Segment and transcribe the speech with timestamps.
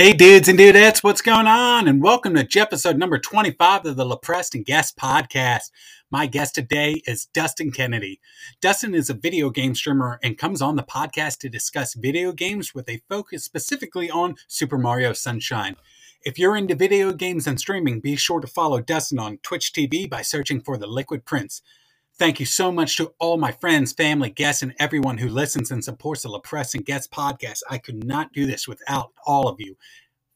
[0.00, 1.86] Hey dudes and dudettes, what's going on?
[1.86, 5.70] And welcome to episode number 25 of the LoPrest and Guest podcast.
[6.10, 8.18] My guest today is Dustin Kennedy.
[8.62, 12.74] Dustin is a video game streamer and comes on the podcast to discuss video games
[12.74, 15.76] with a focus specifically on Super Mario Sunshine.
[16.22, 20.08] If you're into video games and streaming, be sure to follow Dustin on Twitch TV
[20.08, 21.60] by searching for The Liquid Prince.
[22.20, 25.82] Thank you so much to all my friends, family, guests, and everyone who listens and
[25.82, 27.62] supports the LoPrest and Guests podcast.
[27.70, 29.78] I could not do this without all of you.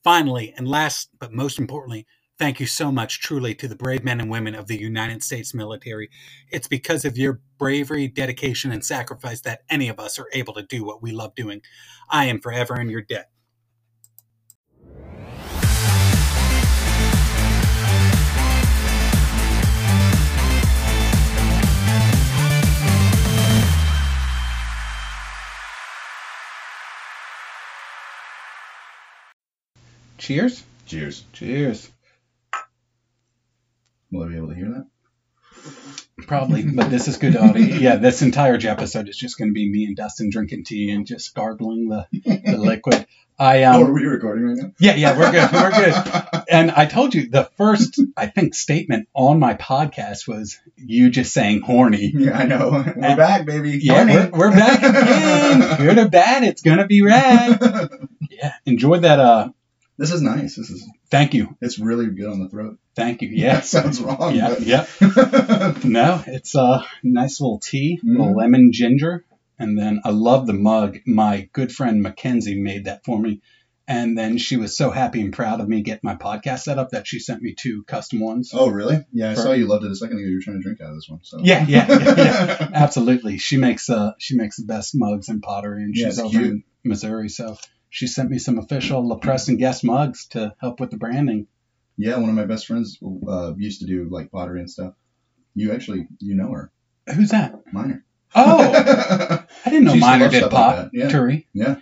[0.03, 2.07] Finally, and last but most importantly,
[2.39, 5.53] thank you so much truly to the brave men and women of the United States
[5.53, 6.09] military.
[6.51, 10.63] It's because of your bravery, dedication, and sacrifice that any of us are able to
[10.63, 11.61] do what we love doing.
[12.09, 13.29] I am forever in your debt.
[30.25, 30.65] Cheers.
[30.87, 31.23] Cheers.
[31.35, 31.91] Cheers.
[34.11, 36.27] Will I be able to hear that?
[36.27, 37.63] Probably, but this is good audio.
[37.77, 41.07] Yeah, this entire episode is just going to be me and Dustin drinking tea and
[41.07, 43.07] just garbling the, the liquid.
[43.39, 44.71] I oh, are um, we recording right now?
[44.79, 46.45] yeah, yeah, we're good, we're good.
[46.49, 51.35] And I told you the first, I think, statement on my podcast was you just
[51.35, 52.13] saying horny.
[52.15, 52.71] Yeah, I know.
[52.71, 53.79] We're back, baby.
[53.83, 55.77] Yeah, we're, we're back again.
[55.77, 57.61] Good or bad, it's gonna be rad.
[58.31, 59.21] Yeah, enjoy that.
[59.21, 59.51] Uh,
[59.99, 60.57] this is nice.
[60.57, 60.89] This is.
[61.11, 62.79] thank you, It's really good on the throat.
[62.97, 63.29] thank you.
[63.33, 64.35] Yeah, That sounds wrong.
[64.35, 64.87] yeah, but- yeah.
[65.85, 68.37] No, it's a nice little tea, little Mhm.
[68.37, 69.25] lemon ginger,
[69.59, 70.99] and then I love the mug.
[71.07, 73.41] My good friend Mackenzie made that for me,
[73.87, 76.91] and then she was so happy and proud of me getting my podcast set up
[76.91, 78.51] that she sent me two custom ones.
[78.55, 79.05] oh, really?
[79.13, 80.27] Yeah, I For- saw you loved it a second ago.
[80.27, 81.21] You were trying to drink out of this one.
[81.23, 81.39] So.
[81.43, 82.69] Yeah, yeah, yeah, yeah.
[82.75, 83.39] absolutely.
[83.39, 86.45] She makes uh she makes the best mugs and pottery, and Yeah, she's over cute.
[86.47, 87.57] in Missouri, so
[87.95, 91.47] she sent me some official LoPrest and Guest mugs to help with the branding.
[91.97, 94.95] Yeah, one of my best friends uh, used to do like pottery and stuff.
[95.55, 96.73] You actually, you know her,
[97.15, 97.55] Who's that?
[97.73, 98.05] Minor.
[98.35, 98.59] Oh,
[99.65, 101.05] I didn't know She used to Miner did stuff like that, yeah.
[101.05, 101.47] pottery.
[101.53, 101.77] yeah.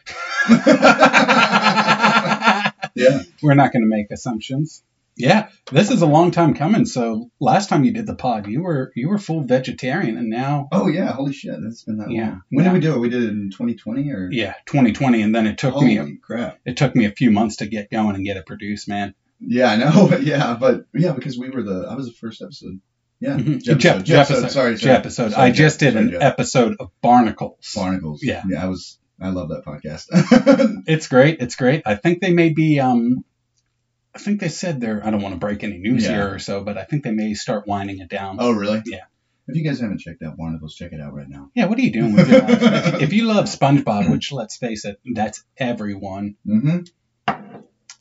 [2.94, 3.22] yeah.
[3.40, 4.82] We're not going to make assumptions.
[5.16, 6.86] Yeah, this is a long time coming.
[6.86, 10.68] So last time you did the pod, you were you were full vegetarian, and now
[10.72, 11.12] Oh yeah.
[11.12, 11.54] Holy shit.
[11.66, 12.28] It's been that Yeah.
[12.28, 12.42] long.
[12.50, 12.72] When Yeah.
[12.72, 12.98] did we do it?
[13.00, 14.28] We did it in 2020 or?
[14.32, 16.58] yeah, 2020, and then it took Holy me crap.
[16.64, 19.14] it took me a few months to get going and get it produced, man.
[19.38, 20.16] Yeah, I know.
[20.22, 22.80] yeah, but yeah, because we were the I was the first episode.
[23.20, 23.62] Yeah, Mhm.
[23.62, 25.32] Jeff, Jeff, Jeff, episode, sorry, Jeff episode.
[25.32, 25.56] Sorry, I Jeff.
[25.58, 26.22] just did Sorry, an Jeff.
[26.22, 27.70] episode of Barnacles.
[27.74, 28.22] Barnacles.
[28.22, 28.42] Yeah.
[28.48, 28.98] yeah, I was.
[29.20, 30.06] I love that podcast.
[30.88, 31.36] It's great.
[31.40, 31.82] It's great.
[31.86, 32.80] I think they may be.
[32.80, 33.24] Um,
[34.14, 35.04] I think they said they're.
[35.04, 36.10] I don't want to break any news Yeah.
[36.16, 38.36] here or so, but I think they may start winding it down.
[38.40, 38.82] oh, really?
[38.86, 39.04] Yeah.
[39.48, 41.50] If you guys haven't checked out Barnacles, check it out right now.
[41.54, 42.94] Yeah, what are you doing with your life?
[42.94, 46.82] if, if you love SpongeBob, which let's face it, that's everyone, Mm-hmm.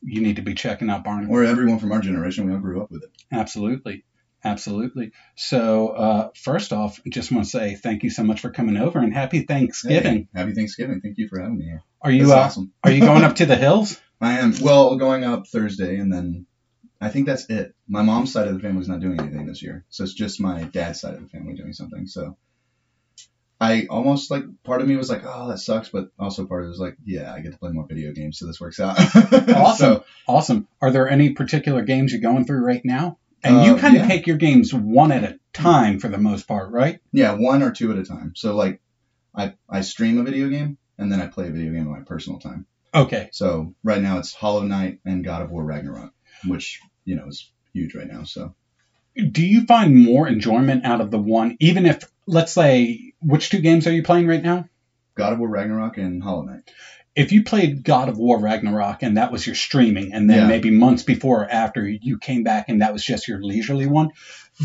[0.03, 1.35] you need to be checking out Barnacles.
[1.35, 3.09] Or everyone from our generation, we all grew up with it.
[3.31, 4.03] Absolutely.
[4.43, 5.11] Absolutely.
[5.35, 8.99] So, uh, first off, just want to say thank you so much for coming over
[8.99, 10.29] and happy Thanksgiving.
[10.33, 10.99] Hey, happy Thanksgiving.
[11.01, 11.83] Thank you for having me here.
[12.01, 12.73] Are you That's uh, awesome.
[12.83, 13.99] are you going up to the hills?
[14.21, 14.53] I am.
[14.61, 16.45] Well, going up Thursday, and then
[17.01, 17.73] I think that's it.
[17.87, 20.63] My mom's side of the family's not doing anything this year, so it's just my
[20.63, 22.05] dad's side of the family doing something.
[22.07, 22.37] So
[23.59, 26.67] I almost like part of me was like, oh, that sucks, but also part of
[26.67, 28.97] it was like, yeah, I get to play more video games, so this works out.
[29.55, 29.75] Awesome.
[29.95, 30.67] So, Awesome.
[30.81, 33.17] Are there any particular games you're going through right now?
[33.43, 34.07] And you Uh, kind of yeah.
[34.07, 36.99] take your games one at a time for the most part, right?
[37.11, 38.33] yeah, one or two at a time.
[38.35, 38.81] So like,
[39.35, 42.01] I I stream a video game and then I play a video game in my
[42.01, 42.65] personal time.
[42.93, 43.29] Okay.
[43.31, 46.13] So right now it's Hollow Knight and God of War Ragnarok,
[46.45, 48.23] which you know is huge right now.
[48.23, 48.55] So
[49.15, 53.59] Do you find more enjoyment out of the one, even if, let's say, which two
[53.59, 54.67] games are you playing right now?
[55.15, 56.61] God of War Ragnarok and Hollow Knight.
[57.13, 60.47] If you played God of War Ragnarok and that was your streaming, and then Yeah.
[60.47, 64.11] maybe months before or after you came back and that was just your leisurely one,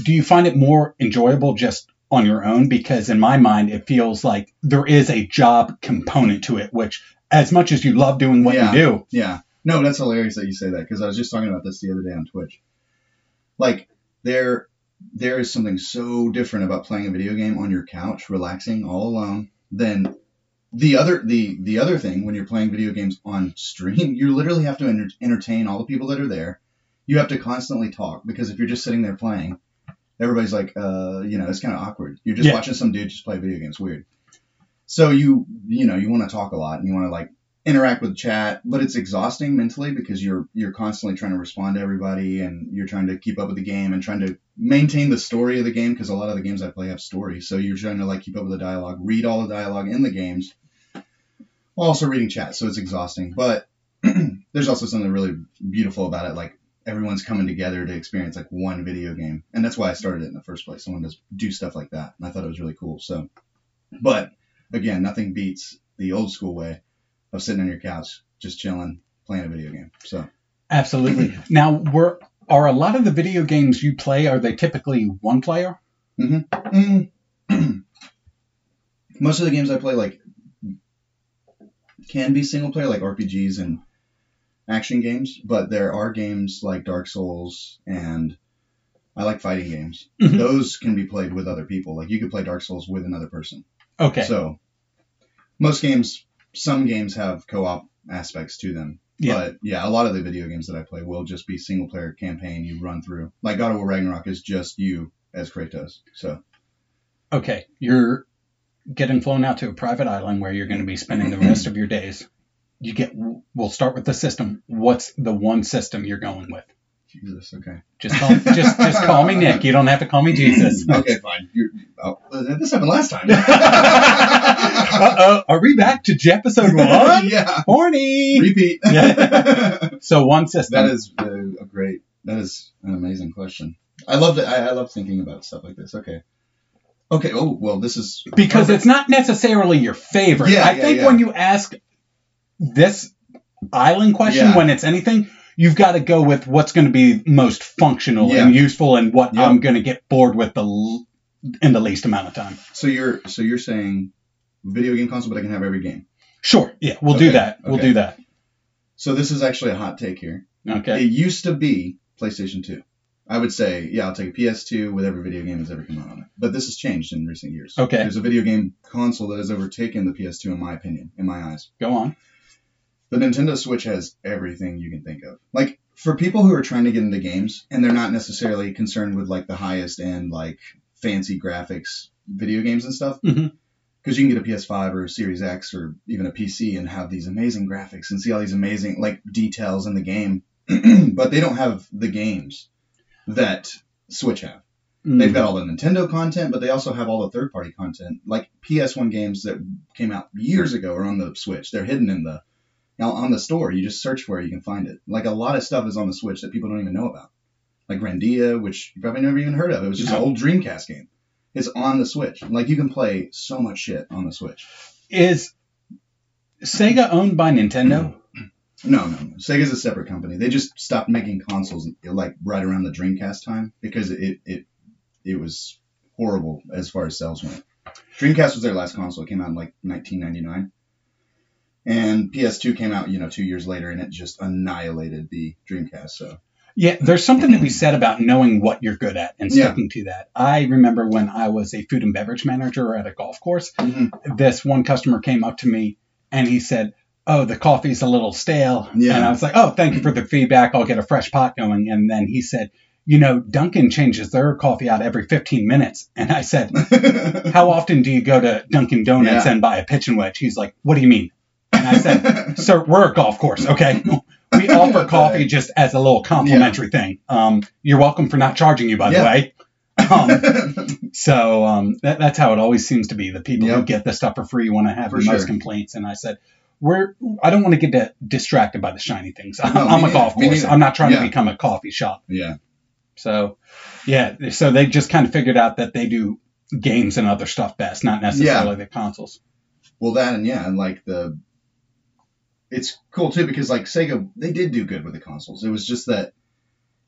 [0.04, 2.68] do you find it more enjoyable just on your own?
[2.68, 7.02] Because in my mind, it feels like there is a job component to it, which,
[7.30, 8.72] as much as you love doing what Yeah.
[8.72, 9.40] you do, Yeah.
[9.64, 11.90] No, that's hilarious that you say that because I was just talking about this the
[11.90, 12.60] other day on Twitch.
[13.58, 13.88] Like
[14.22, 14.68] there
[15.14, 19.08] there is something so different about playing a video game on your couch, relaxing all
[19.08, 20.14] alone, than
[20.72, 24.64] the other the the other thing when you're playing video games on stream, you literally
[24.64, 26.60] have to enter- entertain all the people that are there.
[27.06, 29.58] You have to constantly talk because if you're just sitting there playing,
[30.20, 32.18] everybody's like, uh, you know, it's kind of awkward.
[32.24, 32.54] You're just Yeah.
[32.54, 34.04] watching some dude just play a video games, weird.
[34.86, 37.30] So you you know you want to talk a lot and you want to like
[37.64, 41.80] interact with chat, but it's exhausting mentally because you're you're constantly trying to respond to
[41.80, 45.18] everybody and you're trying to keep up with the game and trying to maintain the
[45.18, 47.48] story of the game because a lot of the games I play have stories.
[47.48, 50.02] So you're trying to like keep up with the dialogue, read all the dialogue in
[50.02, 50.54] the games,
[51.74, 52.54] while also reading chat.
[52.54, 53.32] So it's exhausting.
[53.36, 53.66] But
[54.52, 55.34] there's also something really
[55.68, 56.36] beautiful about it.
[56.36, 60.22] Like everyone's coming together to experience like one video game, and that's why I started
[60.22, 60.86] it in the first place.
[60.86, 62.98] I wanted to do stuff like that, and I thought it was really cool.
[62.98, 63.28] So,
[64.00, 64.30] but
[64.72, 66.80] again, nothing beats the old school way
[67.32, 69.90] of sitting on your couch, just chilling, playing a video game.
[70.04, 70.28] So,
[70.70, 71.36] Absolutely.
[71.50, 75.40] now, were are a lot of the video games you play are they typically one
[75.40, 75.78] player?
[76.20, 77.10] mm,
[79.20, 80.20] most of the games I play like
[82.08, 83.80] can be single player, like RPGs and
[84.68, 88.36] action games, but there are games like Dark Souls and
[89.16, 90.08] I like fighting games.
[90.20, 90.36] Mhm.
[90.38, 91.96] Those can be played with other people.
[91.96, 93.64] Like you could play Dark Souls with another person.
[93.98, 94.22] Okay.
[94.22, 94.58] So
[95.58, 98.98] most games, some games have co-op aspects to them.
[99.18, 99.34] Yeah.
[99.34, 101.88] But yeah, a lot of the video games that I play will just be single
[101.88, 103.32] player campaign you run through.
[103.42, 106.00] Like God of War Ragnarok is just you as Kratos.
[106.14, 106.42] So
[107.32, 107.64] Okay.
[107.78, 108.26] You're
[108.92, 111.66] getting flown out to a private island where you're going to be spending the rest
[111.66, 112.28] of your days.
[112.80, 113.12] You get.
[113.54, 114.62] We'll start with the system.
[114.66, 116.64] What's the one system you're going with?
[117.08, 117.82] Jesus, okay.
[117.98, 119.64] Just call, just just call me Nick.
[119.64, 120.86] You don't have to call me Jesus.
[120.90, 121.48] okay, fine.
[121.52, 121.70] You're,
[122.02, 122.18] oh,
[122.58, 123.26] this happened last time.
[123.30, 125.44] uh oh.
[125.48, 127.28] Are we back to episode one?
[127.28, 127.62] yeah.
[127.66, 128.40] Horny.
[128.40, 128.80] Repeat.
[128.84, 129.90] Yeah.
[130.00, 130.84] So one system.
[130.84, 132.02] that is a, a great.
[132.24, 133.76] That is an amazing question.
[134.06, 134.44] I love it.
[134.44, 135.94] I, I love thinking about stuff like this.
[135.94, 136.22] Okay.
[137.10, 137.30] Okay.
[137.32, 138.76] Oh well, this is because perfect.
[138.78, 140.50] it's not necessarily your favorite.
[140.50, 141.06] Yeah, I yeah, think yeah.
[141.06, 141.72] when you ask
[142.58, 143.12] this
[143.72, 144.56] island question, Yeah.
[144.56, 148.46] when it's anything, you've got to go with what's going to be most functional Yeah.
[148.46, 149.46] and useful and what Yeah.
[149.48, 151.06] I'm going to get bored with the l-
[151.62, 152.56] in the least amount of time.
[152.72, 154.12] So you're so you're saying
[154.64, 156.06] video game console, but I can have every game.
[156.42, 156.72] Sure.
[156.80, 157.58] Yeah, we'll do Okay, that.
[157.64, 157.88] We'll okay.
[157.88, 158.18] do that.
[158.96, 160.46] So this is actually a hot take here.
[160.68, 161.04] Okay.
[161.04, 162.82] It used to be PlayStation 2.
[163.28, 165.98] I would say, yeah, I'll take a PS2 with every video game that's ever come
[165.98, 166.24] out on it.
[166.38, 167.74] But this has changed in recent years.
[167.76, 167.96] Okay.
[167.98, 171.42] There's a video game console that has overtaken the PS2 in my opinion, in my
[171.42, 171.68] eyes.
[171.80, 172.16] Go on.
[173.10, 175.38] The Nintendo Switch has everything you can think of.
[175.52, 179.16] Like for people who are trying to get into games and they're not necessarily concerned
[179.16, 180.58] with like the highest end like
[180.96, 183.52] fancy graphics video games and stuff, Mhm.
[184.02, 186.88] because you can get a PS5 or a Series X or even a PC and
[186.88, 190.42] have these amazing graphics and see all these amazing like details in the game,
[191.14, 192.68] but they don't have the games
[193.28, 193.70] that
[194.08, 194.62] Switch have.
[195.04, 198.22] They've got all the Nintendo content, but they also have all the third party content.
[198.26, 199.64] Like PS1 games that
[199.94, 201.70] came out years ago are on the Switch.
[201.70, 202.42] They're hidden in the
[202.98, 203.70] now on the store.
[203.70, 204.98] You just search for it, you can find it.
[205.06, 207.30] Like a lot of stuff is on the Switch that people don't even know about.
[207.88, 209.84] Like Grandia, which you probably never even heard of.
[209.84, 211.08] It was just an old Dreamcast game.
[211.54, 212.42] It's on the Switch.
[212.42, 214.66] Like you can play so much shit on the Switch.
[215.08, 215.52] Is
[216.62, 218.14] Sega owned by Nintendo?
[218.84, 219.36] No, no, no.
[219.36, 220.36] Sega's a separate company.
[220.36, 224.66] They just stopped making consoles like right around the Dreamcast time because it it
[225.24, 225.78] it was
[226.16, 227.64] horrible as far as sales went.
[228.18, 229.24] Dreamcast was their last console.
[229.24, 230.72] It came out in like 1999,
[231.86, 236.10] and PS2 came out you know two years later, and it just annihilated the Dreamcast.
[236.10, 236.38] So
[236.78, 239.66] Yeah, there's something to be said about knowing what you're good at and Yeah.
[239.68, 240.28] sticking to that.
[240.36, 244.10] I remember when I was a food and beverage manager at a golf course, Mhm.
[244.36, 245.96] this one customer came up to me
[246.30, 246.92] and he said,
[247.28, 248.88] Oh, the coffee's a little stale.
[248.94, 249.16] Yeah.
[249.16, 250.74] And I was like, Oh, thank you for the feedback.
[250.74, 251.88] I'll get a fresh pot going.
[251.90, 252.70] And then he said,
[253.06, 256.10] You know, Dunkin' changes their coffee out every 15 minutes.
[256.14, 256.70] And I said,
[257.54, 259.52] How often do you go to Dunkin' Donuts Yeah.
[259.52, 260.38] and buy a pitching wedge?
[260.38, 261.30] He's like, What do you mean?
[261.76, 264.02] And I said, Sir, we're a golf course, okay?
[264.52, 267.18] We offer coffee just as a little complimentary thing.
[267.28, 269.24] Um, you're welcome for not charging you, by the Yeah.
[269.24, 269.52] way.
[270.08, 273.30] Um, so um, that, that's how it always seems to be.
[273.30, 273.86] The people who Yep.
[273.86, 275.46] get the stuff for free want to have For the most sure.
[275.46, 275.94] complaints.
[275.96, 276.38] And I said,
[276.80, 279.58] we're I don't want to get di- distracted by the shiny things.
[279.62, 280.36] I'm, No, I'm me a golf.
[280.36, 280.58] Me course.
[280.62, 280.72] neither.
[280.72, 281.20] I'm not trying Yeah.
[281.20, 282.22] to become a coffee shop.
[282.28, 282.56] yeah,
[283.16, 283.56] So
[284.06, 286.38] yeah, so they just kind of figured out that they do
[286.78, 289.40] games and other stuff best, not necessarily the consoles.
[289.98, 291.36] well that and yeah, and like the
[292.70, 295.64] it's cool too because like Sega they did do good with the consoles.
[295.64, 296.32] It was just that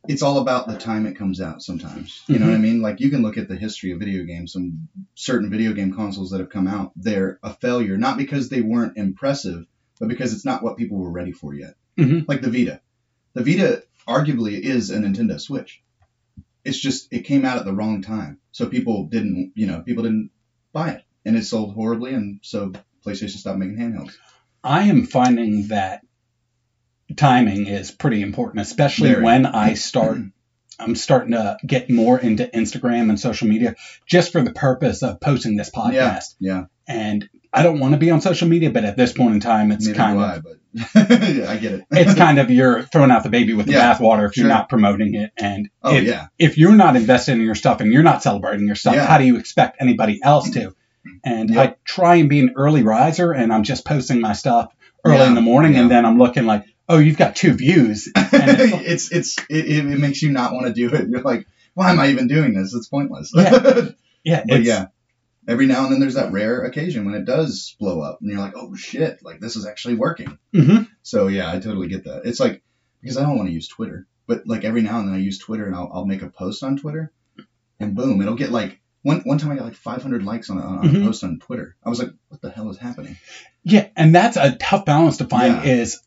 [0.06, 2.22] it's all about the time it comes out sometimes.
[2.28, 2.80] You know what I mean?
[2.80, 6.30] Like you can look at the history of video games, some certain video game consoles
[6.30, 9.66] that have come out, they're a failure, not because they weren't impressive,
[9.98, 11.74] but because it's not what people were ready for yet.
[11.98, 12.26] Mhm.
[12.28, 12.80] Like the Vita.
[13.34, 15.82] The Vita arguably is a Nintendo Switch.
[16.64, 18.38] It's just it came out at the wrong time.
[18.52, 20.30] So people didn't, you know, people didn't
[20.72, 21.02] buy it.
[21.24, 22.72] And it sold horribly and so
[23.04, 24.12] PlayStation stopped making handhelds.
[24.68, 26.02] I am finding that
[27.16, 29.24] timing is pretty important, especially Very.
[29.24, 30.18] when I start.
[30.80, 33.74] I'm starting to get more into Instagram and social media
[34.06, 36.36] just for the purpose of posting this podcast.
[36.38, 36.54] Yeah.
[36.54, 36.64] yeah.
[36.86, 39.72] And I don't want to be on social media, but at this point in time,
[39.72, 41.84] it's Neither kind do of I, but yeah, I get it.
[41.90, 44.68] it's kind of you're throwing out the baby with the Yeah, bathwater if you're not
[44.68, 45.32] promoting it.
[45.36, 46.28] And oh if, yeah.
[46.38, 49.06] if you're not invested in your stuff and you're not celebrating your stuff, Yeah.
[49.06, 50.76] how do you expect anybody else to?
[51.24, 51.58] And Yep.
[51.70, 54.72] I try and be an early riser, and I'm just posting my stuff
[55.04, 58.10] early Yeah, in the morning, and then I'm looking like, oh, you've got two views.
[58.16, 61.08] And it's- it's it, it makes you not want to do it.
[61.08, 62.74] You're like, why am I even doing this?
[62.74, 63.32] It's pointless.
[63.34, 63.88] Yeah.
[64.24, 64.86] yeah, but yeah,
[65.46, 68.40] every now and then there's that rare occasion when it does blow up, and you're
[68.40, 70.38] like, oh shit, like this is actually working.
[70.54, 72.22] hmm So yeah, I totally get that.
[72.24, 72.62] It's like
[73.00, 75.38] because I don't want to use Twitter, but like every now and then I use
[75.38, 77.12] Twitter and I'll, I'll make a post on Twitter,
[77.80, 80.62] and boom, it'll get like one one time I got like 500 likes on, a-
[80.62, 81.04] on Mhm.
[81.04, 81.74] post on Twitter.
[81.84, 83.16] I was like, what the hell is happening?
[83.64, 85.64] Yeah, and that's a tough balance to find.
[85.64, 85.72] Yeah.
[85.82, 86.00] Is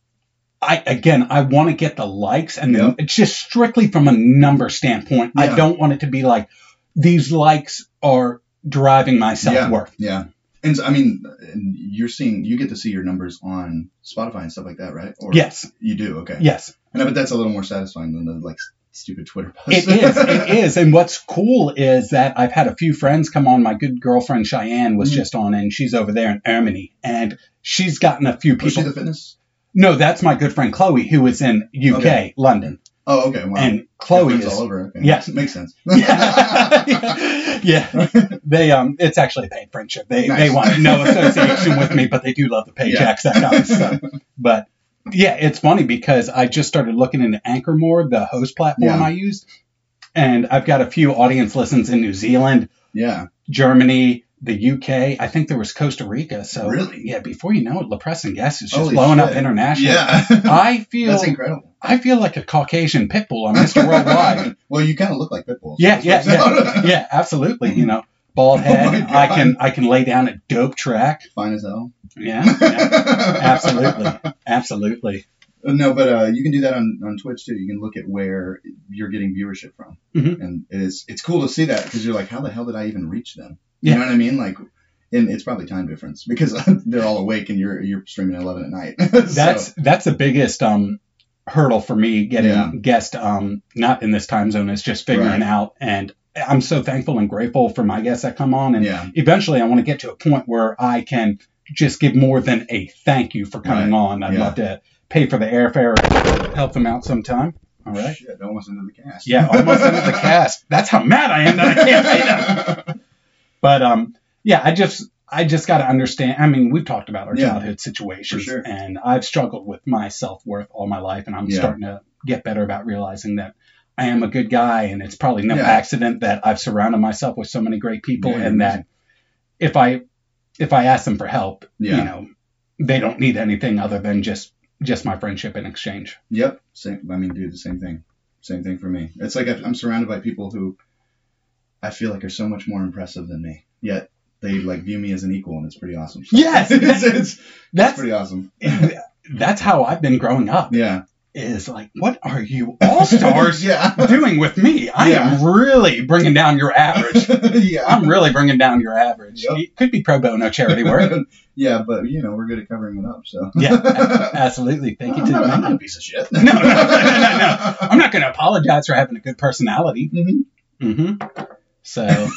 [0.61, 2.95] I again, I want to get the likes, and Yep.
[2.99, 5.33] it's just strictly from a number standpoint.
[5.35, 6.49] I don't want it to be like
[6.95, 9.93] these likes are driving my self worth.
[9.97, 10.09] Yeah.
[10.09, 10.23] yeah.
[10.63, 14.41] And so, I mean, and you're seeing, you get to see your numbers on Spotify
[14.43, 15.15] and stuff like that, right?
[15.19, 16.37] Or Yes, You do, okay.
[16.39, 18.57] yes, And I bet that's a little more satisfying than the like
[18.91, 19.87] stupid Twitter posts.
[19.87, 20.17] it is.
[20.17, 20.77] It is.
[20.77, 23.63] And what's cool is that I've had a few friends come on.
[23.63, 25.15] My good girlfriend Cheyenne was Mhm.
[25.15, 28.79] just on, and she's over there in Germany, and she's gotten a few Was she
[28.81, 28.91] people.
[28.93, 29.37] the fitness?
[29.73, 32.33] no, that's my good friend Chloe, who is in UK, Okay.
[32.37, 33.45] London, Oh, okay.
[33.45, 33.55] Wow.
[33.61, 34.87] and Chloe is all over.
[34.95, 34.99] Okay.
[35.05, 35.27] Yes.
[35.29, 35.73] Makes sense.
[35.85, 38.07] yeah, yeah.
[38.45, 40.07] They um, it's actually a paid friendship.
[40.09, 40.39] They Nice.
[40.39, 43.65] they want no association with me, but they do love the paychecks that kind of
[43.65, 44.01] stuff.
[44.37, 44.67] But
[45.11, 49.03] yeah, it's funny because I just started looking into Anchor more, the host platform Yeah.
[49.03, 49.45] I use,
[50.15, 53.27] and I've got a few audience listens in New Zealand, Yeah.
[53.49, 54.89] Germany, the UK.
[55.19, 56.43] I think there was Costa Rica.
[56.43, 57.01] So Really?
[57.05, 59.93] yeah, before you know it, LoPrest and Guest is just Holy blowing up internationally.
[59.93, 60.25] Yeah.
[60.45, 61.73] I feel That's incredible.
[61.81, 63.87] I feel like a Caucasian pit bull on Mr.
[63.87, 64.55] Worldwide.
[64.69, 65.75] well, you kind of look like Pitbull.
[65.75, 66.85] so Yeah, yeah, out.
[66.85, 67.73] yeah, absolutely.
[67.73, 68.03] You know,
[68.35, 69.09] bald Oh head.
[69.09, 71.21] my I can I can lay down a dope track.
[71.35, 71.91] Fine as hell.
[72.17, 75.25] Yeah, yeah, absolutely, absolutely.
[75.63, 77.55] No, but uh, you can do that on, on Twitch too.
[77.55, 80.41] You can look at where you're getting viewership from, Mhm.
[80.41, 82.87] and it's it's cool to see that because you're like, how the hell did I
[82.87, 83.57] even reach them?
[83.81, 83.93] Yeah.
[83.93, 84.37] You know what I mean?
[84.37, 84.57] Like,
[85.13, 86.53] and it's probably time difference because
[86.85, 88.95] they're all awake and you're you're streaming at eleven at night.
[89.11, 90.99] So, That's that's the biggest um
[91.47, 92.71] hurdle for me getting Yeah.
[92.81, 95.41] guest um not in this time zone is just figuring Right.
[95.43, 99.09] out and I'm so thankful and grateful for my guests that come on and yeah,
[99.15, 101.39] eventually I want to get to a point where I can
[101.73, 103.97] just give more than a thank you for coming Right.
[103.97, 104.23] on.
[104.23, 104.39] I'd Yeah.
[104.39, 105.95] love to pay for the airfare,
[106.55, 107.53] help them out sometime.
[107.85, 108.15] All right.
[108.15, 109.27] Shit, almost into the cast.
[109.27, 110.65] Yeah, almost into the cast.
[110.69, 112.97] That's how mad I am that I can't say that.
[113.61, 116.37] But um, yeah, I just I just got to understand.
[116.39, 118.61] I mean, we've talked about our Yeah, childhood situations, sure.
[118.65, 121.59] and I've struggled with my self worth all my life, and I'm Yeah.
[121.59, 123.53] starting to get better about realizing that
[124.01, 125.63] I am a good guy, and it's probably no Yeah.
[125.69, 128.85] accident that I've surrounded myself with so many great people, Yeah, and that
[129.59, 130.01] if I
[130.59, 131.97] if I ask them for help, Yeah.
[131.97, 132.27] you know,
[132.79, 136.17] they don't need anything other than just just my friendship in exchange.
[136.31, 136.59] Yep.
[136.73, 137.07] Same.
[137.11, 138.03] I mean, dude, the same thing.
[138.41, 139.11] Same thing for me.
[139.19, 140.77] It's like I'm surrounded by people who
[141.83, 143.65] I feel like are so much more impressive than me.
[143.81, 144.09] Yet
[144.41, 146.25] they like view me as an equal, and it's pretty awesome.
[146.25, 147.39] So Yes, it's, it's, it's
[147.73, 148.51] That's pretty awesome.
[149.33, 150.73] that's how I've been growing up.
[150.73, 151.03] Yeah.
[151.33, 153.95] Is like, what are you all stars yeah.
[154.07, 154.89] doing with me?
[154.89, 157.29] I am really bringing down your average.
[157.53, 157.85] yeah.
[157.85, 159.43] I'm really bringing down your average.
[159.43, 159.57] Yep.
[159.57, 161.11] It could be pro bono charity work.
[161.55, 163.25] yeah, but you know we're good at covering it up.
[163.25, 164.95] So Yeah, absolutely.
[164.95, 166.31] Thank you I'm to not, the I'm not a piece of shit.
[166.31, 167.75] No, no, no, no, no.
[167.81, 170.09] I'm not going to apologize for having a good personality.
[170.09, 170.91] Mm-hmm.
[170.91, 171.45] Mm-hmm.
[171.83, 172.27] So,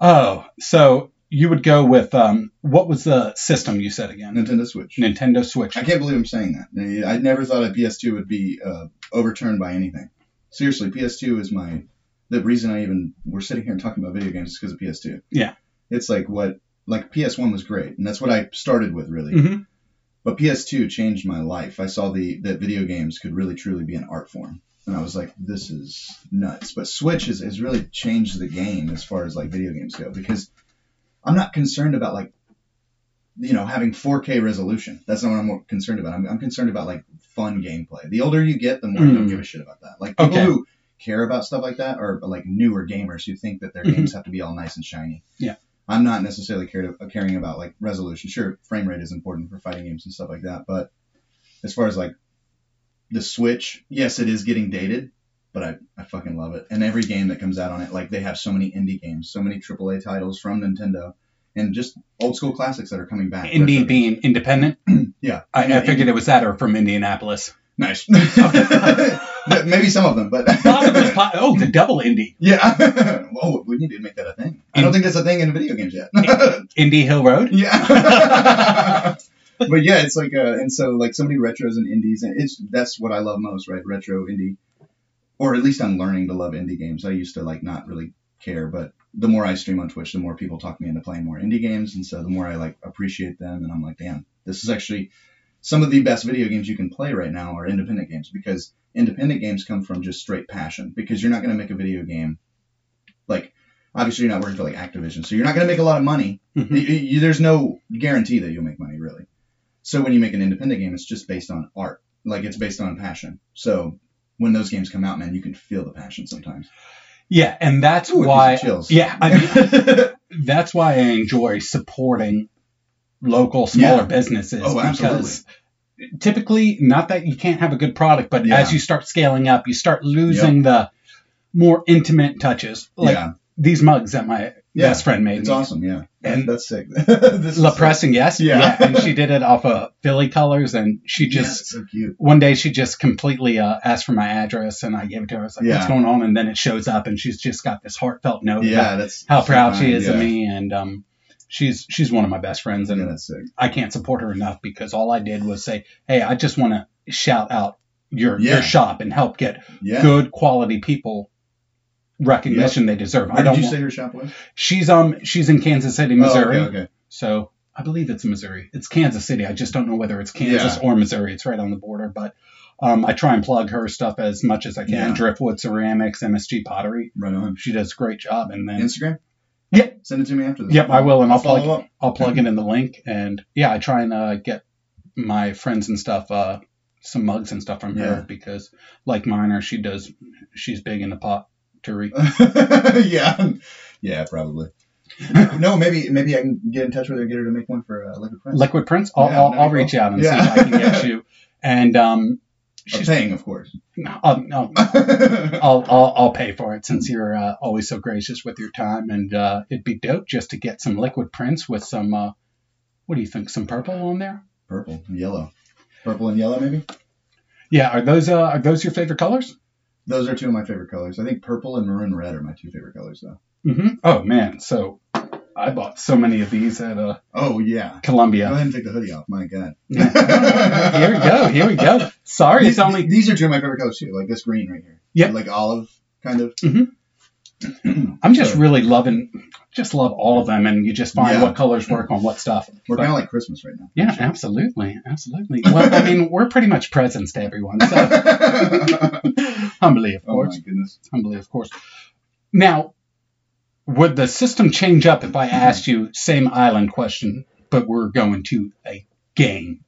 [0.00, 4.34] oh, so you would go with um, what was the system you said again?
[4.34, 4.96] Nintendo Switch.
[4.98, 5.78] Nintendo Switch.
[5.78, 7.06] I can't believe I'm saying that.
[7.06, 10.10] I never thought a PS2 would be uh, overturned by anything.
[10.50, 11.84] Seriously, PS2 is my
[12.28, 14.78] the reason I even we're sitting here and talking about video games is because of
[14.78, 15.22] PS2.
[15.30, 15.54] Yeah.
[15.88, 19.32] It's like what like PS1 was great, and that's what I started with really.
[19.32, 19.56] hmm
[20.24, 21.80] But PS2 changed my life.
[21.80, 24.60] I saw the that video games could really truly be an art form.
[24.86, 26.72] And I was like, this is nuts.
[26.72, 30.10] But Switch has, has really changed the game as far as like video games go
[30.10, 30.50] because
[31.24, 32.32] I'm not concerned about like
[33.38, 35.00] you know having 4K resolution.
[35.06, 36.14] That's not what I'm more concerned about.
[36.14, 38.08] I'm, I'm concerned about like fun gameplay.
[38.08, 39.30] The older you get, the more you don't Mm.
[39.30, 39.96] give a shit about that.
[40.00, 40.44] Like people Okay.
[40.44, 40.66] who
[40.98, 43.96] care about stuff like that are like newer gamers who think that their Mhm.
[43.96, 45.22] games have to be all nice and shiny.
[45.38, 45.56] Yeah.
[45.88, 48.30] I'm not necessarily care caring about like resolution.
[48.30, 50.92] Sure, frame rate is important for fighting games and stuff like that, but
[51.64, 52.14] as far as like
[53.10, 55.10] the Switch, yes, it is getting dated,
[55.52, 56.66] but I, I fucking love it.
[56.70, 59.30] And every game that comes out on it, like they have so many indie games,
[59.30, 61.14] so many AAA titles from Nintendo,
[61.54, 63.50] and just old school classics that are coming back.
[63.50, 64.78] Indie being independent.
[65.24, 65.42] Yeah.
[65.54, 67.54] I, Yeah, I figured it was that or from Indianapolis.
[67.78, 68.08] nice.
[68.08, 72.34] Maybe some of them, but oh, the double indie.
[72.40, 73.22] yeah.
[73.32, 74.62] Whoa, we need to make that a thing.
[74.74, 76.10] I don't think that's a thing in video games yet.
[76.76, 77.50] Indie Hill Road.
[77.52, 79.14] Yeah.
[79.58, 82.60] but yeah, it's like uh, and so like so many retros and indies, and it's
[82.70, 83.82] that's what I love most, right?
[83.86, 84.56] Retro indie,
[85.42, 87.04] or at least I'm learning to love indie games.
[87.04, 90.20] I used to like not really care, but the more I stream on Twitch, the
[90.20, 92.78] more people talk me into playing more indie games, and so the more I like
[92.82, 95.10] appreciate them, and I'm like, damn, this is actually
[95.60, 98.72] some of the best video games you can play right now are independent games because
[98.94, 102.04] independent games come from just straight passion because you're not going to make a video
[102.04, 102.38] game
[103.26, 103.52] like
[103.94, 105.98] obviously you're not working for like Activision, so you're not going to make a lot
[105.98, 106.40] of money.
[106.56, 106.76] Mm-hmm.
[106.76, 109.26] You- you- there's no guarantee that you'll make money really.
[109.82, 112.80] So when you make an independent game, it's just based on art, like it's based
[112.80, 113.40] on passion.
[113.54, 113.98] So
[114.42, 116.68] when those games come out, man, you can feel the passion sometimes.
[117.28, 118.58] Yeah, and that's Ooh, why.
[118.90, 120.10] Yeah, I mean,
[120.44, 122.48] that's why I enjoy supporting
[123.22, 124.06] local smaller Yeah.
[124.06, 125.18] businesses Oh, absolutely.
[125.18, 125.44] because
[126.18, 128.58] typically not that you can't have a good product but Yeah.
[128.58, 130.90] as you start scaling up you start losing the
[131.54, 135.54] more intimate touches like yeah, these mugs that my Yeah, best friend made it's me
[135.54, 135.82] awesome.
[135.84, 136.88] Yeah, And- that's sick.
[136.90, 137.74] this La.
[137.74, 138.76] Presse and yes Yeah.
[138.80, 142.14] and she did it off of Philly colors and she just it's so cute.
[142.18, 145.34] one day she just completely uh, asked for my address and I gave it to
[145.36, 147.62] her I was like what's going on and then it shows up and she's just
[147.62, 150.12] got this heartfelt note about Yeah, that's how proud she is yeah.
[150.12, 151.04] of me and um
[151.48, 153.36] she's she's one of my best friends and Yeah.
[153.58, 156.72] I can't support her enough because all I did was say, "Hey, I just want
[156.72, 157.76] to shout out
[158.10, 158.54] your Yeah.
[158.54, 160.00] your shop and help get Yeah.
[160.00, 161.28] good quality people
[162.22, 163.54] recognition they deserve." Where I don't.
[163.54, 164.30] did you want- say her shop was?
[164.54, 166.58] she's um she's in Kansas City, Missouri.
[166.58, 166.88] Oh, okay, okay.
[167.08, 168.70] So I believe it's Missouri.
[168.72, 169.46] It's Kansas City.
[169.46, 171.32] I just don't know whether it's Kansas or Missouri.
[171.34, 172.34] It's right on the border, but.
[172.82, 174.94] Um, I try and plug her stuff as much as I can.
[174.94, 175.14] Yeah.
[175.14, 177.12] Driftwood Ceramics, MSG Pottery.
[177.16, 177.54] Right on.
[177.54, 178.50] She does a great job.
[178.50, 179.18] And then, Instagram?
[179.70, 179.90] Yeah.
[180.02, 180.74] Send it to me after this.
[180.74, 181.88] Yep, I will, and I'll follow plug- up.
[182.00, 183.00] I'll plug it in the link.
[183.06, 184.64] And yeah, I try and uh, get
[185.14, 186.58] my friends and stuff uh,
[187.02, 188.16] some mugs and stuff from Yeah.
[188.16, 188.74] her because,
[189.06, 190.10] like mine, or she does,
[190.52, 191.16] she's big into
[191.82, 192.12] pottery.
[193.08, 193.50] yeah,
[194.00, 194.68] yeah, probably.
[195.58, 197.82] no, maybe maybe I can get in touch with her, get her to make one
[197.82, 198.58] for uh, Liquid Prince.
[198.58, 199.10] Liquid Prince.
[199.16, 200.42] I'll, Yeah, I'll, I'll reach out and Yeah.
[200.54, 201.24] see if I can get you.
[201.62, 202.18] And um,
[202.92, 203.74] I'm she's, paying, of course.
[204.24, 208.58] um, no, I'll, I'll I'll pay for it since you're uh, always so gracious with
[208.58, 212.12] your time, and uh, it'd be dope just to get some liquid prints with some.
[212.14, 212.32] Uh,
[213.06, 213.50] what do you think?
[213.50, 214.42] Some purple on there?
[214.68, 215.50] Purple, and yellow,
[216.02, 216.82] purple and yellow, maybe.
[217.70, 217.90] Yeah.
[217.90, 219.54] Are those uh, are those your favorite colors?
[220.06, 221.18] Those are two of my favorite colors.
[221.18, 223.38] I think purple and maroon red are my two favorite colors, though.
[223.72, 225.00] hmm Oh man, so
[225.54, 228.00] I bought so many of these at uh, Oh yeah.
[228.02, 228.48] Columbia.
[228.48, 229.26] Go ahead and take the hoodie off.
[229.28, 229.74] My God.
[229.88, 231.48] here we go.
[231.48, 232.08] Here we go.
[232.24, 234.12] Sorry, it's These- only These are two of my favorite colors too.
[234.18, 235.00] Like this green right here.
[235.14, 235.32] Yep.
[235.34, 235.88] Like olive,
[236.22, 236.54] kind of.
[237.84, 239.30] I'm just really loving,
[239.72, 241.42] just love all of them, and you just find Yeah.
[241.42, 242.68] what colors work on what stuff.
[242.88, 243.90] We're kind of like Christmas right now.
[243.94, 245.62] yeah, absolutely, absolutely.
[245.64, 247.96] Well, I mean, we're pretty much presents to everyone, so
[249.80, 250.54] humbly, of course.
[250.54, 250.98] oh my goodness.
[251.10, 251.70] humbly, of course.
[252.52, 252.94] Now,
[253.86, 258.42] would the system change up if I asked you same island question, but we're going
[258.44, 259.84] to a game,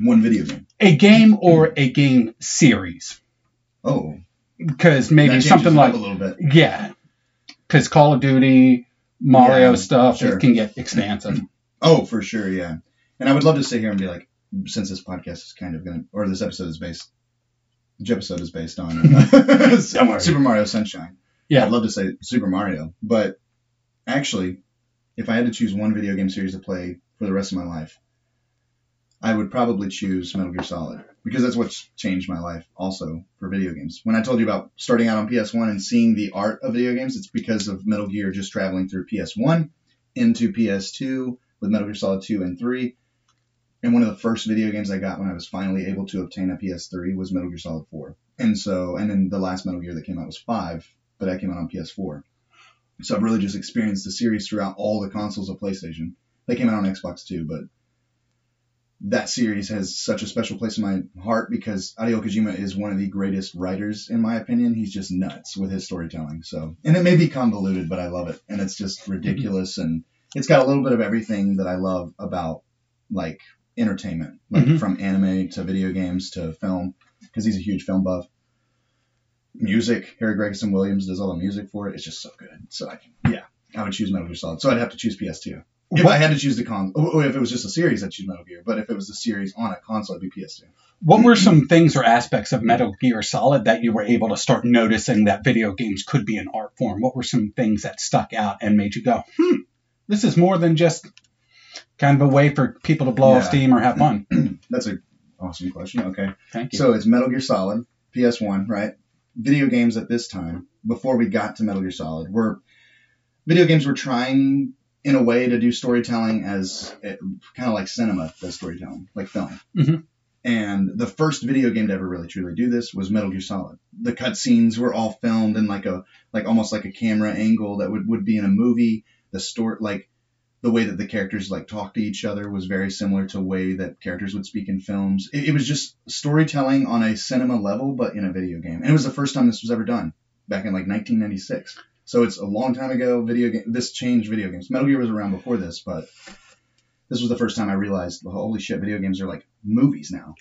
[0.00, 0.66] One video game.
[0.80, 3.20] a game or a game series?
[3.84, 4.18] Oh,
[4.58, 6.36] Because maybe something like a little bit.
[6.40, 6.92] Yeah,
[7.70, 8.88] because Call of Duty,
[9.20, 10.36] Mario Yeah, stuff, sure.
[10.36, 11.40] it can get expansive.
[11.80, 12.78] Oh, for sure, yeah.
[13.20, 14.28] And I would love to sit here and be like,
[14.66, 17.08] since this podcast is kind of going to, or this episode is based,
[18.00, 21.16] each episode is based on uh, Super Mario Sunshine.
[21.48, 21.64] Yeah.
[21.64, 23.38] I'd love to say Super Mario, but
[24.06, 24.58] actually,
[25.16, 27.58] if I had to choose one video game series to play for the rest of
[27.58, 27.98] my life,
[29.22, 33.50] I would probably choose Metal Gear Solid because that's what's changed my life also for
[33.50, 34.00] video games.
[34.02, 36.94] When I told you about starting out on PS1 and seeing the art of video
[36.94, 39.68] games, it's because of Metal Gear just traveling through PS1
[40.14, 42.96] into PS2 with Metal Gear Solid 2 and 3.
[43.82, 46.22] And one of the first video games I got when I was finally able to
[46.22, 48.16] obtain a PS3 was Metal Gear Solid 4.
[48.38, 51.42] And so, and then the last Metal Gear that came out was 5, but that
[51.42, 52.22] came out on PS4.
[53.02, 56.14] So I've really just experienced the series throughout all the consoles of PlayStation.
[56.46, 57.60] They came out on Xbox too, but
[59.02, 62.92] that series has such a special place in my heart because Hideo Kojima is one
[62.92, 64.74] of the greatest writers in my opinion.
[64.74, 66.42] He's just nuts with his storytelling.
[66.42, 70.04] So, and it may be convoluted, but I love it, and it's just ridiculous, and
[70.34, 72.62] it's got a little bit of everything that I love about
[73.10, 73.40] like
[73.78, 74.78] entertainment, like Mhm.
[74.78, 78.26] from anime to video games to film, because he's a huge film buff.
[79.54, 81.94] Music, Harry Gregson Williams does all the music for it.
[81.94, 82.66] It's just so good.
[82.68, 84.60] So I can, yeah, I would choose Metal Gear Solid.
[84.60, 85.62] So I'd have to choose PS2.
[85.92, 87.68] If What- I had to choose the con, oh, oh, if it was just a
[87.68, 88.62] series, I'd choose Metal Gear.
[88.64, 90.62] But if it was a series on a console, it'd be PS2.
[91.02, 94.36] What were some things or aspects of Metal Gear Solid that you were able to
[94.36, 97.00] start noticing that video games could be an art form?
[97.00, 99.56] What were some things that stuck out and made you go, hmm,
[100.08, 101.06] this is more than just
[101.98, 104.26] kind of a way for people to blow off steam or have fun?
[104.70, 104.98] That's a
[105.40, 106.02] awesome question.
[106.08, 106.78] Okay, Thank you.
[106.78, 108.92] so it's Metal Gear Solid, PS1, right?
[109.36, 112.60] Video games at this time, before we got to Metal Gear Solid, were
[113.46, 118.32] video games were trying in a way to do storytelling as kind of like cinema
[118.40, 119.58] does storytelling, like film.
[119.76, 120.04] Mhm.
[120.42, 123.78] And the first video game to ever really truly do this was Metal Gear Solid.
[124.00, 127.90] The cutscenes were all filmed in like a like almost like a camera angle that
[127.90, 129.04] would, would be in a movie.
[129.32, 130.08] The story like
[130.62, 133.42] the way that the characters like talk to each other was very similar to the
[133.42, 135.28] way that characters would speak in films.
[135.32, 138.80] It, it was just storytelling on a cinema level, but in a video game.
[138.82, 140.12] And it was the first time this was ever done
[140.48, 141.78] back in like 1996.
[142.10, 143.24] So it's a long time ago.
[143.24, 143.62] Video game.
[143.68, 144.68] This changed video games.
[144.68, 146.08] Metal Gear was around before this, but
[147.08, 150.34] this was the first time I realized, holy shit, video games are like movies now.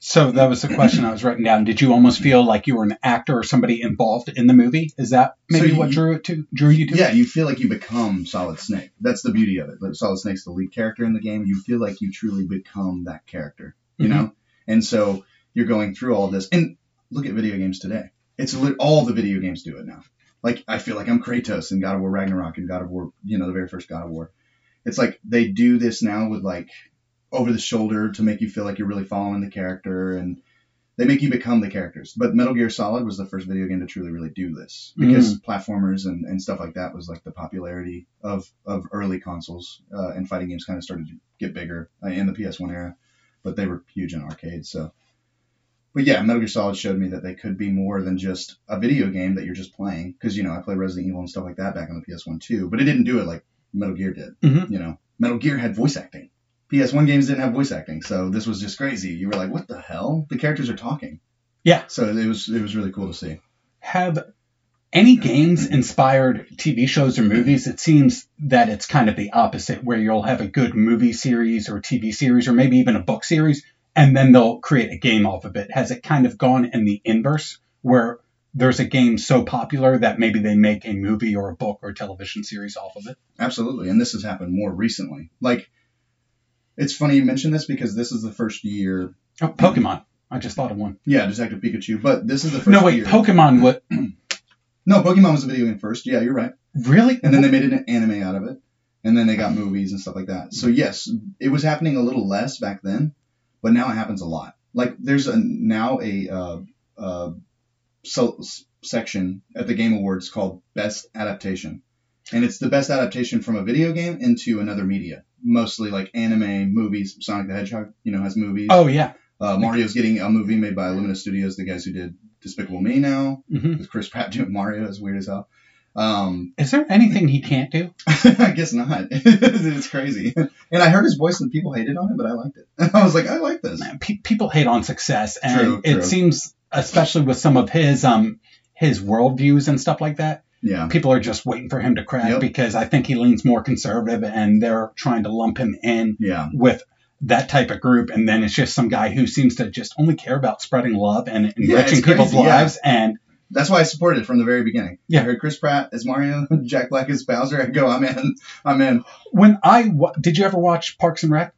[0.00, 1.62] So that was the question I was writing down.
[1.62, 4.90] Did you almost feel like you were an actor or somebody involved in the movie?
[4.98, 6.96] Is that maybe So what drew it to drew you to?
[6.96, 7.14] Yeah, it?
[7.14, 8.90] you feel like you become Solid Snake.
[9.00, 9.94] That's the beauty of it.
[9.94, 11.44] Solid Snake's the lead character in the game.
[11.46, 14.10] You feel like you truly become that character, you Mhm.
[14.10, 14.32] know?
[14.66, 16.48] And so you're going through all this.
[16.50, 16.76] And
[17.12, 18.10] look at video games today.
[18.36, 20.02] It's all the video games do it now.
[20.44, 23.12] Like, I feel like I'm Kratos in God of War Ragnarok and God of War,
[23.24, 24.30] you know, the very first God of War.
[24.84, 26.68] It's like they do this now with like
[27.32, 30.42] over the shoulder to make you feel like you're really following the character and
[30.96, 32.12] they make you become the characters.
[32.14, 35.40] But Metal Gear Solid was the first video game to truly, really do this because
[35.40, 40.10] platformers and, and stuff like that was like the popularity of, of early consoles uh,
[40.10, 42.94] and fighting games kind of started to get bigger uh, in the PS1 era,
[43.42, 44.68] but they were huge in arcades.
[44.68, 44.92] So,
[45.94, 48.78] but yeah, Metal Gear Solid showed me that they could be more than just a
[48.78, 50.12] video game that you're just playing.
[50.12, 52.40] Because you know I played Resident Evil and stuff like that back on the PS1
[52.40, 54.38] too, but it didn't do it like Metal Gear did.
[54.42, 54.70] Mhm.
[54.70, 56.30] You know, Metal Gear had voice acting.
[56.72, 59.10] PS1 games didn't have voice acting, so this was just crazy.
[59.10, 61.20] You were like, "What the hell?" The characters are talking.
[61.62, 61.84] Yeah.
[61.88, 63.38] So it was it was really cool to see.
[63.80, 64.18] Have
[64.92, 67.66] any games inspired TV shows or movies?
[67.66, 71.68] It seems that it's kind of the opposite, where you'll have a good movie series
[71.68, 73.62] or TV series or maybe even a book series,
[73.96, 75.70] and then they'll create a game off of it.
[75.70, 78.18] Has it kind of gone in the inverse, where
[78.54, 81.90] there's a game so popular that maybe they make a movie or a book or
[81.90, 83.16] a television series off of it?
[83.38, 85.30] Absolutely, and this has happened more recently.
[85.40, 85.70] Like,
[86.76, 89.14] it's funny you mentioned this because this is the first year.
[89.40, 90.04] Oh, Pokemon.
[90.30, 90.98] I just thought of one.
[91.04, 92.68] Yeah, Detective Pikachu, but this is the first.
[92.68, 93.04] No, wait, year.
[93.04, 93.60] Pokemon.
[93.60, 93.82] What?
[94.86, 96.04] No, Pokemon was a video game first.
[96.04, 96.52] Yeah, you're right.
[96.74, 97.18] Really?
[97.22, 98.58] And then they made an anime out of it,
[99.02, 100.52] and then they got movies and stuff like that.
[100.52, 103.14] So yes, it was happening a little less back then,
[103.64, 104.54] but now it happens a lot.
[104.74, 106.58] Like there's a now a uh,
[106.98, 107.30] uh,
[108.04, 111.82] so, s- section at the Game Awards called Best Adaptation,
[112.32, 115.24] and it's the best adaptation from a video game into another media.
[115.42, 117.16] Mostly like anime, movies.
[117.20, 118.68] Sonic the Hedgehog, you know, has movies.
[118.70, 119.12] Oh yeah.
[119.40, 122.98] Uh, Mario's getting a movie made by Lumina Studios, the guys who did Despicable Me
[122.98, 124.86] now, hmm with Chris Pratt doing Mario.
[124.86, 125.48] Is weird as hell.
[125.96, 127.94] Um, Is there anything he can't do?
[128.06, 129.06] I guess not.
[129.10, 130.34] it's crazy.
[130.36, 132.66] And I heard his voice and people hated on it, but I liked it.
[132.94, 133.78] I was like, I like this.
[133.80, 136.02] Man, pe- people hate on success, and True, it true.
[136.02, 138.40] seems, especially with some of his um
[138.74, 140.88] his worldviews and stuff like that, Yeah.
[140.88, 142.40] people are just waiting for him to crack Yep.
[142.40, 146.48] because I think he leans more conservative, and they're trying to lump him in Yeah.
[146.52, 146.82] with
[147.20, 150.16] that type of group, and then it's just some guy who seems to just only
[150.16, 152.56] care about spreading love and enriching it's people's crazy, yeah.
[152.56, 153.16] lives, and
[153.50, 154.98] That's why I supported it from the very beginning.
[155.08, 155.20] Yeah.
[155.20, 157.60] I heard Chris Pratt as Mario, Jack Black as Bowser.
[157.62, 158.34] I go, I'm in.
[158.64, 159.04] I'm in.
[159.30, 161.54] when I wa- did you ever watch Parks and Rec?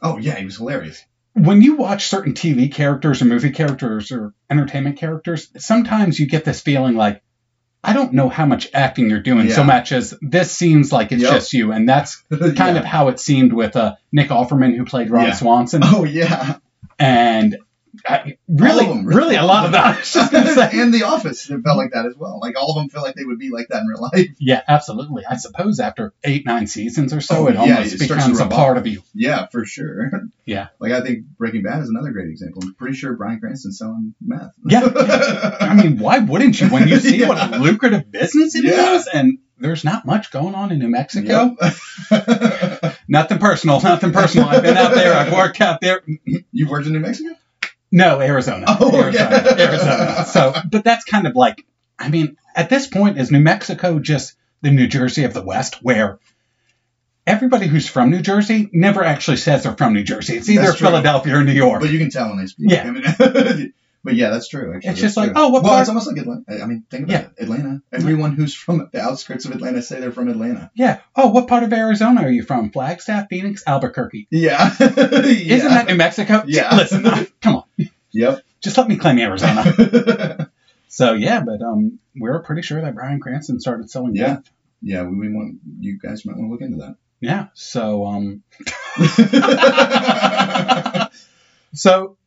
[0.00, 1.04] Oh, yeah, he was hilarious.
[1.34, 6.44] when you watch certain TV characters or movie characters or entertainment characters, sometimes you get
[6.44, 7.22] this feeling like,
[7.84, 11.22] I don't know how much acting you're doing so much as this seems like it's
[11.22, 11.32] Yep.
[11.32, 11.72] just you.
[11.72, 12.76] And that's kind Yeah.
[12.76, 15.32] of how it seemed with uh, Nick Offerman, who played Ron Yeah.
[15.34, 15.82] Swanson.
[15.84, 16.58] Oh, yeah.
[16.98, 17.56] And
[18.06, 19.84] I, really, them, really, a lot of that.
[19.96, 20.70] I was just going to say.
[20.80, 22.40] and The Office, it felt like that as well.
[22.40, 24.28] Like, all of them feel like they would be like that in real life.
[24.38, 25.24] Yeah, absolutely.
[25.28, 28.46] I suppose after eight, nine seasons or so, Oh, it yeah, almost it becomes a
[28.46, 29.02] part of you.
[29.14, 30.10] Yeah, for sure.
[30.44, 30.68] Yeah.
[30.80, 32.62] Like, I think Breaking Bad is another great example.
[32.64, 34.52] I'm pretty sure Bryan Cranston's selling meth.
[34.64, 34.80] Yeah.
[35.60, 37.28] I mean, why wouldn't you when you see Yeah.
[37.28, 38.74] what a lucrative business it is,
[39.12, 39.20] Yeah.
[39.20, 41.56] And there's not much going on in New Mexico.
[42.10, 42.96] Yep.
[43.08, 44.48] Nothing personal, nothing personal.
[44.48, 45.14] I've been out there.
[45.14, 46.02] I've worked out there.
[46.50, 47.34] You've worked in New Mexico?
[47.92, 48.64] No, Arizona.
[48.68, 49.36] Oh, Arizona.
[49.46, 49.62] okay.
[49.64, 50.24] Arizona.
[50.24, 51.64] So, but that's kind of like,
[51.98, 55.82] I mean, at this point, is New Mexico just the New Jersey of the West,
[55.82, 56.18] where
[57.26, 60.36] everybody who's from New Jersey never actually says they're from New Jersey.
[60.36, 61.80] It's either Philadelphia or New York.
[61.80, 62.70] But you can tell when they speak.
[62.70, 62.82] Yeah.
[62.84, 63.72] I mean,
[64.04, 64.74] but yeah, that's true.
[64.74, 65.40] Actually, It's That's just like, true.
[65.42, 66.42] oh, what well, part- it's almost like Atlanta.
[66.62, 67.28] I mean, think about Yeah.
[67.36, 67.42] it.
[67.44, 67.82] Atlanta.
[67.92, 70.70] Everyone who's from the outskirts of Atlanta say they're from Atlanta.
[70.74, 70.98] yeah.
[71.14, 72.70] Oh, what part of Arizona are you from?
[72.70, 74.26] Flagstaff, Phoenix, Albuquerque.
[74.30, 74.70] Yeah.
[74.80, 76.42] Isn't that New Mexico?
[76.46, 76.74] Yeah.
[76.76, 77.04] Listen,
[77.40, 77.64] come on.
[78.12, 78.42] Yep.
[78.62, 80.48] Just let me claim Arizona.
[80.88, 84.34] So yeah, but um, we're pretty sure that Bryan Cranston started selling Yeah.
[84.34, 84.50] meth.
[84.82, 86.96] yeah, we, we want you guys might want to look into that.
[87.18, 87.46] Yeah.
[87.54, 88.42] So um,
[91.72, 92.18] so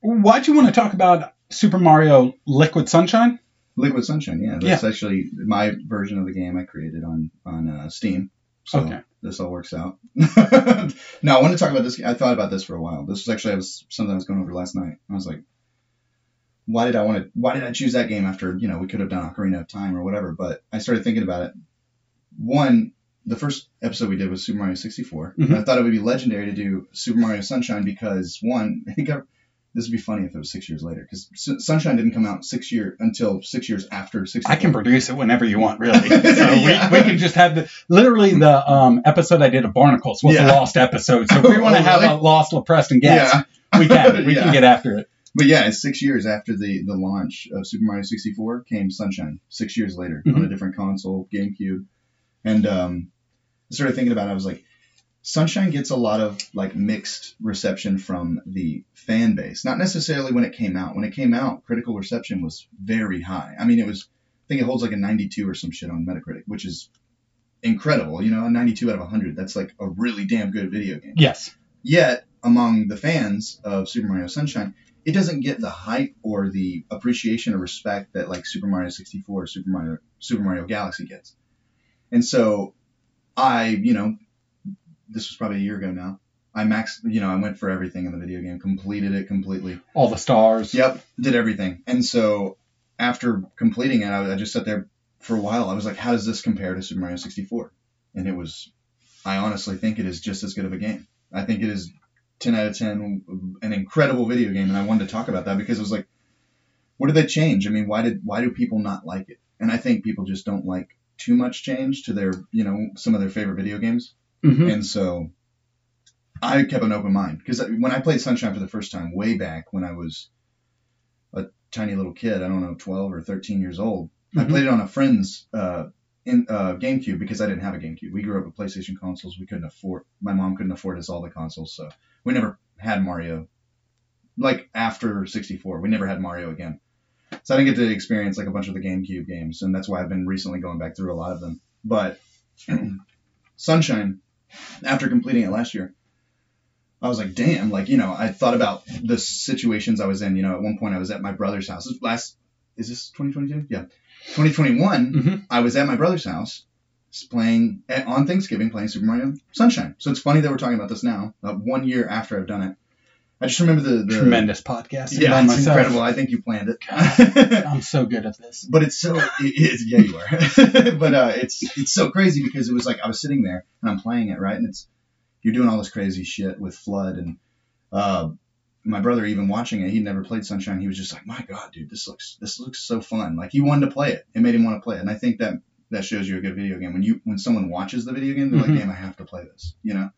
[0.00, 3.40] why'd you want to talk about Super Mario Liquid Sunshine?
[3.74, 4.40] Liquid Sunshine.
[4.40, 8.30] Yeah, that's actually my version of the game I created on on uh, Steam.
[8.64, 9.00] So Okay.
[9.22, 9.98] this all works out.
[10.14, 12.00] now I want to talk about this.
[12.00, 13.04] I thought about this for a while.
[13.04, 14.96] This was actually I was something I was going over last night.
[15.10, 15.42] I was like,
[16.66, 17.30] why did I want to?
[17.34, 19.68] Why did I choose that game after you know we could have done Ocarina of
[19.68, 20.32] Time or whatever?
[20.32, 21.52] But I started thinking about it.
[22.38, 22.92] One,
[23.26, 25.34] the first episode we did was Super Mario 64.
[25.38, 25.58] Mhm.
[25.58, 29.10] I thought it would be legendary to do Super Mario Sunshine because one, I think
[29.10, 29.18] I,
[29.74, 31.28] this would be funny if it was six years later because
[31.64, 34.52] Sunshine didn't come out six year until six years after 64.
[34.52, 35.98] I can produce it whenever you want, really.
[36.08, 36.90] So Yeah.
[36.90, 40.34] we, we can just have the literally the um, episode I did of Barnacles was
[40.34, 40.46] Yeah.
[40.46, 41.28] the lost episode.
[41.30, 42.12] So if we Oh, want to have really?
[42.14, 44.26] a lost LoPrest and guest, Yeah, we can.
[44.26, 45.08] We can get after it.
[45.34, 49.40] but yeah, it's six years after the the launch of Super Mario 64 came Sunshine.
[49.48, 50.46] Six years later on Mhm.
[50.46, 51.86] a different console, GameCube,
[52.44, 53.08] and um,
[53.70, 54.32] I started thinking about it.
[54.32, 54.64] I was like,
[55.22, 59.64] Sunshine gets a lot of like mixed reception from the fan base.
[59.64, 60.96] Not necessarily when it came out.
[60.96, 63.54] When it came out, critical reception was very high.
[63.58, 64.08] I mean, it was.
[64.44, 66.90] I think it holds like a 92 or some shit on Metacritic, which is
[67.62, 68.20] incredible.
[68.20, 69.36] You know, a 92 out of 100.
[69.36, 71.14] That's like a really damn good video game.
[71.16, 71.54] Yes.
[71.82, 76.84] Yet, among the fans of Super Mario Sunshine, it doesn't get the hype or the
[76.90, 81.36] appreciation or respect that like Super Mario 64 or Super Mario Super Mario Galaxy gets.
[82.10, 82.74] And so,
[83.36, 84.16] I, you know,
[85.12, 86.20] this was probably a year ago now.
[86.54, 89.80] I maxed, you know, I went for everything in the video game, completed it completely.
[89.94, 90.74] All the stars.
[90.74, 91.82] Yep, did everything.
[91.86, 92.58] And so,
[92.98, 94.86] after completing it, I, I just sat there
[95.20, 95.70] for a while.
[95.70, 97.72] I was like, how does this compare to Super Mario 64?
[98.14, 98.70] And it was,
[99.24, 101.06] I honestly think it is just as good of a game.
[101.32, 101.90] I think it is
[102.40, 104.68] 10 out of 10, an incredible video game.
[104.68, 106.06] And I wanted to talk about that because it was like,
[106.98, 107.66] what did they change?
[107.66, 109.38] I mean, why did why do people not like it?
[109.58, 113.14] And I think people just don't like too much change to their, you know, some
[113.14, 114.14] of their favorite video games.
[114.44, 114.72] Mhm.
[114.72, 115.30] And so
[116.42, 119.36] I kept an open mind because when I played Sunshine for the first time, way
[119.36, 120.28] back when I was
[121.32, 124.48] a tiny little kid, I don't know, 12 or 13 years old, I Mhm.
[124.48, 125.88] played it on a friend's uh,
[126.24, 128.12] in uh, GameCube because I didn't have a GameCube.
[128.12, 129.38] We grew up with PlayStation consoles.
[129.38, 130.02] We couldn't afford.
[130.20, 131.88] My mom couldn't afford us all the consoles, so
[132.24, 133.48] we never had Mario.
[134.38, 136.80] Like after 64, we never had Mario again.
[137.44, 139.88] So I didn't get to experience like a bunch of the GameCube games, and that's
[139.88, 141.60] why I've been recently going back through a lot of them.
[141.84, 142.20] But
[143.56, 144.20] Sunshine,
[144.84, 145.94] after completing it last year,
[147.00, 150.36] I was like, damn, like, you know, I thought about the situations I was in.
[150.36, 151.86] You know, at one point I was at my brother's house.
[151.86, 152.36] This last,
[152.76, 153.66] is this 2022?
[153.68, 153.84] Yeah.
[154.36, 155.46] 2021, Mhm.
[155.50, 156.64] I was at my brother's house
[157.30, 159.96] playing, at, on Thanksgiving, playing Super Mario Sunshine.
[159.98, 162.76] So it's funny that we're talking about this now, one year after I've done it.
[163.42, 164.04] I just remember the.
[164.04, 165.18] the Tremendous podcast.
[165.18, 165.76] Yeah, it's myself.
[165.76, 166.00] incredible.
[166.02, 166.78] I think you planned it.
[167.66, 168.64] I'm so good at this.
[168.64, 170.28] but it's so it is yeah you are
[170.98, 173.90] but uh it's it's so crazy because it was like i was sitting there and
[173.90, 174.86] i'm playing it right and it's
[175.42, 177.36] you're doing all this crazy shit with FLUDD and
[177.90, 178.28] uh
[178.84, 181.72] my brother even watching it he'd never played sunshine he was just like my god
[181.72, 184.54] dude this looks this looks so fun like he wanted to play it it made
[184.54, 185.54] him want to play it and i think that
[185.90, 188.50] that shows you a good video game when you when someone watches the video game
[188.50, 188.68] they're Mhm.
[188.70, 190.10] like damn i have to play this you know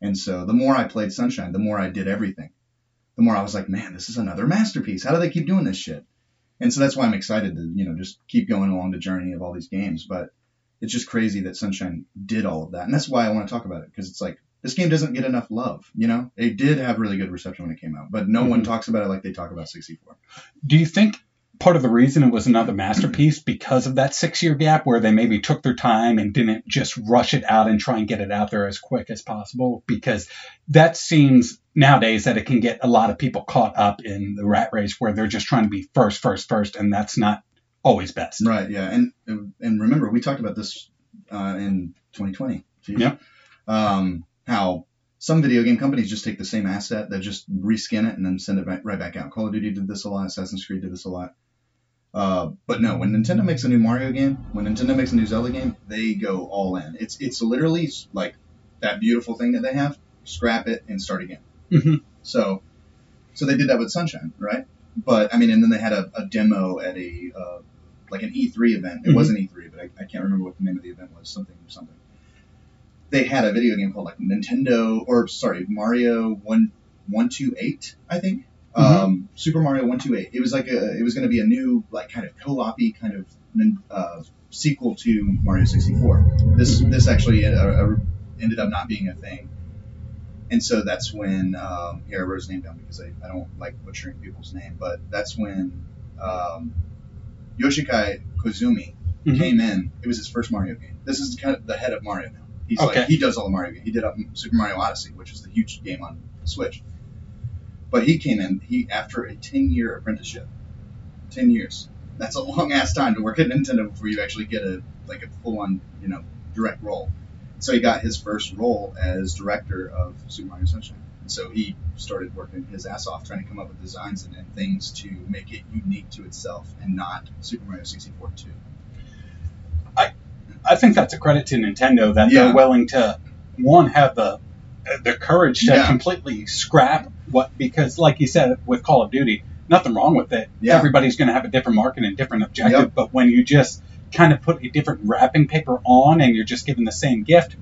[0.00, 2.50] and so the more i played sunshine the more i did everything
[3.16, 5.64] the more i was like man this is another masterpiece how do they keep doing
[5.64, 6.04] this shit
[6.60, 9.32] and so that's why I'm excited to, you know, just keep going along the journey
[9.32, 10.06] of all these games.
[10.06, 10.30] But
[10.80, 12.84] it's just crazy that Sunshine did all of that.
[12.84, 15.12] And that's why I want to talk about it because it's like this game doesn't
[15.12, 16.32] get enough love, you know?
[16.36, 18.64] It did have really good reception when it came out, but no one Mhm.
[18.64, 20.16] talks about it like they talk about 64.
[20.66, 21.22] Do you think
[21.58, 25.00] part of the reason it was another masterpiece because of that six year gap where
[25.00, 28.20] they maybe took their time and didn't just rush it out and try and get
[28.20, 29.82] it out there as quick as possible?
[29.86, 30.28] Because
[30.68, 34.46] that seems nowadays that it can get a lot of people caught up in the
[34.46, 37.42] rat race where they're just trying to be first, first, first, and that's not
[37.82, 38.42] always best.
[38.44, 38.90] Right, yeah.
[38.90, 40.90] And and remember, we talked about this
[41.30, 42.64] uh, in 2020.
[42.82, 43.00] Geez.
[43.00, 43.20] Yep.
[43.66, 44.86] Um, how
[45.18, 48.38] some video game companies just take the same asset, they just reskin it and then
[48.38, 49.30] send it back, right back out.
[49.30, 50.26] Call of Duty did this a lot.
[50.26, 51.34] Assassin's Creed did this a lot.
[52.14, 55.26] Uh, but no, when Nintendo makes a new Mario game, when Nintendo makes a new
[55.26, 56.96] Zelda game, they go all in.
[56.98, 58.34] It's it's literally like
[58.80, 59.98] that beautiful thing that they have.
[60.24, 61.40] Scrap it and start again.
[61.72, 62.00] Mhm.
[62.22, 62.62] So,
[63.34, 64.64] so they did that with Sunshine, right?
[64.96, 67.58] But I mean, and then they had a, a demo at a uh,
[68.10, 69.06] like an E3 event.
[69.06, 69.14] It Mhm.
[69.14, 71.30] wasn't E3, but I, I can't remember what the name of the event was.
[71.30, 71.94] Something something.
[73.10, 76.72] They had a video game called like Nintendo or sorry Mario one
[77.08, 78.44] one two eight I think.
[78.78, 79.02] Mhm.
[79.02, 80.30] Um, Super Mario one two eight.
[80.32, 82.92] It was like a it was going to be a new like kind of co-op-y
[83.00, 83.26] kind of
[83.90, 86.24] uh, sequel to Mario sixty four.
[86.56, 87.96] This this actually uh, uh,
[88.40, 89.48] ended up not being a thing.
[90.50, 93.48] And so that's when um, here I wrote his name down because I, I don't
[93.58, 95.84] like butchering people's name, but that's when
[96.20, 96.72] um,
[97.58, 98.94] Yoshiaki Koizumi
[99.26, 99.36] Mhm.
[99.36, 99.92] came in.
[100.02, 100.96] It was his first Mario game.
[101.04, 102.46] This is kind of the head of Mario now.
[102.66, 103.00] He's Okay.
[103.00, 103.84] like he does all the Mario games.
[103.84, 106.82] He did up Super Mario Odyssey, which is the huge game on Switch.
[107.90, 110.46] But he came in he after a ten year apprenticeship.
[111.30, 111.88] Ten years.
[112.18, 115.22] That's a long ass time to work at Nintendo before you actually get a like
[115.22, 116.22] a full on you know
[116.54, 117.10] direct role.
[117.60, 121.02] So he got his first role as director of Super Mario Sunshine.
[121.22, 124.34] And so he started working his ass off trying to come up with designs and,
[124.36, 128.48] and things to make it unique to itself and not Super Mario 64 2.
[129.96, 130.12] I
[130.64, 132.44] I think that's a credit to Nintendo that Yeah.
[132.44, 133.18] they're willing to
[133.56, 134.40] one have the
[135.02, 135.86] the courage to Yeah.
[135.86, 140.48] completely scrap what because like you said with Call of Duty, nothing wrong with it.
[140.60, 140.76] Yeah.
[140.76, 142.92] Everybody's going to have a different market and different objective, Yep.
[142.94, 146.66] but when you just kind of put a different wrapping paper on and you're just
[146.66, 147.56] given the same gift,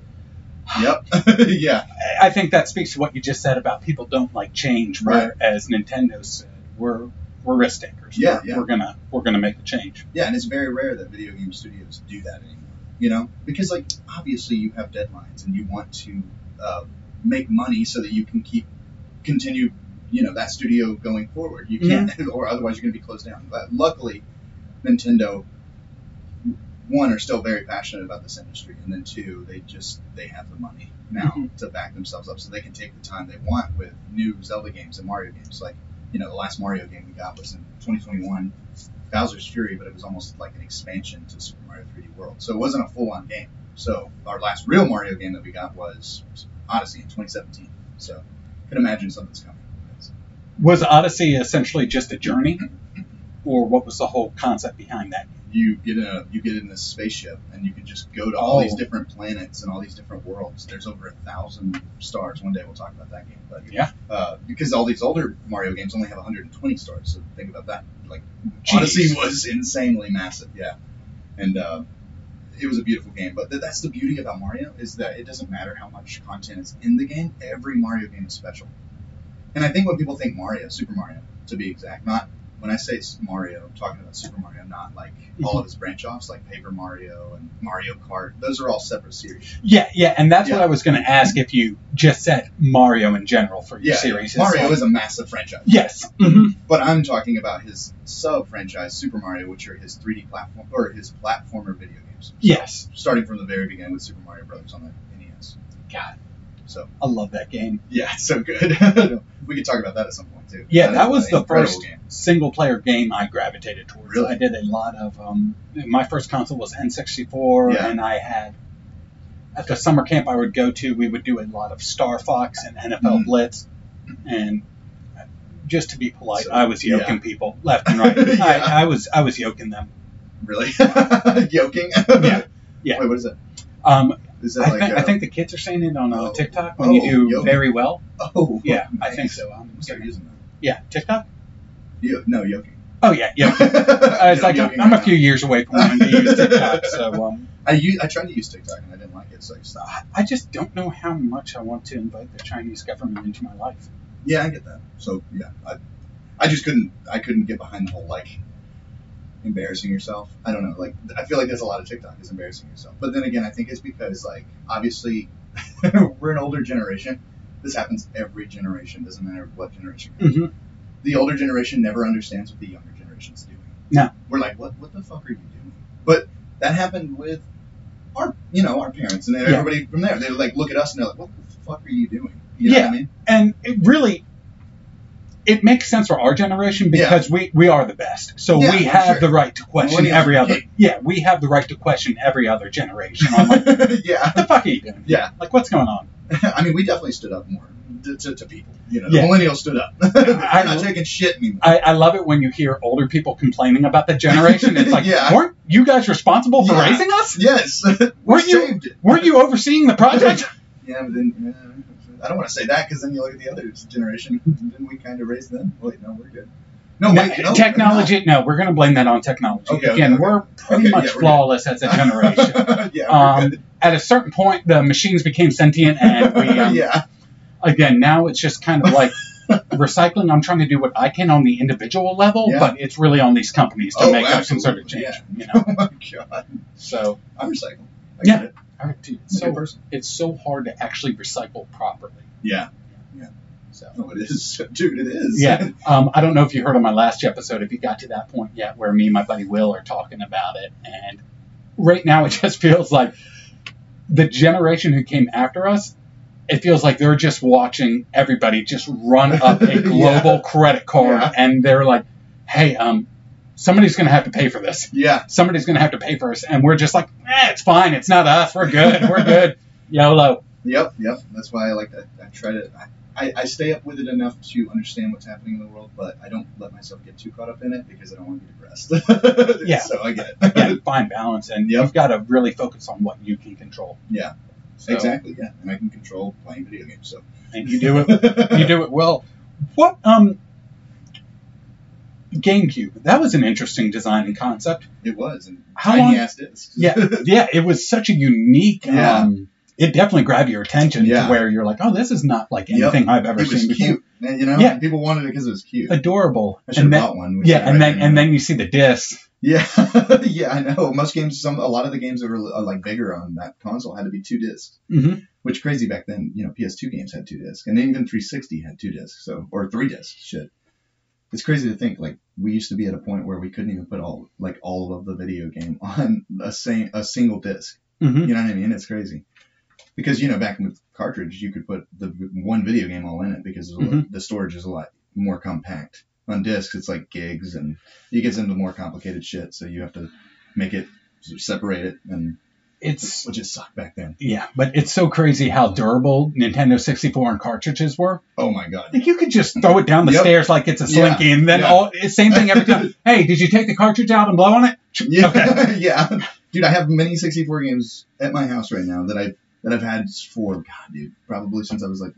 [0.81, 1.07] Yep.
[1.47, 1.85] yeah.
[2.21, 5.01] I think that speaks to what you just said about people don't like change.
[5.01, 5.29] Right.
[5.37, 7.09] Whereas Nintendo said, we're
[7.43, 8.17] we're risk takers.
[8.17, 8.57] Yeah, we're, yeah.
[8.57, 10.05] we're gonna we're gonna make a change.
[10.13, 12.63] Yeah, and it's very rare that video game studios do that anymore.
[12.99, 13.85] You know, because like
[14.17, 16.21] obviously you have deadlines and you want to
[16.61, 16.83] uh,
[17.23, 18.65] make money so that you can keep
[19.23, 19.71] continue,
[20.09, 21.67] you know, that studio going forward.
[21.69, 23.47] You can't, or otherwise you're going to be closed down.
[23.49, 24.23] But luckily,
[24.85, 25.45] Nintendo
[26.89, 30.49] one are still very passionate about this industry, and then two, they just they have
[30.49, 31.55] the money now Mhm.
[31.57, 34.71] to back themselves up, so they can take the time they want with new Zelda
[34.71, 35.61] games and Mario games.
[35.61, 35.75] Like
[36.13, 38.53] you know, the last Mario game we got was in 2021.
[39.11, 42.35] Bowser's Fury, but it was almost like an expansion to Super Mario 3D World.
[42.39, 43.47] So it wasn't a full-on game.
[43.75, 46.23] So our last real Mario game that we got was
[46.69, 47.69] Odyssey in 2017.
[47.97, 49.55] So you can imagine something's coming.
[50.61, 52.59] Was Odyssey essentially just a journey,
[53.45, 55.27] or what was the whole concept behind that?
[55.51, 58.37] You get in a you get in this spaceship and you can just go to
[58.37, 58.61] all Oh.
[58.63, 60.65] these different planets and all these different worlds.
[60.65, 62.41] There's over a thousand stars.
[62.41, 63.91] One day we'll talk about that game, but Yeah.
[64.09, 67.13] uh, because all these older Mario games only have 120 stars.
[67.13, 67.85] So think about that.
[68.09, 68.23] Like
[68.63, 68.75] Jeez.
[68.77, 70.73] Odyssey was insanely massive, yeah,
[71.37, 71.83] and uh,
[72.59, 73.33] it was a beautiful game.
[73.35, 76.59] But th- that's the beauty about Mario is that it doesn't matter how much content
[76.59, 77.33] is in the game.
[77.41, 78.67] Every Mario game is special,
[79.55, 82.75] and I think when people think Mario, Super Mario, to be exact, not when I
[82.77, 86.49] say Mario, I'm talking about Super Mario, not like all of its branch offs like
[86.49, 88.31] Paper Mario and Mario Kart.
[88.39, 89.55] Those are all separate series.
[89.61, 93.13] Yeah, yeah, and that's what I was going to ask if you just said Mario
[93.13, 94.31] in general for your Yeah, series.
[94.31, 95.61] It's Mario like- is a massive franchise.
[95.67, 96.03] yes.
[96.19, 100.67] hmm But I'm talking about his sub franchise, Super Mario, which are his 3D platform
[100.71, 102.33] or his platformer video games.
[102.39, 102.89] Yes.
[102.93, 104.91] Starting from the very beginning with Super Mario Brothers on the
[105.23, 105.57] NES.
[105.91, 106.17] God,
[106.65, 107.79] So I love that game.
[107.89, 108.61] yeah, it's so good.
[109.45, 110.65] we could talk about that at some point too.
[110.69, 111.99] Yeah, That that is was the first game.
[112.07, 114.13] single player game I gravitated towards.
[114.13, 114.33] Really?
[114.33, 117.87] I did a lot of um, my first console was N64 Yeah.
[117.87, 118.53] and I had
[119.55, 122.19] at the summer camp I would go to, we would do a lot of Star
[122.19, 123.25] Fox and NFL Mhm.
[123.25, 123.67] Blitz
[124.25, 124.61] and
[125.65, 127.19] just to be polite, So, I was yoking yeah.
[127.21, 128.15] people left and right.
[128.37, 128.45] Yeah.
[128.45, 129.89] I, I was I was yoking them.
[130.45, 130.69] Really?
[131.51, 131.91] Yoking?
[132.21, 132.43] Yeah,
[132.83, 132.99] yeah.
[132.99, 133.33] Wait, what is it?
[133.83, 136.13] Um, Is that I, like think, I uh, think the kids are saying it on
[136.13, 136.31] uh, Oh.
[136.33, 137.45] TikTok when Oh, you do yoking.
[137.45, 138.01] very well.
[138.19, 139.49] Oh, Yeah, I think so.
[139.51, 140.31] I'm I'm gonna start using that.
[140.61, 141.27] Yeah, TikTok.
[142.01, 142.73] Yo, no, yoking.
[143.01, 143.55] Oh yeah, yeah.
[144.17, 147.47] Uh, it's like I'm a few years away from learning to use TikTok, so um,
[147.67, 149.91] I use, I tried to use TikTok and I didn't like it, so I stopped.
[150.15, 153.53] I just don't know how much I want to invite the Chinese government into my
[153.53, 153.87] life.
[154.25, 154.79] Yeah, I get that.
[154.97, 155.75] So yeah, I,
[156.39, 158.39] I just couldn't, I couldn't get behind the whole like
[159.47, 160.29] embarrassing yourself.
[160.45, 162.95] I don't know, like I feel like there's a lot of TikTok is embarrassing yourself.
[162.99, 165.29] But then again, I think it's because like obviously
[166.19, 167.19] we're an older generation.
[167.63, 170.13] This happens every generation, doesn't matter what generation.
[170.19, 170.45] Mm-hmm.
[171.03, 173.57] The older generation never understands what the younger generation's doing.
[173.89, 174.09] No.
[174.29, 175.73] We're like, what, what the fuck are you doing?
[176.05, 176.27] But
[176.59, 177.41] that happened with
[178.15, 179.57] our, you know, our parents and then Yeah.
[179.57, 180.19] everybody from there.
[180.19, 182.39] They like look at us and they're like, what the fuck are you doing?
[182.59, 182.85] You know Yeah.
[182.85, 183.09] what I mean?
[183.27, 184.25] And it really,
[185.47, 188.39] it makes sense for our generation because we, we are the best.
[188.39, 189.19] So Yeah, we have sure.
[189.21, 190.55] the right to question every other.
[190.59, 190.69] king.
[190.77, 193.27] Yeah, we have the right to question every other generation.
[193.35, 194.31] I'm like, what yeah.
[194.35, 195.03] the fuck are you doing?
[195.07, 195.31] Yeah.
[195.39, 196.07] Like, what's going on?
[196.43, 197.63] I mean, we definitely stood up more
[198.03, 198.73] to, to, to people.
[198.89, 199.21] You know, Yeah.
[199.21, 199.93] the millennials stood up.
[199.99, 201.59] They're I- not taking shit anymore.
[201.63, 204.75] I, I love it when you hear older people complaining about the generation.
[204.77, 205.33] It's like, Yeah.
[205.33, 206.89] weren't you guys responsible for Yeah.
[206.89, 207.37] raising us?
[207.39, 207.83] yes.
[208.23, 208.97] Weren't we you- saved it.
[209.01, 210.43] Weren't you overseeing the project?
[210.85, 211.55] Yeah, but then
[212.23, 214.41] I don't want to say that because then you look at the other generation.
[214.71, 215.73] Didn't we kind of raise them?
[215.81, 216.49] Wait, no, we're good.
[216.99, 218.23] No, wait, no, technology.
[218.25, 219.71] No, we're going to blame that on technology.
[219.71, 220.21] Okay, Again, okay.
[220.21, 222.89] we're pretty Okay, much yeah, we're flawless as a generation.
[222.93, 227.05] yeah, um, at a certain point, the machines became sentient, and we um, yeah,
[227.61, 229.11] again now it's just kind of like
[229.71, 230.31] recycling.
[230.31, 232.59] I'm trying to do what I can on the individual level, Yeah.
[232.59, 235.03] but it's really on these companies to Oh, make absolutely, concerted change.
[235.03, 235.37] yeah.
[235.37, 235.89] You know, Oh my
[236.31, 237.85] god, so I'm recycling.
[238.19, 238.47] I Yeah.
[238.77, 242.13] Get all right, dude, good so it's so hard to actually recycle properly.
[242.41, 242.69] Yeah,
[243.71, 243.87] So.
[243.97, 244.99] no, it is, dude.
[244.99, 245.41] It is.
[245.41, 247.99] Yeah, um, I don't know if you heard on my last episode if you got
[247.99, 251.19] to that point yet where me and my buddy Will are talking about it, and
[251.77, 253.13] right now it just feels like
[254.09, 255.93] the generation who came after us.
[256.49, 260.41] It feels like they're just watching everybody just run up a global Yeah.
[260.43, 261.31] credit card, Yeah.
[261.35, 262.05] and they're like,
[262.47, 263.05] "Hey, um,
[263.57, 264.87] somebody's going to have to pay for this.
[264.93, 265.25] yeah.
[265.27, 267.93] Somebody's going to have to pay for us," and we're just like, eh, "It's fine.
[267.93, 268.55] It's not us.
[268.55, 269.09] We're good.
[269.09, 270.43] We're good." YOLO.
[270.63, 271.19] Yep, yep.
[271.33, 272.07] That's why I like that.
[272.21, 272.71] I try to.
[273.19, 276.19] I, I, stay up with it enough to understand what's happening in the world, but
[276.23, 278.45] I don't let myself get too caught up in it because I don't want to
[278.45, 279.63] be depressed.
[279.65, 279.79] Yeah.
[279.79, 280.37] So I get it.
[280.39, 281.81] Again, find balance, and Yep.
[281.81, 283.97] you've got to really focus on what you can control.
[284.11, 284.33] Yeah.
[284.77, 285.35] So, Exactly.
[285.39, 285.49] Yeah.
[285.63, 287.09] And I can control playing video games.
[287.09, 288.59] So and you do it.
[288.59, 289.25] You do it well.
[289.73, 290.37] What um,
[292.41, 293.03] GameCube?
[293.03, 294.85] That was an interesting design and concept.
[295.03, 295.47] It was.
[295.47, 296.71] And How tiny long- ass discs.
[296.77, 298.85] Yeah, yeah, it was such a unique.
[298.85, 299.19] Yeah.
[299.19, 301.25] Um, it definitely grabbed your attention Yeah.
[301.25, 302.81] to where you're like, oh, this is not like Yep.
[302.93, 303.87] anything I've ever it was seen before.
[303.87, 304.03] cute.
[304.19, 304.79] Man, you know, Yeah.
[304.79, 305.91] people wanted it because it was cute.
[305.91, 306.61] Adorable.
[306.67, 307.41] I should have And then, bought one.
[307.45, 309.19] yeah, and right then and then you see the disc.
[309.39, 309.63] Yeah,
[310.23, 310.91] yeah, I know.
[310.91, 313.59] Most games, some a lot of the games that were uh, like bigger on that
[313.59, 315.13] console had to be two discs, hmm
[315.43, 316.31] which crazy back then.
[316.33, 319.69] You know, PS2 games had two discs, and even 360 had two discs, so or
[319.69, 320.15] three discs.
[320.19, 320.49] Shit,
[321.33, 323.71] it's crazy to think like we used to be at a point where we couldn't
[323.71, 327.77] even put all like all of the video game on a same a single disc.
[327.99, 328.71] hmm You know what I mean?
[328.71, 329.23] It's crazy
[329.95, 333.31] because you know back with cartridge you could put the one video game all in
[333.33, 336.03] it because lot- the storage is a lot more compact.
[336.29, 337.77] On discs it's like gigs and
[338.11, 340.09] it gets into more complicated shit, so you have to
[340.55, 340.87] make it
[341.21, 342.37] separate it and
[342.87, 344.15] It's which just sucked back then.
[344.19, 348.21] yeah, but it's so crazy how durable Nintendo 64 and cartridges were.
[348.37, 348.93] Oh my god.
[348.93, 350.21] Like you could just throw it down the Yep.
[350.21, 351.67] stairs like it's a Yeah, slinky, and then yeah.
[351.71, 352.95] all same thing every time.
[353.05, 354.77] hey, did you take the cartridge out and blow on it?
[355.07, 355.75] Yeah, Okay.
[355.79, 356.09] yeah,
[356.51, 356.63] dude.
[356.63, 360.05] I have many 64 games at my house right now that I've that I've had
[360.33, 362.13] for God, dude, probably since I was like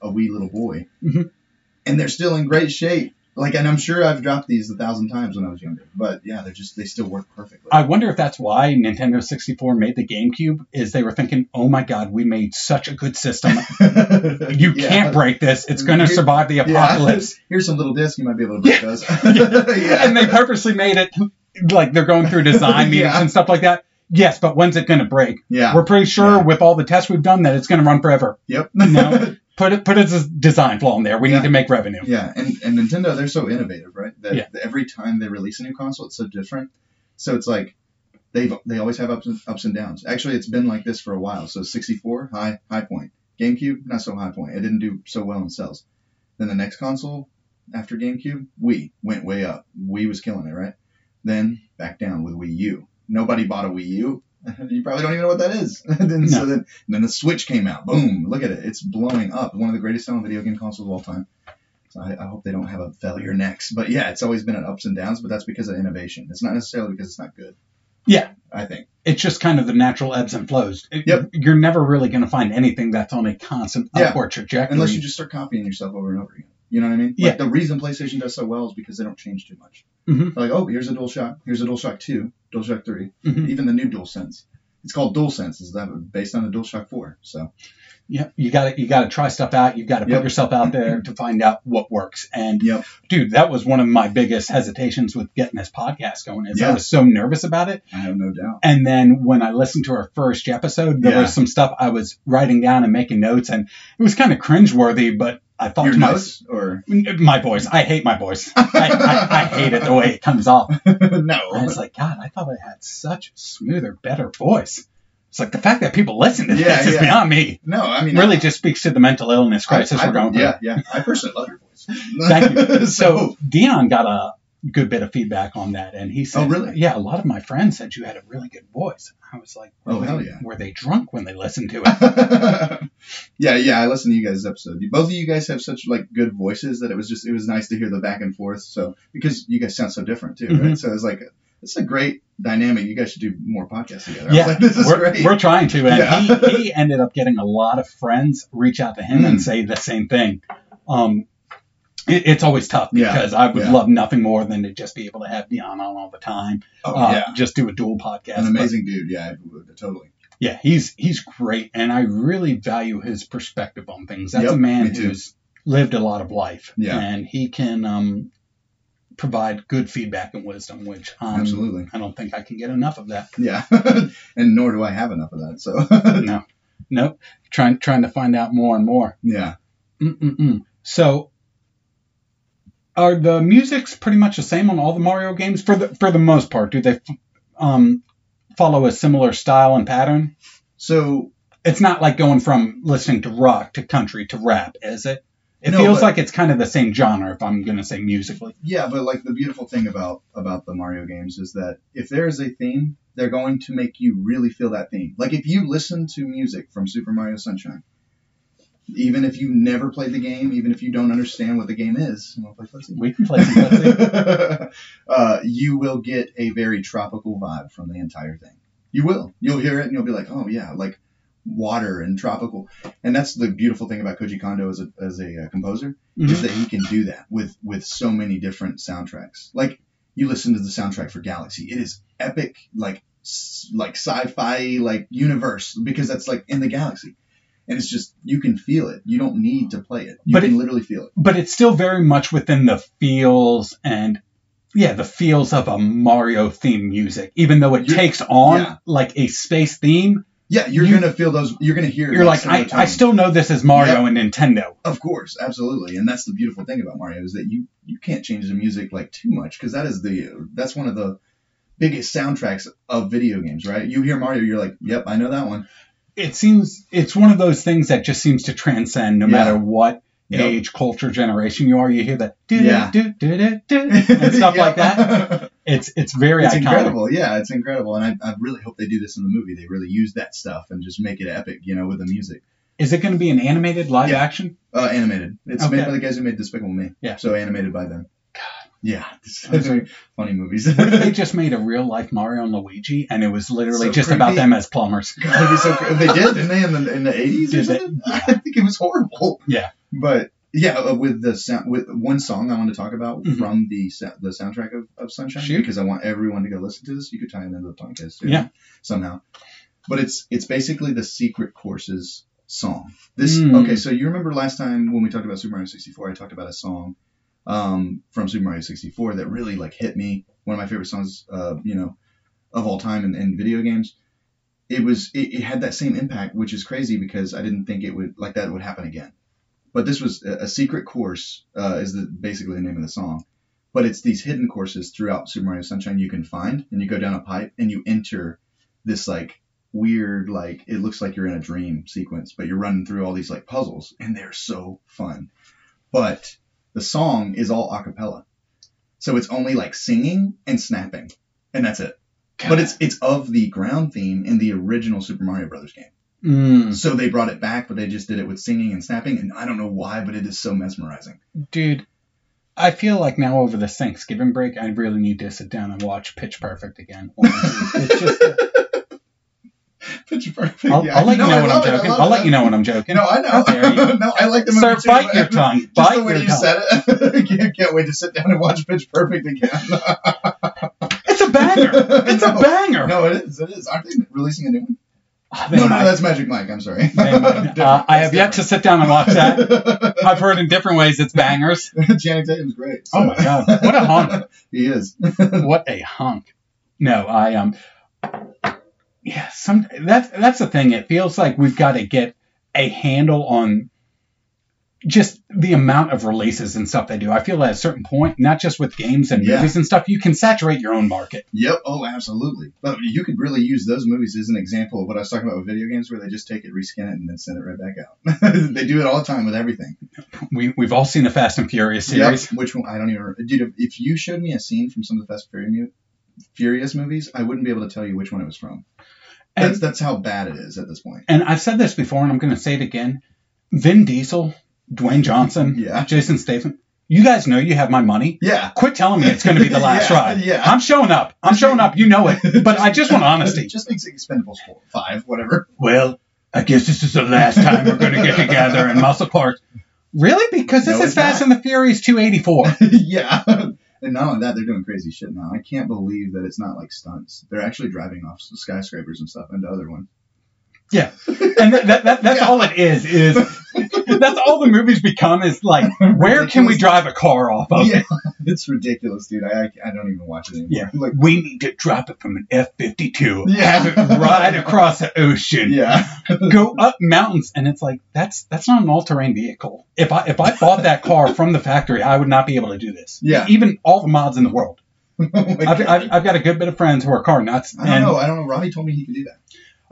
[0.00, 1.30] a wee little boy, Mhm.
[1.86, 3.14] and they're still in great shape.
[3.34, 6.20] Like, and I'm sure I've dropped these a thousand times when I was younger, but
[6.24, 7.70] yeah, they're just they still work perfectly.
[7.72, 10.66] I wonder if that's why Nintendo 64 made the GameCube.
[10.72, 13.56] Is they were thinking, oh my God, we made such a good system.
[13.80, 14.88] You Yeah.
[14.88, 15.64] can't break this.
[15.68, 16.62] It's going to survive the Yeah.
[16.70, 17.38] apocalypse.
[17.48, 19.02] Here's some little disc you might be able to break those.
[19.24, 20.04] yeah.
[20.06, 21.10] And they purposely made it
[21.70, 23.20] like they're going through design meetings Yeah.
[23.20, 23.84] and stuff like that.
[24.10, 25.38] Yes, but when's it going to break?
[25.48, 25.74] yeah.
[25.74, 26.42] We're pretty sure Yeah.
[26.42, 28.38] with all the tests we've done that it's going to run forever.
[28.46, 28.70] Yep.
[29.62, 30.04] Put it, put a
[30.38, 31.18] design flaw in there.
[31.18, 31.36] We Yeah.
[31.38, 32.00] need to make revenue.
[32.04, 34.12] Yeah, and, and Nintendo, they're so innovative, right?
[34.22, 34.46] That Yeah.
[34.62, 36.70] every time they release a new console, it's so different.
[37.16, 37.74] So it's like
[38.32, 40.04] they've they always have ups and, ups and downs.
[40.06, 41.46] Actually, it's been like this for a while.
[41.46, 43.12] So 64, high high point.
[43.40, 44.54] GameCube, not so high point.
[44.56, 45.84] It didn't do so well in sales.
[46.38, 47.28] Then the next console
[47.74, 49.66] after GameCube, Wii went way up.
[49.80, 50.74] Wii was killing it, right?
[51.24, 52.88] Then back down with Wii U.
[53.08, 54.22] Nobody bought a Wii U.
[54.70, 55.82] You probably don't even know what that is.
[55.86, 57.86] and then, So then, then the Switch came out.
[57.86, 58.26] Boom!
[58.28, 58.64] Look at it.
[58.64, 59.54] It's blowing up.
[59.54, 61.26] One of the greatest selling video game consoles of all time.
[61.90, 63.72] So I, I hope they don't have a failure next.
[63.72, 66.28] But yeah, it's always been an ups and downs, but that's because of innovation.
[66.30, 67.54] It's not necessarily because it's not good.
[68.06, 68.30] Yeah.
[68.54, 68.88] I think.
[69.04, 70.86] It's just kind of the natural ebbs and flows.
[70.90, 71.30] It- Yep.
[71.32, 74.08] You're never really going to find anything that's on a constant Yeah.
[74.10, 74.74] upward trajectory.
[74.74, 76.46] Unless you just start copying yourself over and over again.
[76.68, 77.14] You know what I mean?
[77.16, 77.28] Yeah.
[77.30, 79.84] Like the reason PlayStation does so well is because they don't change too much.
[80.08, 80.34] Mhm.
[80.34, 81.38] They're like, oh, here's a DualShock.
[81.44, 83.48] Here's a DualShock 2, DualShock 3, Mhm.
[83.48, 84.42] even the new DualSense.
[84.84, 85.60] It's called DualSense.
[85.62, 87.18] Is that based on the DualShock 4?
[87.22, 87.52] So
[88.08, 89.78] Yeah, you got to you got to try stuff out.
[89.78, 92.28] You got to put yourself out there to find out what works.
[92.34, 92.84] And Yep.
[93.08, 96.46] dude, that was one of my biggest hesitations with getting this podcast going.
[96.46, 97.82] Is I was so nervous about it.
[97.92, 98.58] I have no doubt.
[98.64, 101.20] And then when I listened to our first episode, there Yeah.
[101.22, 104.40] was some stuff I was writing down and making notes, and it was kind of
[104.40, 105.16] cringeworthy.
[105.16, 107.66] But I thought Your to notes or my voice.
[107.66, 108.50] I hate my voice.
[108.56, 110.70] I, I, I hate it the way it comes off.
[110.86, 111.34] No.
[111.34, 111.64] I no.
[111.64, 114.86] was like, God, I thought I had such a smoother, better voice.
[115.28, 117.60] It's like the fact that people listen to this Yeah, is beyond me.
[117.64, 120.32] No, I mean really just speaks to the mental illness crisis I, I, we're going
[120.34, 120.42] through.
[120.42, 120.82] Yeah, yeah.
[120.92, 121.86] I personally love your voice.
[122.28, 122.86] Thank you.
[122.86, 124.34] so, So Dion got a
[124.70, 126.78] good bit of feedback on that, and he said, Oh, really?
[126.78, 129.56] Yeah, a lot of my friends said you had a really good voice." I was
[129.56, 130.38] like, Oh, were hell they- yeah.
[130.42, 132.90] Were they drunk when they listened to it?
[133.38, 133.80] yeah, yeah.
[133.80, 134.78] I listened to you guys' episode.
[134.90, 137.48] Both of you guys have such like good voices that it was just it was
[137.48, 138.62] nice to hear the back and forth.
[138.62, 140.60] So because you guys sound so different too, right?
[140.60, 140.78] Mhm.
[140.78, 141.20] So it's like
[141.62, 142.84] it's a great dynamic.
[142.86, 144.24] You guys should do more podcasts together.
[144.26, 145.24] I was yeah, like, this is we're, great.
[145.24, 146.38] we're trying to, and Yeah.
[146.50, 149.26] he, he ended up getting a lot of friends reach out to him Mm.
[149.28, 150.42] and say the same thing.
[150.88, 151.26] Um,
[152.08, 153.72] it, it's always tough Yeah, because I would yeah.
[153.72, 156.62] love nothing more than to just be able to have Dion on all the time.
[156.84, 158.38] oh uh, yeah, just do a dual podcast.
[158.38, 159.10] an But- amazing dude.
[159.10, 159.34] Yeah,
[159.76, 160.10] totally.
[160.40, 164.32] Yeah, he's he's great, and I really value his perspective on things.
[164.32, 166.98] That's Yep, a man who's lived a lot of life, Yeah.
[166.98, 168.32] and he can um,
[169.16, 171.86] provide good feedback and wisdom, which um, Absolutely.
[171.92, 173.28] I don't think I can get enough of that.
[173.38, 173.64] Yeah,
[174.36, 175.60] and nor do I have enough of that.
[175.60, 176.44] So no,
[176.90, 177.20] nope.
[177.50, 179.16] Trying trying to find out more and more.
[179.22, 179.54] yeah.
[180.00, 180.62] Mm-mm-mm.
[180.82, 181.30] So,
[182.96, 186.10] are the musics pretty much the same on all the Mario games for the for
[186.10, 186.72] the most part?
[186.72, 187.00] Do they
[187.58, 188.02] um,
[188.56, 190.36] follow a similar style and pattern?
[190.76, 191.32] So
[191.64, 195.24] it's not like going from listening to rock to country to rap, is it?
[195.60, 197.84] It No, feels but- like it's kind of the same genre, if I'm going to
[197.84, 198.54] say musically.
[198.64, 202.26] Yeah, but like the beautiful thing about about the Mario games is that if there
[202.26, 205.14] is a theme, they're going to make you really feel that theme.
[205.18, 207.84] Like if you listen to music from Super Mario Sunshine,
[208.96, 211.96] even if you never played the game, even if you don't understand what the game
[211.96, 212.98] is, you play footsie?
[212.98, 214.72] We can play footsie.
[215.08, 218.56] uh, you will get a very tropical vibe from the entire thing.
[218.92, 219.32] You will.
[219.40, 220.98] You'll hear it and you'll be like, oh yeah, like
[221.44, 222.68] water and tropical.
[223.02, 226.30] And that's the beautiful thing about Koji Kondo as a as a uh, composer Mhm.
[226.30, 229.50] is that he can do that with with so many different soundtracks.
[229.54, 229.80] Like
[230.14, 233.02] you listen to the soundtrack for Galaxy, it is epic, like
[233.74, 237.16] like sci-fi, like universe because that's like in the galaxy.
[237.72, 239.02] And it's just you can feel it.
[239.04, 240.18] You don't need to play it.
[240.24, 241.12] You But can it- literally feel it.
[241.16, 244.20] but it's still very much within the feels and
[244.74, 248.76] yeah, the feels of a Mario theme music, even though it You're- takes on yeah.
[248.86, 250.24] like a space theme.
[250.48, 251.54] Yeah, you're You- gonna feel those.
[251.60, 252.12] You're gonna hear.
[252.12, 254.76] You're like, similar I, I still know this is Mario and Nintendo.
[254.84, 258.24] Of course, absolutely, and that's the beautiful thing about Mario is that you you can't
[258.24, 261.18] change the music like too much because that is the that's one of the
[261.78, 263.86] biggest soundtracks of video games, right?
[263.88, 265.68] You hear Mario, you're like, yep, I know that one.
[266.16, 269.30] It seems it's one of those things that just seems to transcend no Yeah.
[269.32, 270.40] matter what Yep.
[270.40, 271.90] age, culture, generation you are.
[271.90, 272.90] You hear that do Yeah.
[272.90, 274.96] do do do do and stuff like that.
[274.96, 275.50] that.
[275.66, 276.62] It's it's very it's iconic.
[276.62, 279.54] incredible, yeah, it's incredible, and I, I really hope they do this in the movie.
[279.54, 282.42] They really use that stuff and just make it epic, you know, with the music.
[282.78, 284.20] Is it going to be an animated live Yeah.
[284.22, 284.56] action?
[284.74, 285.36] Uh, animated.
[285.46, 285.76] It's Okay.
[285.76, 286.88] made by the guys who made Despicable Me.
[287.00, 287.14] Yeah.
[287.16, 288.06] So animated by them.
[288.84, 289.04] God.
[289.22, 289.84] Yeah.
[290.16, 290.74] Funny movies.
[290.76, 294.10] They just made a real life Mario and Luigi and it was literally So just
[294.10, 295.12] about them as plumbers?
[295.16, 297.78] Be so They did, didn't they, in the in the eighties or Did they?
[297.78, 298.00] something?
[298.06, 299.40] I think it was horrible.
[299.46, 299.70] Yeah.
[299.92, 303.38] But yeah, uh, with the sound, with one song I want to talk about Mhm.
[303.38, 305.58] from the the soundtrack of, of Sunshine Shoot.
[305.58, 307.10] because I want everyone to go listen to this.
[307.12, 308.48] You could tie it into the podcast too, Yeah.
[308.82, 309.20] somehow.
[309.88, 312.92] But it's it's basically the Secret Courses song.
[313.16, 313.62] This Mm.
[313.64, 313.76] okay.
[313.76, 316.48] So you remember last time when we talked about Super Mario 64, I talked about
[316.48, 316.96] a song
[317.46, 320.24] um, from Super Mario 64 that really like hit me.
[320.44, 321.96] One of my favorite songs, uh, you know,
[322.52, 323.94] of all time in, in video games.
[324.68, 327.84] It was it, it had that same impact, which is crazy because I didn't think
[327.84, 329.12] it would like that would happen again.
[329.72, 332.88] But this was a, a secret course, uh, is the basically the name of the
[332.88, 333.24] song.
[333.72, 336.98] But it's these hidden courses throughout Super Mario Sunshine you can find, and you go
[336.98, 338.38] down a pipe and you enter
[338.84, 339.40] this like
[339.72, 343.14] weird like it looks like you're in a dream sequence, but you're running through all
[343.14, 345.30] these like puzzles, and they're so fun.
[345.90, 346.36] But
[346.74, 348.24] the song is all a cappella.
[348.98, 351.10] So it's only like singing and snapping.
[351.52, 351.98] And that's it.
[352.48, 355.84] But it's it's of the ground theme in the original Super Mario Brothers game.
[356.24, 359.18] Mm, So they brought it back, but they just did it with singing and snapping,
[359.18, 361.20] and I don't know why, but it is so mesmerizing.
[361.50, 361.86] dude.
[362.56, 365.80] I feel like now over this Thanksgiving break, I really need to sit down and
[365.82, 367.10] watch Pitch Perfect again.
[367.16, 368.22] It's just,
[370.12, 370.64] Picture perfect.
[370.72, 370.98] I'll, yeah.
[370.98, 371.90] I'll let you No, know I when I'm I joking.
[371.90, 372.94] I'll let you know when I'm joking.
[372.96, 373.28] No, I know.
[373.30, 373.76] How dare you.
[373.98, 374.88] no, I like the movie Sir, too.
[374.88, 375.60] bite your tongue.
[375.60, 376.38] Just Bite the way your you tongue.
[376.38, 377.26] said it.
[377.28, 379.50] can't, can't wait to sit down and watch Pitch Perfect again.
[381.08, 381.70] It's a banger.
[381.74, 382.86] It's a banger.
[382.86, 383.38] no, it is.
[383.40, 383.66] It is.
[383.66, 384.76] Aren't they releasing a new one?
[385.30, 385.84] Ah, No, no, might.
[385.84, 386.48] that's Magic Mike.
[386.50, 386.90] I'm sorry.
[386.96, 389.94] Uh, I have yet to sit down and watch that.
[390.04, 391.70] I've heard in different ways it's bangers.
[391.98, 392.86] Channing Tatum's great.
[392.88, 394.24] so- Oh my god, what a hunk!
[394.50, 394.94] he is.
[395.18, 396.34] What a hunk!
[396.78, 397.54] No, I um,
[399.02, 400.72] yeah, some that's that's the thing.
[400.72, 402.14] It feels like we've got to get
[402.54, 403.70] a handle on
[404.84, 407.10] just the amount of releases and stuff they do.
[407.10, 409.36] I feel at a certain point, not just with games and Yeah.
[409.36, 411.24] movies and stuff, you can saturate your own market.
[411.32, 411.60] Yep.
[411.64, 412.52] Oh, absolutely.
[412.62, 415.28] But you could really use those movies as an example of what I was talking
[415.28, 417.42] about with video games, where they just take it, reskin it, and then send it
[417.42, 418.52] right back out.
[418.54, 419.76] they do it all the time with everything.
[420.32, 422.30] We we've all seen the Fast and Furious series.
[422.32, 422.38] Yep.
[422.38, 422.68] Which one?
[422.68, 423.14] I don't even.
[423.24, 425.70] Dude, if you showed me a scene from some of the Fast and
[426.34, 428.64] Furious movies, I wouldn't be able to tell you which one it was from.
[429.36, 431.04] And- That's that's how bad it is at this point.
[431.08, 433.00] And I've said this before, and I'm going to say it again.
[433.50, 434.34] Vin Diesel,
[434.72, 435.84] Dwayne Johnson, Yeah.
[435.84, 436.58] Jason Statham.
[436.88, 438.18] You guys know you have my money.
[438.20, 438.50] Yeah.
[438.50, 440.20] Quit telling me it's going to be the last Yeah, ride.
[440.20, 440.42] yeah.
[440.44, 441.14] I'm showing up.
[441.22, 441.76] I'm showing up.
[441.76, 442.18] You know it.
[442.44, 443.46] But I just want honesty.
[443.46, 445.48] Just makes it Expendables 4, 5, whatever.
[445.58, 445.98] Well,
[446.34, 449.40] I guess this is the last time we're going to get together and muscle cars.
[449.94, 450.38] Really?
[450.38, 451.30] Because this No, is Fast not.
[451.30, 452.56] and the Furious 284.
[452.72, 453.22] yeah.
[453.82, 455.32] And not only that, they're doing crazy shit now.
[455.34, 457.26] I can't believe that it's not like stunts.
[457.30, 459.88] They're actually driving off skyscrapers and stuff into other ones.
[460.70, 460.92] Yeah.
[461.06, 462.28] And that, that, that, that's Yeah.
[462.28, 463.16] all it is, is
[463.86, 467.66] that's all the movies become is like, where can we drive a car off of?
[467.66, 467.82] Yeah,
[468.26, 469.24] it's ridiculous, dude.
[469.24, 470.48] I, I, I don't even watch it anymore.
[470.50, 470.70] Yeah.
[470.74, 473.44] Like, We need to drop it from an F 52, Yeah.
[473.44, 475.86] have it ride across the ocean, yeah.
[476.30, 477.32] go up mountains.
[477.34, 479.66] And it's like, that's that's not an all terrain vehicle.
[479.76, 482.50] If I, if I bought that car from the factory, I would not be able
[482.50, 483.00] to do this.
[483.02, 483.26] Yeah.
[483.28, 484.58] Even all the mods in the world.
[485.02, 487.58] Oh I've, I've, I've got a good bit of friends who are car nuts.
[487.58, 487.96] I don't and know.
[487.96, 488.26] I don't know.
[488.26, 489.16] Robbie told me he could do that.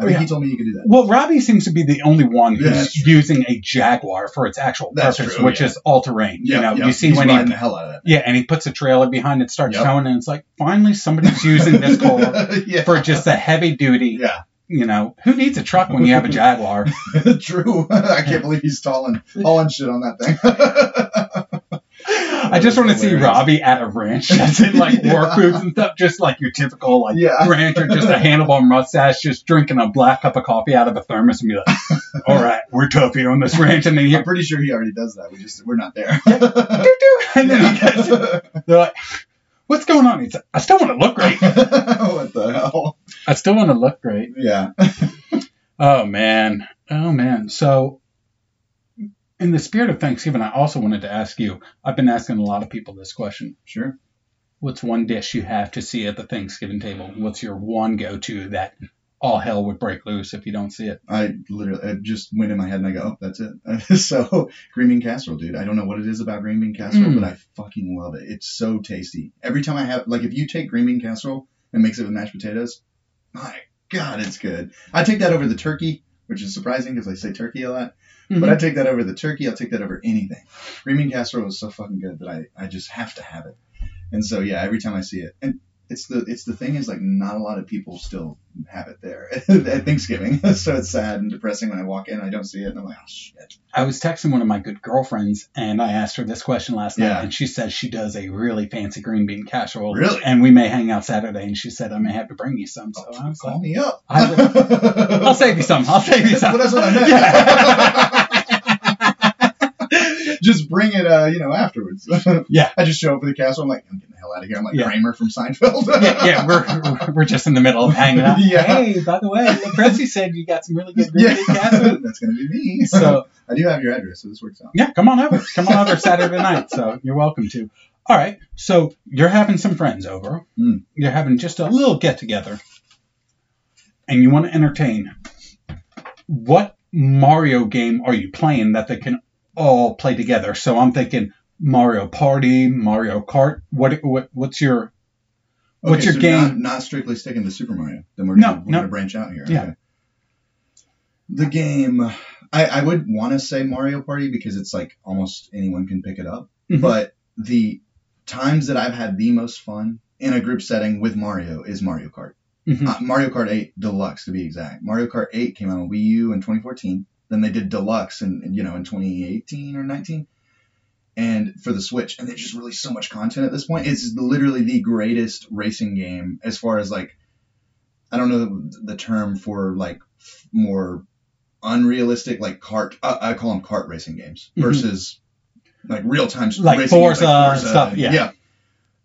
[0.01, 0.19] I yeah.
[0.21, 0.85] he told me he could do that.
[0.87, 3.13] Well, Robbie seems to be the only one who's true.
[3.13, 5.67] using a Jaguar for its actual That's purpose, true, which yeah.
[5.67, 6.41] is all terrain.
[6.43, 6.87] you know, yeah.
[6.87, 8.01] you see He's when he the hell out of that.
[8.05, 9.85] yeah, and he puts a trailer behind it, starts Yep.
[9.85, 12.21] showing, and it's like finally somebody's using this car
[12.67, 12.83] yeah.
[12.85, 14.17] for just a heavy duty.
[14.21, 14.43] Yeah.
[14.69, 16.87] you know, who needs a truck when you have a Jaguar?
[17.41, 17.87] True.
[17.91, 21.60] I can't believe he's stalling, hauling shit on that thing.
[22.53, 25.15] I just want to see Robbie at a ranch that's in like Yeah.
[25.15, 27.31] work boots and stuff, just like your typical like Yeah.
[27.49, 31.03] rancher, just a handlebar mustache, just drinking a black cup of coffee out of a
[31.03, 34.17] thermos and be like, "All right, we're tough here on this ranch," and then you
[34.19, 35.31] I'm pretty sure he already does that.
[35.33, 36.21] We just we're not there.
[37.35, 38.09] and then he gets,
[38.67, 38.95] they're like,
[39.67, 41.41] "What's going on?" He's like, "I still want to look great.
[41.41, 42.97] what the hell?
[43.27, 44.73] I still want to look great." Yeah.
[45.79, 47.49] Oh man, oh man.
[47.49, 48.00] So,
[49.41, 51.61] in the spirit of Thanksgiving, I also wanted to ask you.
[51.85, 53.57] I've been asking a lot of people this question.
[53.65, 53.99] Sure.
[54.61, 57.11] What's one dish you have to see at the Thanksgiving table?
[57.17, 58.75] What's your one go-to that
[59.23, 61.01] all hell would break loose if you don't see it?
[61.09, 63.99] I literally it just went in my head and I go, oh, that's it.
[63.99, 65.57] so green bean casserole, dude.
[65.57, 67.21] I don't know what it is about green bean casserole, Mm.
[67.21, 68.25] but I fucking love it.
[68.29, 69.33] It's so tasty.
[69.43, 72.13] Every time I have, like, if you take green bean casserole and mix it with
[72.13, 72.83] mashed potatoes,
[73.33, 73.55] my
[73.91, 74.73] god, it's good.
[74.93, 77.95] I take that over the turkey, which is surprising because I say turkey a lot.
[78.31, 78.51] But mm-hmm.
[78.51, 79.49] I take that over the turkey.
[79.49, 80.45] I'll take that over anything.
[80.87, 83.57] Bean casserole is so fucking good that I, I just have to have it.
[84.13, 85.59] And so yeah, every time I see it, and
[85.91, 88.39] it's the it's the thing is like not a lot of people still
[88.69, 90.39] have it there at Thanksgiving.
[90.55, 92.79] so it's sad and depressing when I walk in, and I don't see it, and
[92.79, 93.57] I'm like, oh shit.
[93.73, 96.99] I was texting one of my good girlfriends and I asked her this question last
[96.99, 99.95] night, and she said she does a really fancy green bean casserole.
[99.95, 100.21] Really?
[100.25, 102.67] And we may hang out Saturday, and she said I may have to bring you
[102.67, 102.93] some.
[102.95, 104.03] So I was Call like, me up.
[104.09, 105.85] I will- I'll save you some.
[105.89, 106.53] I'll save you some.
[106.53, 107.09] Well, that's what I meant.
[107.09, 108.27] Yeah.
[110.43, 112.09] just bring it, uh, you know, afterwards.
[112.49, 112.71] Yeah.
[112.77, 113.63] I just show up at the castle.
[113.63, 114.59] I'm like, I'm getting the hell out of here.
[114.59, 114.85] I'm like Yeah.
[114.87, 115.87] Kramer from Seinfeld.
[116.03, 118.39] yeah, yeah, we're we're just in the middle of hanging out.
[118.41, 118.63] Yeah.
[118.63, 121.35] Hey, by the way, LoPresti said you got some really good green yeah.
[121.35, 121.99] bean casserole.
[122.03, 122.85] That's gonna be me.
[122.87, 124.71] So I do have your address, so this works out.
[124.75, 125.43] yeah, come on over.
[125.55, 126.71] Come on over Saturday night.
[126.71, 127.71] So you're welcome to.
[128.07, 128.39] All right.
[128.57, 130.45] So you're having some friends over.
[130.59, 130.83] Mm.
[130.95, 132.59] You're having just a little get together,
[134.09, 135.15] and you want to entertain.
[136.27, 139.21] What Mario game are you playing that they can
[139.57, 140.55] all play together?
[140.55, 143.63] So I'm thinking Mario Party, Mario Kart.
[143.71, 144.93] What what what's your
[145.83, 146.43] What's your so game?
[146.43, 148.03] Not, not strictly sticking to Super Mario.
[148.17, 148.79] Then we're No, gonna, we're no.
[148.79, 149.47] gonna branch out here.
[149.49, 149.63] Yeah.
[149.63, 149.75] Okay.
[151.31, 152.01] The game,
[152.53, 156.19] I, I would want to say Mario Party because it's like almost anyone can pick
[156.19, 156.51] it up.
[156.71, 156.81] Mhm.
[156.81, 157.81] But the
[158.27, 162.09] times that I've had the most fun in a group setting with Mario is Mario
[162.09, 162.33] Kart.
[162.67, 162.87] Mhm.
[162.87, 164.83] Uh, Mario Kart 8 Deluxe to be exact.
[164.83, 167.07] Mario Kart 8 came out on Wii U in 2014.
[167.31, 170.27] Then they did Deluxe in in, you know in 2018 or 19,
[171.17, 172.19] and for the Switch.
[172.19, 173.87] And they just released so much content at this point.
[173.87, 177.17] It's literally the greatest racing game as far as like
[178.13, 181.05] I don't know the, the term for like f- more
[181.63, 182.97] unrealistic like cart.
[183.03, 184.63] Uh, I call them cart racing games Mhm.
[184.63, 185.21] versus
[185.89, 188.13] like real time Like racing games Forza stuff, yeah.
[188.13, 188.31] yeah.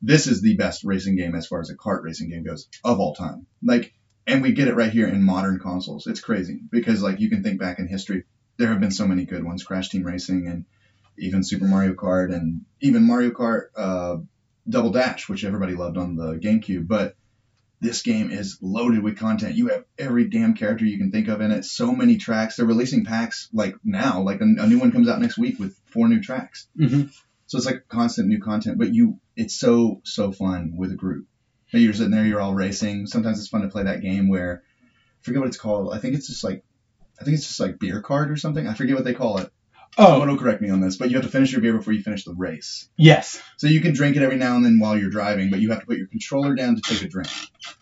[0.01, 2.99] This is the best racing game as far as a cart racing game goes of
[2.99, 3.45] all time.
[3.63, 3.93] Like,
[4.27, 6.07] and we get it right here in modern consoles.
[6.07, 8.23] It's crazy because like you can think back in history,
[8.57, 10.65] there have been so many good ones, Crash Team Racing and
[11.17, 14.17] even Super Mario Kart and even Mario Kart uh,
[14.67, 16.87] Double Dash, which everybody loved on the GameCube.
[16.87, 17.15] But
[17.81, 19.55] this game is loaded with content.
[19.55, 21.65] You have every damn character you can think of in it.
[21.65, 22.55] So many tracks.
[22.55, 24.21] They're releasing packs like now.
[24.21, 26.67] Like a, a new one comes out next week with four new tracks.
[26.77, 27.13] Mhm.
[27.47, 31.27] So it's like constant new content, but you, it's so, so fun with a group.
[31.75, 33.05] That You're sitting there, you're all racing.
[33.05, 35.93] Sometimes it's fun to play that game where, I forget what it's called.
[35.93, 36.63] I think it's just like,
[37.19, 38.65] I think it's just like beer card or something.
[38.65, 39.51] I forget what they call it.
[39.97, 41.93] Someone Oh will correct me on this, but you have to finish your beer before
[41.93, 42.89] you finish the race.
[42.97, 43.41] yes.
[43.57, 45.81] So you can drink it every now and then while you're driving, but you have
[45.81, 47.29] to put your controller down to take a drink.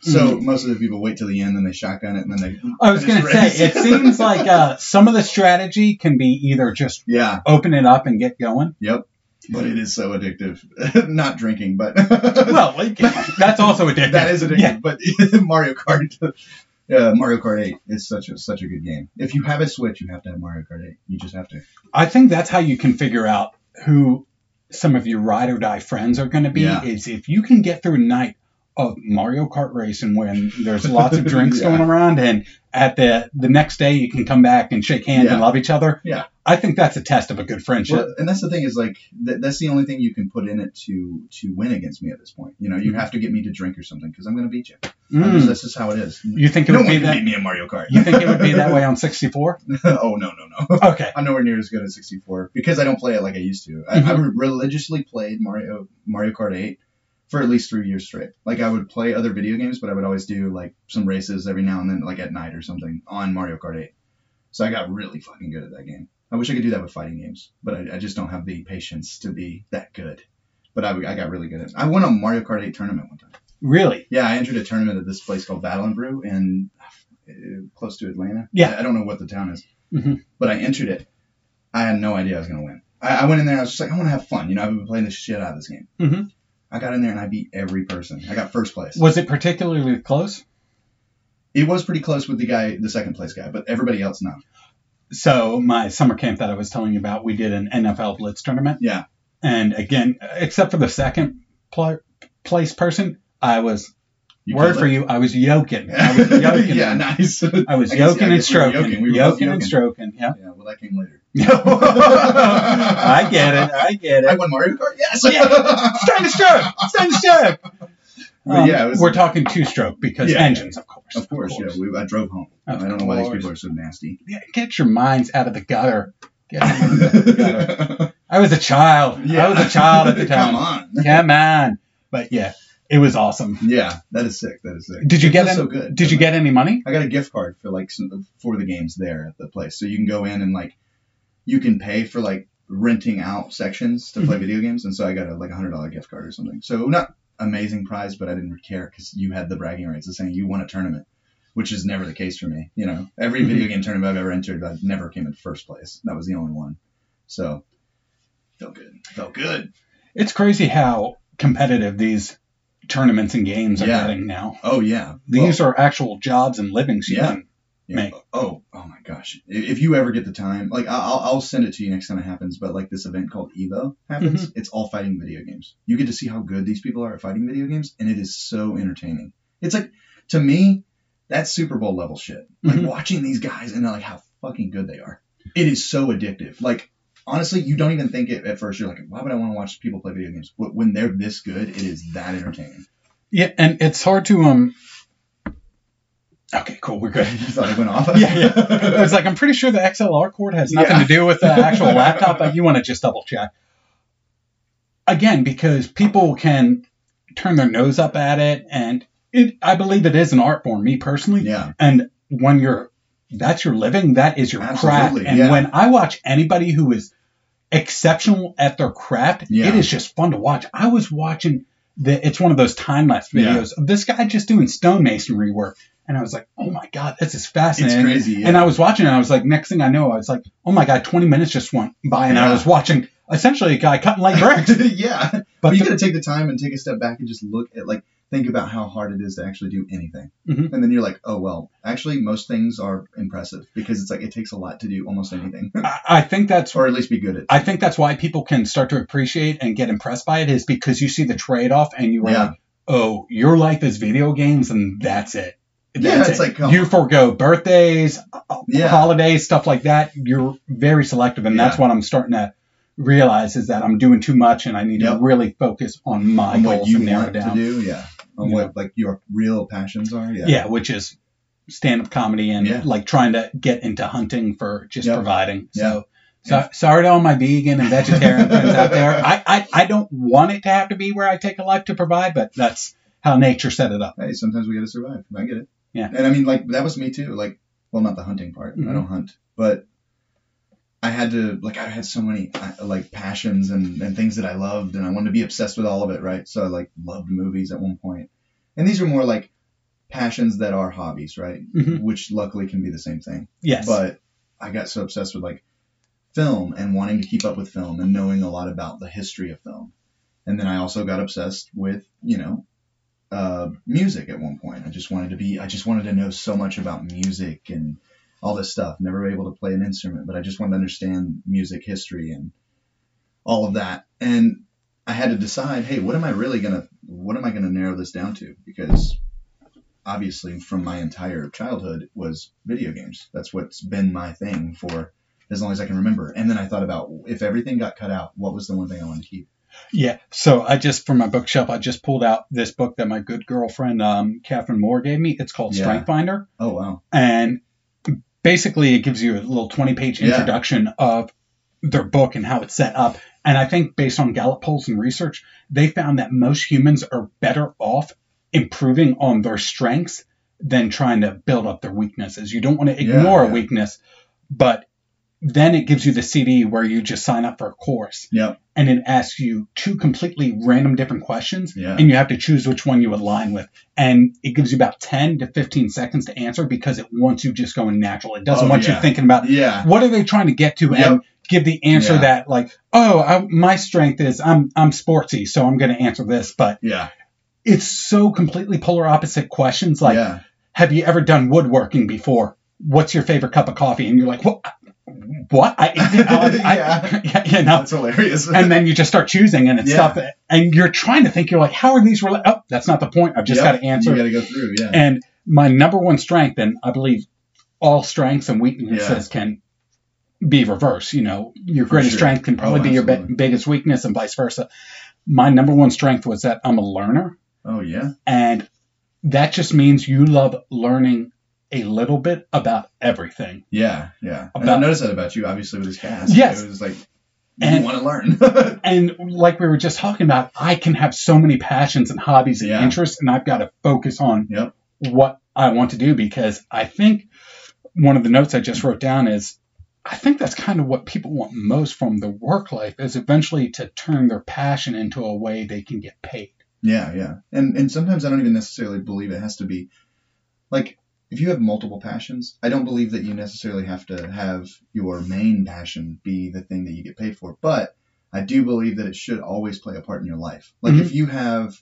[0.02, 2.40] So most of the people wait till the end, then they shotgun it, and then
[2.40, 2.70] they.
[2.82, 6.72] I was gonna say it seems like uh, some of the strategy can be either
[6.72, 8.76] just yeah, open it up and get going.
[8.80, 9.08] yep.
[9.50, 10.64] But it is so addictive.
[11.10, 11.96] Not drinking, but.
[12.54, 14.12] Well, like, that's also addictive.
[14.12, 14.78] That is addictive, Yeah.
[14.82, 15.00] but
[15.42, 19.10] Mario Kart, uh, Mario Kart 8 is such a such a good game.
[19.18, 20.96] If you have a Switch, you have to have Mario Kart 8.
[21.08, 21.62] You just have to.
[21.94, 23.54] I think that's how you can figure out
[23.86, 24.26] who
[24.72, 26.62] some of your ride or die friends are going to be.
[26.62, 26.84] Yeah.
[26.84, 28.36] Is if you can get through a night
[28.76, 31.70] of Mario Kart racing when there's lots of drinks Yeah.
[31.70, 35.30] going around, and at the the next day you can come back and shake hands
[35.30, 36.02] and love each other.
[36.04, 36.24] Yeah.
[36.46, 37.96] I think that's a test of a good friendship.
[37.96, 40.50] Well, and that's the thing is like th- that's the only thing you can put
[40.50, 42.56] in it to to win against me at this point.
[42.60, 43.00] You know, you Mhm.
[43.00, 44.76] have to get me to drink or something because I'm going to beat you.
[45.14, 45.34] Mm.
[45.34, 46.20] just- that's just how it is.
[46.26, 47.14] You think it no would be that?
[47.14, 47.86] beat me in Mario Kart.
[47.92, 49.60] You think it would be that way on 64?
[49.86, 50.80] oh no no no.
[50.94, 51.12] Okay.
[51.16, 53.66] I'm nowhere near as good as 64 because I don't play it like I used
[53.68, 53.86] to.
[53.90, 56.80] I, I religiously played Mario Mario Kart 8
[57.34, 58.30] for at least three years straight.
[58.46, 61.48] Like I would play other video games, but I would always do like some races
[61.48, 63.90] every now and then, like at night or something, on Mario Kart 8.
[64.52, 66.10] So I got really fucking good at that game.
[66.32, 68.46] I wish I could do that with fighting games, but I, I just don't have
[68.46, 70.22] the patience to be that good.
[70.76, 71.74] But I, I got really good at it.
[71.76, 73.32] I won a Mario Kart 8 tournament one time.
[73.62, 74.06] Really?
[74.12, 76.70] Yeah, I entered a tournament at this place called Battle and Brew, and
[77.28, 77.34] uh,
[77.74, 78.48] close to Atlanta.
[78.54, 78.76] Yeah.
[78.76, 80.24] I, I don't know what the town is, Mhm.
[80.38, 81.08] but I entered it.
[81.74, 82.82] I had no idea I was gonna win.
[83.02, 83.58] I, I went in there.
[83.58, 84.50] I was just like, I want to have fun.
[84.50, 85.88] You know, I've been playing the shit out of this game.
[86.00, 86.32] Mhm.
[86.74, 88.24] I got in there and I beat every person.
[88.30, 88.98] I got first place.
[88.98, 90.44] Was it particularly close?
[91.54, 94.34] It was pretty close with the guy, the second place guy, but everybody else no.
[95.12, 98.42] So my summer camp that I was telling you about, we did an NFL Blitz
[98.42, 98.80] tournament.
[98.82, 99.04] Yeah.
[99.44, 102.00] And again, except for the second pl-
[102.44, 103.94] place person, I was
[104.46, 104.94] You word for it.
[104.94, 105.92] you, I was yoking.
[105.96, 106.76] I was yoking.
[106.76, 107.44] yeah, nice.
[107.44, 109.04] I was I see- I yoking and guess we were stroking, yoking.
[109.04, 110.14] We yoking, and stroking.
[110.16, 110.34] Yeah.
[110.40, 111.22] Yeah, well, that came later.
[111.40, 113.72] I get it.
[113.72, 114.30] I get it.
[114.30, 114.96] I won Mario Kart.
[114.98, 115.22] Yes.
[115.26, 116.74] It's time to stroke.
[116.84, 117.60] It's time to stroke.
[118.46, 120.42] Um, yeah, was- we're talking two stroke because Yeah.
[120.44, 121.16] engines, of course.
[121.16, 121.68] Of course, yeah.
[121.80, 122.48] We, I drove home.
[122.68, 124.20] Of I don't know why these people are so nasty.
[124.28, 126.14] Yeah, Get your minds out of the gutter.
[126.50, 128.14] Get out of the gutter.
[128.30, 129.20] I was a child.
[129.32, 130.54] I was a child at the time.
[130.54, 131.04] Come on.
[131.04, 131.78] Come on.
[132.12, 132.52] But yeah,
[132.90, 133.58] it was awesome.
[133.62, 134.62] Yeah, that is sick.
[134.64, 135.08] That is sick.
[135.08, 135.96] Did you It get any, so good?
[135.96, 136.84] Did you get any money?
[136.86, 139.80] I got a gift card for like some, for the games there at the place,
[139.80, 140.76] so you can go in and like
[141.46, 144.28] you can pay for like renting out sections to Mm-hmm.
[144.28, 146.32] play video games, and so I got a like a hundred dollar gift card or
[146.32, 146.60] something.
[146.62, 150.16] So not amazing prize, but I didn't care because you had the bragging rights of
[150.16, 151.06] saying you won a tournament,
[151.54, 152.70] which is never the case for me.
[152.76, 153.48] You know, every Mhm.
[153.48, 156.00] video game tournament I've ever entered, I never came in first place.
[156.06, 156.76] That was the only one.
[157.28, 157.64] So
[158.60, 158.94] felt good.
[159.14, 159.70] Felt good.
[160.16, 162.38] It's crazy how competitive these
[162.88, 164.02] tournaments and games are Yeah.
[164.02, 164.58] getting now.
[164.64, 165.16] Oh yeah.
[165.28, 167.28] These are actual jobs and livings Yeah.
[167.28, 167.44] can
[167.96, 168.14] Make.
[168.34, 169.40] Oh, oh my gosh!
[169.48, 172.18] If you ever get the time, like I'll, I'll send it to you next time
[172.20, 172.58] it happens.
[172.58, 174.60] But like this event called Evo happens, Mm-hmm.
[174.60, 175.76] it's all fighting video games.
[175.86, 178.18] You get to see how good these people are at fighting video games, and it
[178.18, 179.32] is so entertaining.
[179.62, 179.92] It's like
[180.30, 180.84] to me,
[181.30, 182.48] that's Super Bowl level shit.
[182.64, 182.88] Like Mhm.
[182.88, 185.22] watching these guys and like how fucking good they are.
[185.56, 186.62] It is so addictive.
[186.62, 186.90] Like
[187.28, 188.80] honestly, you don't even think it at first.
[188.80, 190.54] You're like, why would I want to watch people play video games?
[190.58, 192.86] But when they're this good, it is that entertaining.
[193.32, 194.74] Yeah, and it's hard to um.
[196.54, 197.00] Okay, cool.
[197.00, 197.28] We're good.
[197.32, 198.10] you thought it went off?
[198.16, 198.96] yeah, yeah.
[198.98, 201.02] I was like, I'm pretty sure the XLR cord has nothing Yeah.
[201.02, 203.52] to do with the actual laptop, but you want to just double check.
[205.08, 206.86] Again, because people can
[207.36, 210.84] turn their nose up at it, and it, I believe it is an art form,
[210.84, 211.42] me personally.
[211.42, 211.74] yeah.
[211.80, 212.90] And when you're,
[213.32, 214.84] that's your living, that is your craft.
[214.86, 215.52] Absolutely, And yeah.
[215.52, 217.14] when I watch anybody who is
[217.72, 219.68] exceptional at their craft, Yeah.
[219.70, 220.66] it is just fun to watch.
[220.74, 221.66] I was watching
[221.98, 225.78] the, it's one of those time lapse videos of this guy just doing stonemasonry work.
[226.08, 228.00] And I was like, oh my God, this is fascinating.
[228.00, 228.42] It's crazy.
[228.42, 228.50] Yeah.
[228.50, 230.42] And I was watching, and I was like, next thing I know, I was like,
[230.66, 233.98] oh my God, 20 minutes just went by, and I was watching essentially a guy
[234.00, 234.70] cutting like bricks.
[234.96, 235.30] yeah.
[235.32, 237.44] But But you got to take the time and take a step back and just
[237.44, 240.74] look at like think about how hard it is to actually do anything, Mhm.
[240.74, 244.32] and then you're like, oh well, actually most things are impressive because it's like it
[244.34, 247.20] takes a lot to do almost anything, I, I think that's or at least be
[247.20, 247.46] good at.
[247.50, 250.66] I think that's why people can start to appreciate and get impressed by it is
[250.66, 252.44] because you see the trade off and you are Yeah.
[252.46, 255.56] like, oh, your life is video games and that's it.
[255.96, 256.60] Yeah, it's it.
[256.60, 258.88] like, you forego birthdays, uh, Yeah.
[258.88, 260.12] holidays, stuff like that.
[260.16, 262.54] You're very selective, and that's what I'm starting to
[262.98, 265.18] realize is that I'm doing too much, and I need Yep.
[265.18, 267.56] to really focus on my on goals what you and narrow want it to down.
[267.58, 268.04] do, yeah,
[268.38, 268.54] on Yeah.
[268.56, 271.16] what like your real passions are, yeah, Yeah, which is
[271.70, 272.82] stand-up comedy and Yeah.
[272.84, 275.16] like trying to get into hunting for just Yep.
[275.16, 275.70] providing.
[275.74, 275.84] Yeah.
[275.84, 276.04] So,
[276.46, 279.12] so sorry to all my vegan and vegetarian friends out there.
[279.26, 281.86] I, I I don't want it to have to be where I take a life
[281.86, 284.16] to provide, but that's how nature set it up.
[284.20, 285.24] Hey, sometimes we got to survive.
[285.36, 285.68] I get it.
[285.94, 286.10] Yeah.
[286.14, 287.36] And I mean, like that was me too.
[287.36, 287.60] Like,
[287.92, 288.78] well, not the hunting part.
[288.78, 288.90] Mhm.
[288.90, 289.86] I don't hunt, but
[291.02, 294.46] I had to like I had so many uh, like passions and, and things that
[294.46, 296.48] I loved, and I wanted to be obsessed with all of it, right?
[296.48, 298.30] So I like loved movies at one point,
[298.78, 299.52] and these are more like
[300.10, 301.62] passions that are hobbies, right?
[301.74, 302.02] Mhm.
[302.02, 303.48] Which luckily can be the same thing.
[303.62, 303.86] Yes.
[303.86, 304.22] But
[304.60, 305.64] I got so obsessed with like
[306.34, 309.52] film and wanting to keep up with film and knowing a lot about the history
[309.52, 309.92] of film.
[310.48, 312.66] And then I also got obsessed with, you know,
[313.34, 314.84] uh, music at one point.
[314.86, 317.98] I just wanted to be, I just wanted to know so much about music and
[318.42, 318.98] all this stuff.
[319.00, 322.52] Never able to play an instrument, but I just wanted to understand music history and
[323.44, 324.06] all of that.
[324.22, 324.64] And
[325.08, 327.96] I had to decide, hey, what am I really gonna, what am I gonna narrow
[327.96, 328.56] this down to?
[328.66, 329.18] Because
[330.06, 333.30] obviously, from my entire childhood was video games.
[333.34, 335.12] That's what's been my thing for
[335.50, 336.30] as long as I can remember.
[336.30, 339.02] And then I thought about if everything got cut out, what was the one thing
[339.02, 339.48] I wanted to keep?
[339.92, 340.18] Yeah.
[340.32, 343.46] So I just from my bookshelf, I just pulled out this book that my good
[343.46, 345.36] girlfriend, um, Catherine Moore, gave me.
[345.40, 345.84] It's called Yeah.
[345.84, 347.62] Strength Finder, Oh wow, and
[348.44, 350.28] basically it gives you a little 20 page Yeah.
[350.32, 351.32] introduction of
[351.82, 353.18] their book and how it's set up.
[353.46, 357.30] And I think based on Gallup polls and research, they found that most humans are
[357.42, 358.12] better off
[358.54, 360.24] improving on their strengths
[360.60, 362.54] than trying to build up their weaknesses.
[362.54, 363.50] You don't want to Yeah, ignore yeah.
[363.50, 364.00] a weakness,
[364.50, 364.86] but
[365.46, 368.60] then it gives you the CD where you just sign up for a course Yep.
[368.76, 371.98] and it asks you two completely random different questions Yeah.
[372.00, 373.68] and you have to choose which one you align with.
[373.98, 377.52] And it gives you about 10 to 15 seconds to answer because it wants you
[377.54, 378.36] just going natural.
[378.36, 379.86] It doesn't Oh, want you thinking about Yeah.
[379.86, 381.06] what are they trying to get to Yep.
[381.12, 382.22] and give the answer Yeah.
[382.22, 386.24] that like, oh, I, my strength is I'm I'm sportsy, so I'm going to answer
[386.24, 386.54] this.
[386.58, 387.10] But Yeah.
[387.66, 390.02] it's so completely polar opposite questions.
[390.02, 390.40] Like, yeah.
[390.72, 392.56] have you ever done woodworking before?
[392.86, 394.08] What's your favorite cup of coffee?
[394.08, 394.62] And you're like, what?
[395.50, 395.76] What?
[395.78, 395.94] I, I,
[396.76, 397.02] Yeah.
[397.36, 398.48] I, you know, That's hilarious.
[398.50, 400.12] and then you just start choosing and it's Yeah.
[400.14, 403.00] stuff and you're trying to think you're like how are these rela- oh that's not
[403.00, 403.74] the point i've just Yep.
[403.76, 404.76] got to answer You got to go through.
[404.80, 404.90] Yeah.
[404.94, 407.26] and my number one strength and i believe
[407.80, 409.62] all strengths and weaknesses can
[410.46, 412.20] be reversed you know your For greatest sure.
[412.20, 414.70] strength can probably Oh, be your bi- biggest weakness and vice versa
[415.28, 418.12] my number one strength was that i'm a learner oh yeah.
[418.26, 418.68] and
[419.26, 421.32] that just means you love learning
[421.74, 424.10] a little bit about everything Yeah.
[424.22, 424.50] Yeah.
[424.56, 426.34] and I noticed that about you, obviously, with this cast.
[426.36, 426.62] Yes.
[426.62, 426.96] It was like
[427.62, 428.80] And- you want to learn.
[428.84, 432.62] And like we were just talking about, I can have so many passions and hobbies
[432.62, 432.84] and Yeah.
[432.84, 434.74] interests, and I've got to focus on Yep.
[435.12, 437.28] what I want to do because I think
[437.96, 439.58] one of the notes I just wrote down is
[440.06, 443.70] I think that's kind of what people want most from the work life is eventually
[443.72, 446.52] to turn their passion into a way they can get paid.
[446.82, 447.36] Yeah, yeah.
[447.54, 449.90] And and sometimes I don't even necessarily believe it has to be
[450.72, 450.98] like
[451.34, 455.20] if you have multiple passions, I don't believe that you necessarily have to have your
[455.22, 457.58] main passion be the thing that you get paid for.
[457.60, 457.96] But
[458.32, 460.72] I do believe that it should always play a part in your life.
[460.84, 461.02] Like Mhm.
[461.02, 461.76] if you have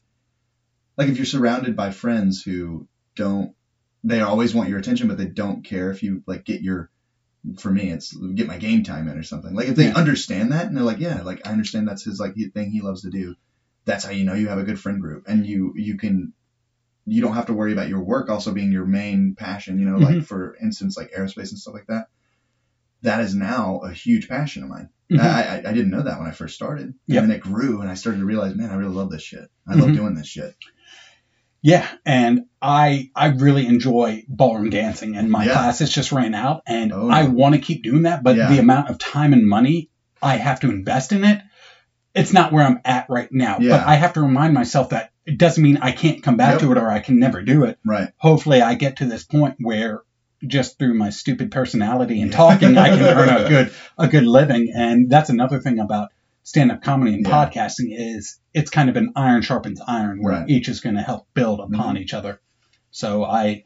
[0.98, 3.54] like if you're surrounded by friends who don't
[4.04, 6.90] they always want your attention but they don't care if you like get your
[7.60, 9.54] for me it's get my game time in or something.
[9.54, 9.96] Like if they Yeah.
[9.96, 13.02] understand that and they're like, yeah, like I understand that's his like thing he loves
[13.02, 13.36] to do
[13.84, 16.34] that's how you know you have a good friend group and you you can
[17.06, 19.98] you don't have to worry about your work also being your main passion you know
[19.98, 20.18] Mm-hmm.
[20.20, 22.08] like for instance like aerospace and stuff like that
[23.02, 25.20] that is now a huge passion of mine Mhm.
[25.20, 27.22] I, I i didn't know that when i first started Yep.
[27.24, 29.50] and then it grew and i started to realize man i really love this shit
[29.68, 29.96] i love Mhm.
[29.96, 30.56] doing this shit
[31.64, 35.54] Yeah, and I I really enjoy ballroom dancing, and my Yeah.
[35.54, 37.08] classes just ran out, and Oh.
[37.08, 38.50] I want to keep doing that, but Yeah.
[38.50, 39.90] the amount of time and money
[40.24, 41.40] I have to invest in it,
[42.16, 43.60] it's not where I'm at right now.
[43.60, 43.78] Yeah.
[43.78, 46.62] But I have to remind myself that it doesn't mean I can't come back Yep.
[46.62, 47.78] to it or I can never do it.
[47.86, 50.02] right Hopefully, I get to this point where
[50.46, 54.72] just through my stupid personality and talking, I can earn a good a good living,
[54.76, 56.10] and that's another thing about
[56.44, 57.32] stand up comedy and Yeah.
[57.50, 60.50] podcasting is it's kind of an iron sharpens iron where Right.
[60.50, 61.98] each is going to help build upon mm-hmm.
[61.98, 62.42] each other.
[62.90, 63.64] So I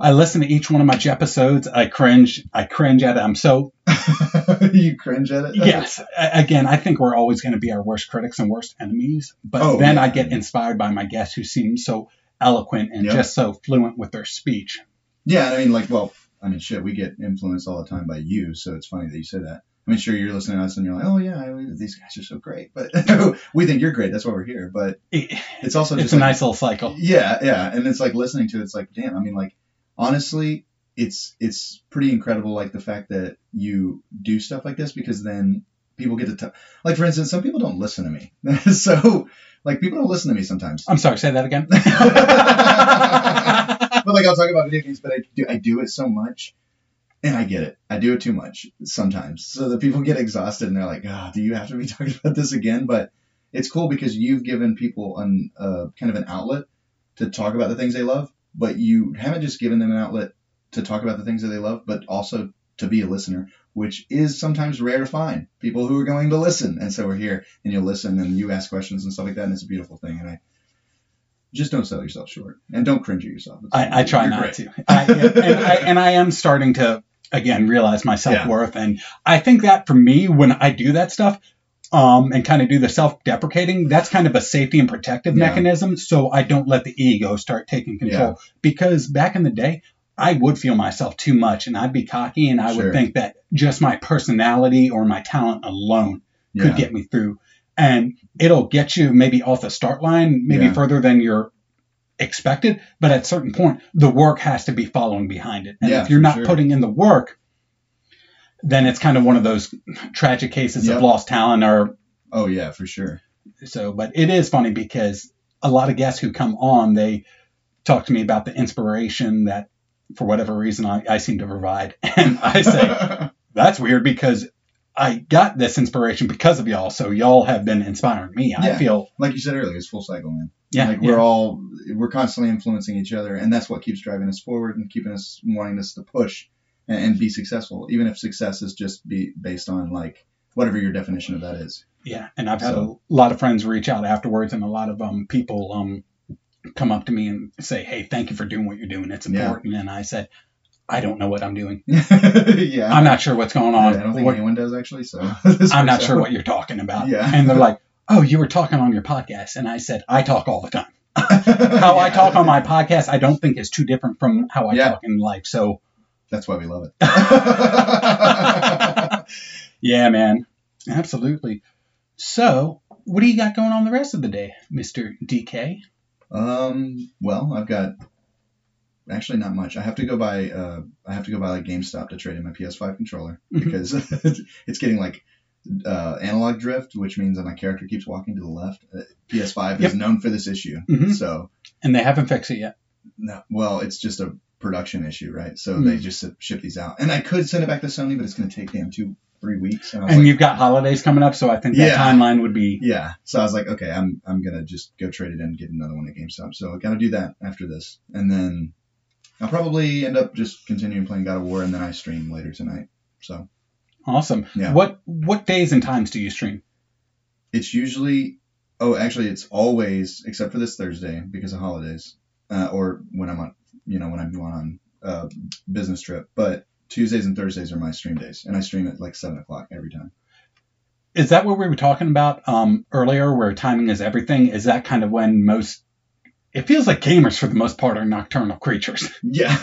[0.00, 1.66] I listen to each one of my episodes.
[1.66, 2.44] I cringe.
[2.52, 3.20] I cringe at it.
[3.20, 3.72] I'm so
[4.72, 6.00] you cringe at it yes.
[6.16, 9.34] Again, I think we're always going to be our worst critics and worst enemies.
[9.44, 10.02] But Oh, then yeah.
[10.02, 13.14] I get inspired by my guests who seem so eloquent and Yep.
[13.14, 14.80] just so fluent with their speech.
[15.24, 18.18] Yeah, I mean, like, well, I mean, shit, we get influenced all the time by
[18.18, 19.62] you, so it's funny that you say that.
[19.86, 22.16] I mean, sure, you're listening to us and you're like, oh yeah, I- these guys
[22.16, 22.92] are so great, but
[23.54, 24.12] we think you're great.
[24.12, 24.70] That's why we're here.
[24.72, 26.94] But it's also it's just a like, nice little cycle.
[26.98, 29.16] yeah, yeah, and it's like listening to it, it's like, damn.
[29.16, 29.56] I mean, like,
[29.98, 30.64] honestly,
[30.96, 35.64] it's it's pretty incredible, like the fact that you do stuff like this because then
[35.96, 36.52] people get to tell.
[36.84, 38.32] Like, for instance, some people don't listen to me,
[38.72, 39.28] so
[39.64, 40.84] like people don't listen to me sometimes.
[40.88, 41.66] I'm sorry, say that again.
[41.68, 41.80] but
[44.14, 46.54] like I'll talk about video games, but I do I do it so much,
[47.22, 47.76] and I get it.
[47.90, 51.30] I do it too much sometimes, so that people get exhausted and they're like, "Ah,
[51.34, 53.12] do you have to be talking about this again?" But
[53.52, 56.64] it's cool because you've given people an uh, kind of an outlet
[57.16, 60.32] to talk about the things they love, but you haven't just given them an outlet
[60.72, 64.04] to talk about the things that they love, but also to be a listener, which
[64.10, 66.78] is sometimes rare to find people who are going to listen.
[66.80, 69.44] And so we're here, and you'll listen, and you ask questions and stuff like that,
[69.44, 70.18] and it's a beautiful thing.
[70.20, 70.40] And I
[71.54, 73.60] just don't sell yourself short, and don't cringe at yourself.
[73.72, 74.54] I, I try you're not great.
[74.54, 74.84] to.
[74.86, 77.02] I, and, I, and I am starting to
[77.32, 81.12] again realize my self worth, and I think that for me, when I do that
[81.12, 81.40] stuff,
[81.92, 85.36] um, and kind of do the self deprecating, that's kind of a safety and protective
[85.36, 85.48] Yeah.
[85.48, 88.38] mechanism, so I don't let the ego start taking control.
[88.62, 89.82] Because back in the day,
[90.16, 92.84] I would feel myself too much, and I'd be cocky, and I Sure.
[92.86, 96.22] would think that just my personality or my talent alone
[96.58, 96.76] could Yeah.
[96.76, 97.38] get me through.
[97.76, 100.72] And it'll get you maybe off the start line, maybe Yeah.
[100.72, 101.52] further than you're
[102.18, 102.80] expected.
[103.00, 105.76] But at a certain point, the work has to be following behind it.
[105.80, 106.44] And Yeah, if you're not sure.
[106.44, 107.37] putting in the work,
[108.62, 109.74] then it's kind of one of those
[110.12, 110.96] tragic cases Yep.
[110.96, 111.96] of lost talent or
[112.32, 113.20] Oh yeah, for sure.
[113.64, 113.92] so.
[113.92, 115.32] But it is funny because
[115.62, 117.24] a lot of guests who come on, they
[117.84, 119.68] talk to me about the inspiration that
[120.16, 121.94] for whatever reason I, I seem to provide.
[122.16, 124.48] And I say, that's weird because
[124.94, 126.90] I got this inspiration because of y'all.
[126.90, 128.54] So y'all have been inspiring me.
[128.58, 130.50] I feel like you said earlier, it's full cycle, man.
[130.72, 131.10] yeah, like yeah.
[131.12, 131.62] we're all
[131.94, 135.40] we're constantly influencing each other, and that's what keeps driving us forward and keeping us
[135.46, 136.48] wanting us to push
[136.88, 140.24] and, and be successful, even if success is just be based on like
[140.54, 141.84] whatever your definition of that is.
[142.04, 144.88] Yeah, and I've had So- a lot of friends reach out afterwards, and a lot
[144.88, 146.04] of um people um
[146.74, 149.10] come up to me and say, "Hey, thank you for doing what you're doing.
[149.10, 149.40] It's Yeah.
[149.44, 150.28] important." And I said,
[150.88, 151.82] "I don't know what I'm doing.
[151.86, 152.92] yeah.
[152.92, 153.94] I'm not sure what's going on.
[153.94, 154.02] I on.
[154.02, 155.04] don't think What- anyone does actually.
[155.04, 155.20] So
[155.72, 157.30] I'm not sure what you're talking about." Yeah.
[157.32, 157.78] And they're like,
[158.08, 160.86] "Oh, you were talking on your podcast," and I said, "I talk all the time.
[161.16, 164.74] How I talk on my podcast, I don't think is too different from how I
[164.74, 164.90] Yeah.
[164.90, 165.80] talk in life." So,
[166.30, 166.92] That's why we love it.
[169.80, 170.46] yeah, man,
[170.88, 171.62] absolutely.
[172.16, 175.80] So, what do you got going on the rest of the day, Mister DK?
[176.30, 177.10] um.
[177.20, 177.94] Well, I've got
[179.10, 179.76] actually not much.
[179.76, 180.50] I have to go by.
[180.50, 183.64] Uh, I have to go by like GameStop to trade in my PS5 controller Mhm.
[183.64, 183.94] because
[184.66, 185.24] it's getting like
[185.86, 188.84] uh, analog drift, which means that my character keeps walking to the left.
[188.94, 189.00] Uh,
[189.30, 189.88] PS5 Yep.
[189.88, 191.14] is known for this issue, Mhm.
[191.14, 191.50] so
[191.82, 192.76] And they haven't fixed it yet.
[193.16, 193.42] no.
[193.50, 195.56] Well, it's just a production issue, right?
[195.58, 195.84] So Mm.
[195.84, 198.34] they just ship these out, and I could send it back to Sony, but it's
[198.34, 199.94] going to take them two, three weeks.
[199.94, 201.96] And, And like, you've got holidays coming up, so I think that Yeah.
[201.96, 203.12] timeline would be Yeah.
[203.24, 205.70] So I was like, okay, I'm I'm gonna just go trade it in and get
[205.70, 206.54] another one at GameStop.
[206.54, 207.98] So I gotta do that after this.
[208.12, 208.72] And then
[209.40, 212.52] I'll probably end up just continuing playing God of War and then I stream later
[212.52, 212.88] tonight.
[213.20, 213.48] So
[214.04, 214.46] awesome.
[214.56, 214.72] Yeah.
[214.72, 216.62] What what days and times do you stream?
[217.52, 218.38] it's usually
[218.80, 222.16] oh actually it's always except for this Thursday because of holidays.
[222.50, 223.52] Uh, or when I'm on
[223.88, 225.28] you know, when I'm going on a
[225.70, 226.28] business trip.
[226.34, 228.44] But Tuesdays and Thursdays are my stream days.
[228.46, 230.12] And I stream at like seven o'clock every time.
[231.14, 234.48] Is that what we were talking about um, earlier, where timing is everything?
[234.48, 235.82] Is that kind of when most?
[236.52, 239.08] It feels like gamers, for the most part, are nocturnal creatures.
[239.22, 239.56] Yeah.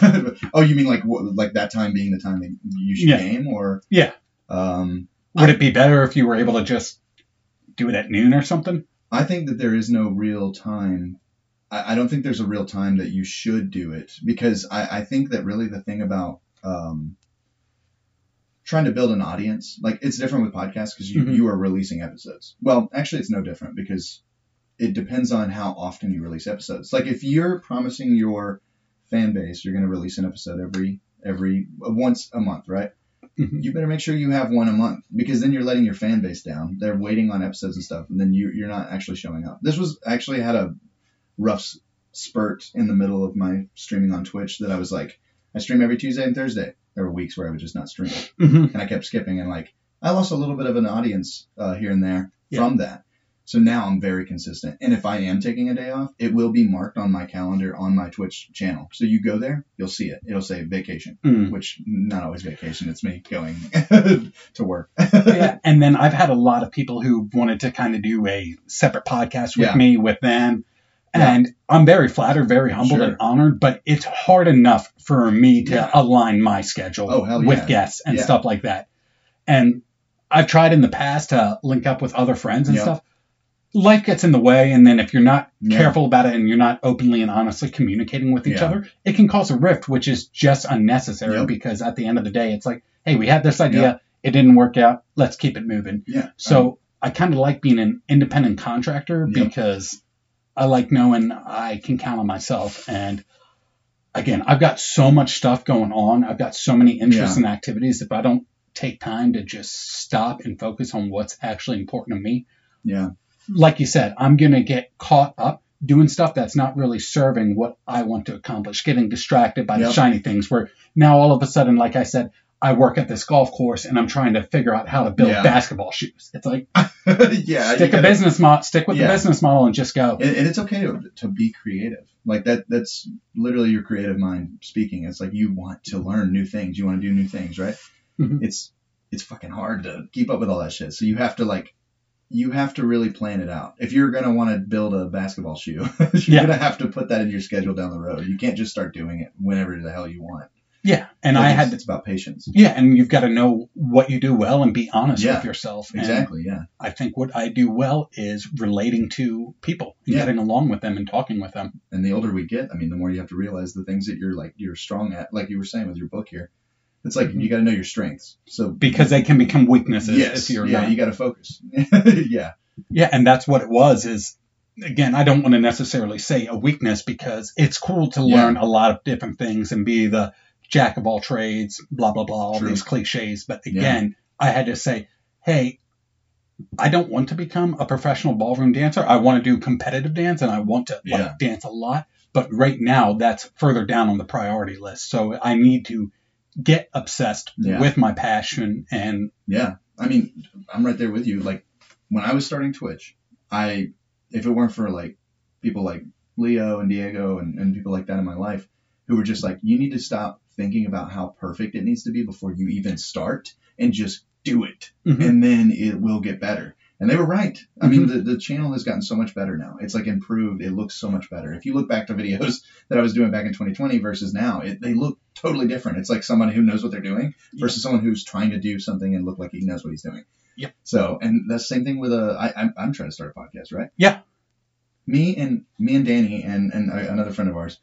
[0.54, 3.18] oh, you mean like like that time being the time that you should Yeah.
[3.18, 4.12] game, or Yeah.
[4.50, 7.00] Um, Would it be better if you were able to just
[7.76, 8.84] do it at noon or something?
[9.12, 11.20] I think that there is no real time.
[11.76, 15.00] I, I don't think there's a real time that you should do it because I,
[15.00, 17.16] I think that really the thing about um,
[18.64, 21.36] trying to build an audience, like it's different with podcasts because you, Mhm.
[21.36, 22.56] you are releasing episodes.
[22.62, 24.22] Well, actually, it's no different because
[24.80, 26.92] it depends on how often you release episodes.
[26.92, 28.60] Like if you're promising your
[29.12, 32.92] fan base you're going to release an episode every every once a month, right?
[33.38, 33.64] Mhm.
[33.64, 36.22] you better make sure you have one a month because then you're letting your fan
[36.22, 36.78] base down.
[36.80, 39.60] They're waiting on episodes and stuff, and then you you're not actually showing up.
[39.62, 40.74] This was actually had a
[41.38, 41.74] rough
[42.12, 45.20] spurt in the middle of my streaming on Twitch that I was like,
[45.54, 46.74] I stream every Tuesday and Thursday.
[46.96, 48.10] There were weeks where I would just not stream,
[48.40, 48.64] Mm-hmm.
[48.74, 51.74] and I kept skipping, and like I lost a little bit of an audience uh,
[51.76, 52.60] here and there Yeah.
[52.60, 53.04] from that.
[53.48, 56.52] So now I'm very consistent, and if I am taking a day off, it will
[56.52, 58.88] be marked on my calendar on my Twitch channel.
[58.92, 60.20] So you go there, you'll see it.
[60.26, 61.52] It'll say vacation Mm.
[61.52, 62.90] which not always vacation.
[62.90, 63.56] It's me going
[64.56, 64.90] to work.
[65.00, 68.26] yeah, and then I've had a lot of people who wanted to kind of do
[68.26, 69.76] a separate podcast with Yeah.
[69.76, 70.66] me with them.
[71.16, 71.34] Yeah.
[71.34, 73.08] And I'm very flattered, very humbled, Sure.
[73.10, 75.90] and honored, but it's hard enough for me to Yeah.
[75.94, 77.66] align my schedule Oh, with yeah.
[77.66, 78.24] guests and Yeah.
[78.24, 78.88] stuff like that.
[79.48, 79.82] And
[80.30, 82.84] I've tried in the past to link up with other friends and Yeah.
[82.84, 83.02] stuff.
[83.74, 85.78] Life gets in the way, and then if you're not Yeah.
[85.78, 88.66] careful about it and you're not openly and honestly communicating with each Yeah.
[88.66, 92.24] other, it can cause a rift, which is just unnecessary because at the end of
[92.24, 95.58] the day, it's like, hey, we had this idea, it didn't work out, let's keep
[95.58, 96.04] it moving.
[96.08, 96.30] Yeah.
[96.38, 100.02] So I kind of like being an independent contractor because
[100.56, 102.88] I like knowing I can count on myself.
[102.88, 103.24] And
[104.14, 106.24] again, I've got so much stuff going on.
[106.24, 108.02] I've got so many interests and activities.
[108.02, 112.22] If I don't take time to just stop and focus on what's actually important to
[112.22, 112.46] me,
[112.84, 113.10] yeah.
[113.50, 117.56] like you said, I'm going to get caught up doing stuff that's not really serving
[117.56, 121.44] what I want to accomplish, getting distracted by the shiny things where now all of
[121.44, 122.32] a sudden, like I said,
[122.62, 125.30] I work at this golf course and I'm trying to figure out how to build
[125.30, 125.44] Yeah.
[125.44, 126.32] basketball shoes.
[126.34, 126.68] It's like
[127.06, 127.76] yeah.
[127.76, 129.08] stick a business model, stick with Yeah.
[129.08, 130.18] the business model and just go.
[130.20, 132.08] And, and it's okay to, to be creative.
[132.26, 132.66] Like that.
[132.68, 135.04] That's literally your creative mind speaking.
[135.04, 136.78] It's like you want to learn new things.
[136.78, 137.76] You want to do new things, right?
[138.20, 138.40] Mhm.
[138.42, 138.72] It's
[139.12, 140.94] it's fucking hard to keep up with all that shit.
[140.94, 141.74] So you have to like.
[142.32, 143.76] You have to really plan it out.
[143.78, 146.42] If you're gonna want to build a basketball shoe, you're Yeah.
[146.42, 148.26] gonna have to put that in your schedule down the road.
[148.26, 150.46] You can't just start doing it whenever the hell you want.
[150.86, 152.48] Yeah, and I had it's about patience.
[152.54, 155.38] yeah, and you've got to know what you do well and be honest Yeah.
[155.38, 155.90] with yourself.
[155.92, 156.44] And Exactly.
[156.46, 156.64] Yeah.
[156.80, 160.22] I think what I do well is relating to people, and Yeah.
[160.22, 161.82] getting along with them and talking with them.
[161.92, 164.06] and the older we get, I mean, the more you have to realize the things
[164.08, 166.52] that you're like you're strong at, like you were saying with your book here.
[167.04, 167.42] It's like Mhm.
[167.42, 168.38] you got to know your strengths.
[168.48, 170.92] So because they can become weaknesses yes, if you're yeah, not.
[170.92, 171.62] you got to focus.
[172.06, 172.52] yeah,
[172.90, 174.06] yeah, and that's what it was.
[174.06, 174.38] Is
[174.84, 178.36] again, I don't want to necessarily say a weakness because it's cool to Yeah.
[178.46, 180.34] learn a lot of different things and be the
[180.70, 182.70] jack of all trades, blah blah blah, all True.
[182.70, 183.46] these cliches.
[183.46, 185.08] But again, I had to say,
[185.42, 185.80] hey.
[186.80, 189.04] I don't want to become a professional ballroom dancer.
[189.06, 191.18] I want to do competitive dance and I want to Yeah.
[191.18, 192.08] like dance a lot.
[192.32, 195.10] But right now, that's further down on the priority list.
[195.10, 196.14] So I need to
[196.62, 197.82] get obsessed Yeah.
[197.82, 201.42] with my passion and Yeah, I mean, I'm right there with you.
[201.42, 201.66] Like
[202.10, 203.18] when I was starting Twitch,
[203.52, 203.92] I
[204.32, 205.18] if it weren't for like
[205.62, 206.04] people like
[206.38, 208.66] Leo and Diego and, and people like that in my life
[209.08, 212.12] who were just like, you need to stop thinking about how perfect it needs to
[212.12, 215.28] be before you even start and just do it, Mhm.
[215.28, 216.76] and then it will get better.
[217.00, 217.60] And they were right.
[217.82, 218.24] I mean, mm-hmm.
[218.24, 219.78] the, the channel has gotten so much better now.
[219.82, 220.62] It's like improved.
[220.62, 221.54] It looks so much better.
[221.54, 224.62] If you look back to videos that I was doing back in 2020 versus now,
[224.62, 225.98] it, they look totally different.
[225.98, 229.14] It's like somebody who knows what they're doing versus someone who's trying to do something
[229.14, 230.24] and look like he knows what he's doing.
[230.56, 230.70] Yeah.
[230.84, 232.38] So, and that's the same thing with a.
[232.40, 233.90] I, I'm, I'm trying to start a podcast, right?
[233.98, 234.20] Yeah.
[235.06, 237.78] Me and me and Danny and and uh, another friend of ours,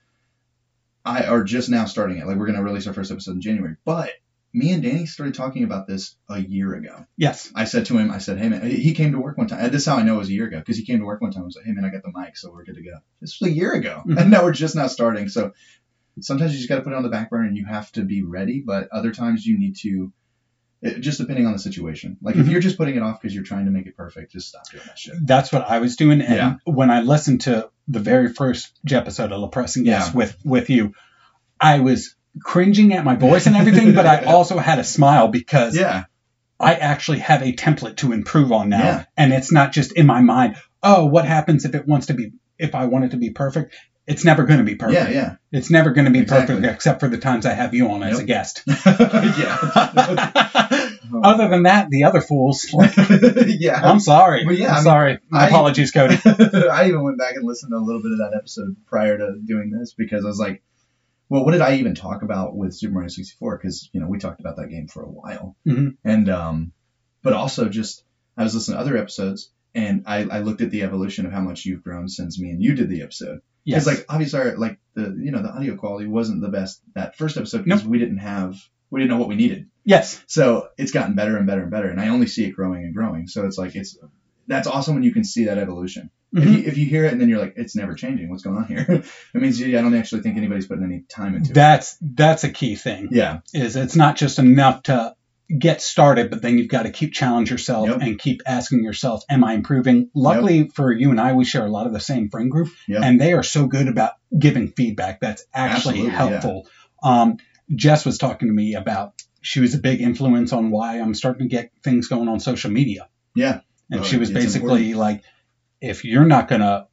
[1.05, 2.26] I are just now starting it.
[2.26, 3.76] Like we're gonna release our first episode in January.
[3.84, 4.11] But
[4.55, 7.07] me and Danny started talking about this a year ago.
[7.16, 9.70] yes, I said to him, I said, hey man, he came to work one time.
[9.72, 11.20] This is how I know it was a year ago because he came to work
[11.22, 11.42] one time.
[11.42, 12.98] I was like, hey man, I got the mic, so we're good to go.
[13.20, 14.20] This was a year ago, Mhm.
[14.20, 15.28] and now we're just now starting.
[15.30, 15.53] So
[16.20, 18.03] sometimes you just got to put it on the back burner and you have to
[18.03, 18.61] be ready.
[18.64, 20.12] But other times you need to,
[20.83, 22.16] it, just depending on the situation.
[22.20, 22.51] Like if Mhm.
[22.51, 24.83] you're just putting it off because you're trying to make it perfect, just stop doing
[24.87, 25.14] that shit.
[25.24, 26.20] that's what I was doing.
[26.20, 26.55] And Yeah.
[26.64, 30.16] when I listened to the very first episode of LoPrest and Yes Yeah.
[30.16, 30.93] with with you,
[31.61, 35.76] I was cringing at my voice and everything, but I also had a smile because
[35.76, 36.05] Yeah,
[36.59, 38.85] I actually have a template to improve on now.
[38.85, 39.05] Yeah.
[39.16, 42.33] And it's not just in my mind, oh, what happens if it wants to be,
[42.59, 43.74] if I want it to be perfect?
[44.07, 45.00] It's never going to be perfect.
[45.00, 46.57] yeah, yeah, It's never going to be Exactly.
[46.57, 48.62] perfect except for the times I have you on as a guest.
[48.86, 49.59] yeah.
[51.22, 52.92] Other than that, the other fools, like,
[53.46, 53.80] yeah.
[53.82, 54.44] I'm sorry.
[54.46, 55.18] Well, yeah, I'm I mean, sorry.
[55.28, 56.16] My I- apologies, Cody.
[56.24, 59.36] I even went back and listened to a little bit of that episode prior to
[59.44, 60.62] doing this because I was like,
[61.28, 63.57] well, what did I even talk about with Super Mario 64?
[63.59, 65.96] Because you know we talked about that game for a while, Mhm.
[66.05, 66.72] and um,
[67.22, 68.05] but also just
[68.36, 71.41] I was listening to other episodes and I, I looked at the evolution of how
[71.41, 73.41] much you've grown since me and you did the episode.
[73.64, 73.85] Yes.
[73.85, 77.16] Because like obviously our, like the you know the audio quality wasn't the best that
[77.16, 78.57] first episode because we didn't have
[78.91, 79.68] we didn't know what we needed.
[79.85, 80.23] yes.
[80.27, 82.95] So it's gotten better and better and better, and I only see it growing and
[82.95, 83.29] growing.
[83.29, 83.97] So it's like it's
[84.49, 86.11] that's awesome when you can see that evolution.
[86.35, 86.53] If, Mhm.
[86.53, 88.31] you, if you hear it and then you're like, it's never changing.
[88.31, 88.87] What's going on here?
[89.35, 91.55] it means yeah, I don't actually think anybody's putting any time into it.
[91.55, 93.09] That's that's a key thing.
[93.12, 95.14] Yeah, Is it's not just enough to
[95.59, 97.98] get started, but then you've got to keep challenge yourself Yep.
[98.00, 101.70] and keep asking yourself, "Am I improving?" Luckily for you and I, we share a
[101.70, 103.03] lot of the same friend group, Yep.
[103.05, 105.20] and they are so good about giving feedback.
[105.20, 106.16] That's actually Absolutely, yeah.
[106.16, 106.66] helpful.
[107.03, 107.36] Um,
[107.74, 111.48] Jess was talking to me about she was a big influence on why I'm starting
[111.48, 113.09] to get things going on social media.
[113.34, 115.22] yeah, And Well, she was basically like,
[115.80, 116.86] if you're not going to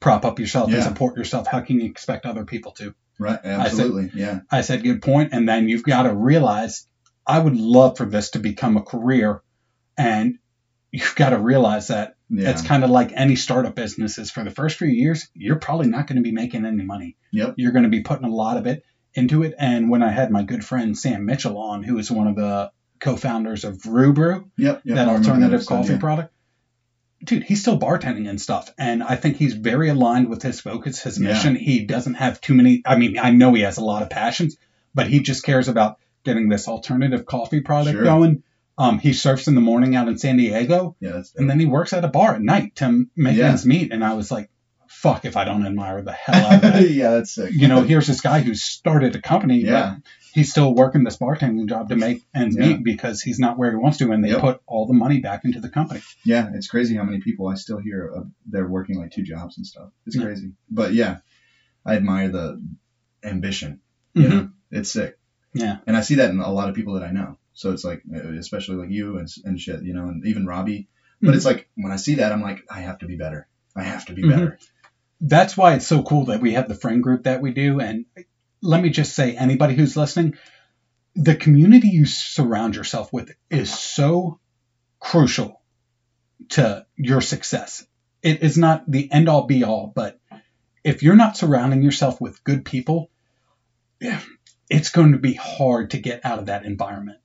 [0.00, 2.94] prop up yourself and support yourself, how can you expect other people to?
[3.18, 5.30] right, absolutely, yeah, I said, good point.
[5.32, 6.86] And then you've got to realize,
[7.26, 9.42] I would love for this to become a career.
[9.96, 10.38] And
[10.92, 14.30] you've got to realize that yeah, it's kind of like any startup businesses.
[14.30, 17.16] For the first few years, you're probably not going to be making any money.
[17.32, 17.54] Yep.
[17.56, 19.54] You're going to be putting a lot of it into it.
[19.58, 22.72] And when I had my good friend Sam Mitchell on, who is one of the
[23.00, 24.96] co-founders of Rubrew, yep, yep.
[24.96, 25.98] that alternative coffee yeah.
[25.98, 26.32] product.
[27.22, 28.72] Dude, he's still bartending and stuff.
[28.78, 31.28] And I think he's very aligned with his focus, his Yeah.
[31.28, 31.56] mission.
[31.56, 34.56] He doesn't have too many, I mean, I know he has a lot of passions,
[34.94, 38.04] but he just cares about getting this alternative coffee product Sure.
[38.04, 38.42] going.
[38.76, 41.92] Um, he surfs in the morning out in San Diego, Yeah, and then he works
[41.92, 43.50] at a bar at night to make Yeah.
[43.50, 43.92] ends meet.
[43.92, 44.50] And I was like,
[44.88, 46.82] fuck if I don't admire the hell out of that.
[46.90, 47.52] yeah, that's sick.
[47.52, 49.96] you know, here's this guy who started a company, Yeah.
[49.96, 50.02] but
[50.32, 52.66] he's still working this bartending job to make ends Yeah.
[52.68, 54.40] meet because he's not where he wants to, and they Yep.
[54.40, 56.00] put all the money back into the company.
[56.24, 59.56] Yeah, it's crazy how many people I still hear uh, they're working like two jobs
[59.56, 59.90] and stuff.
[60.06, 60.24] It's Yeah.
[60.24, 60.52] crazy.
[60.70, 61.18] But yeah,
[61.86, 62.60] I admire the
[63.22, 63.80] ambition.
[64.14, 64.30] You Mhm.
[64.30, 65.16] know, it's sick.
[65.54, 65.78] Yeah.
[65.86, 67.38] And I see that in a lot of people that I know.
[67.52, 70.88] So it's like, especially like you and, and shit, you know, and even Robbie.
[71.20, 71.36] But Mhm.
[71.36, 73.46] it's like when I see that, I'm like, I have to be better.
[73.76, 74.30] I have to be Mhm.
[74.30, 74.58] better.
[75.20, 77.80] That's why it's so cool that we have the friend group that we do.
[77.80, 78.04] And
[78.60, 80.34] let me just say, anybody who's listening,
[81.14, 84.40] the community you surround yourself with is so
[84.98, 85.62] crucial
[86.50, 87.86] to your success.
[88.22, 90.18] It is not the end all be all, but
[90.82, 93.10] if you're not surrounding yourself with good people,
[94.00, 94.20] yeah,
[94.68, 97.18] it's going to be hard to get out of that environment.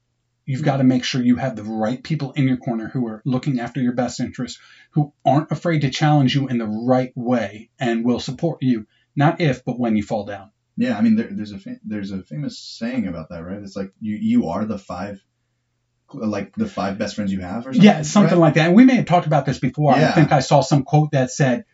[0.45, 3.21] You've got to make sure you have the right people in your corner who are
[3.23, 4.59] looking after your best interests,
[4.91, 9.41] who aren't afraid to challenge you in the right way and will support you, not
[9.41, 10.49] if, but when you fall down.
[10.75, 13.61] Yeah, I mean, there, there's a fa- there's a famous saying about that, right?
[13.61, 15.21] It's like you you are the five,
[16.11, 17.83] like the five best friends you have, or something.
[17.83, 18.45] Yeah, something right?
[18.45, 18.67] like that.
[18.67, 19.93] And we may have talked about this before.
[19.93, 21.65] I think I saw some quote that said,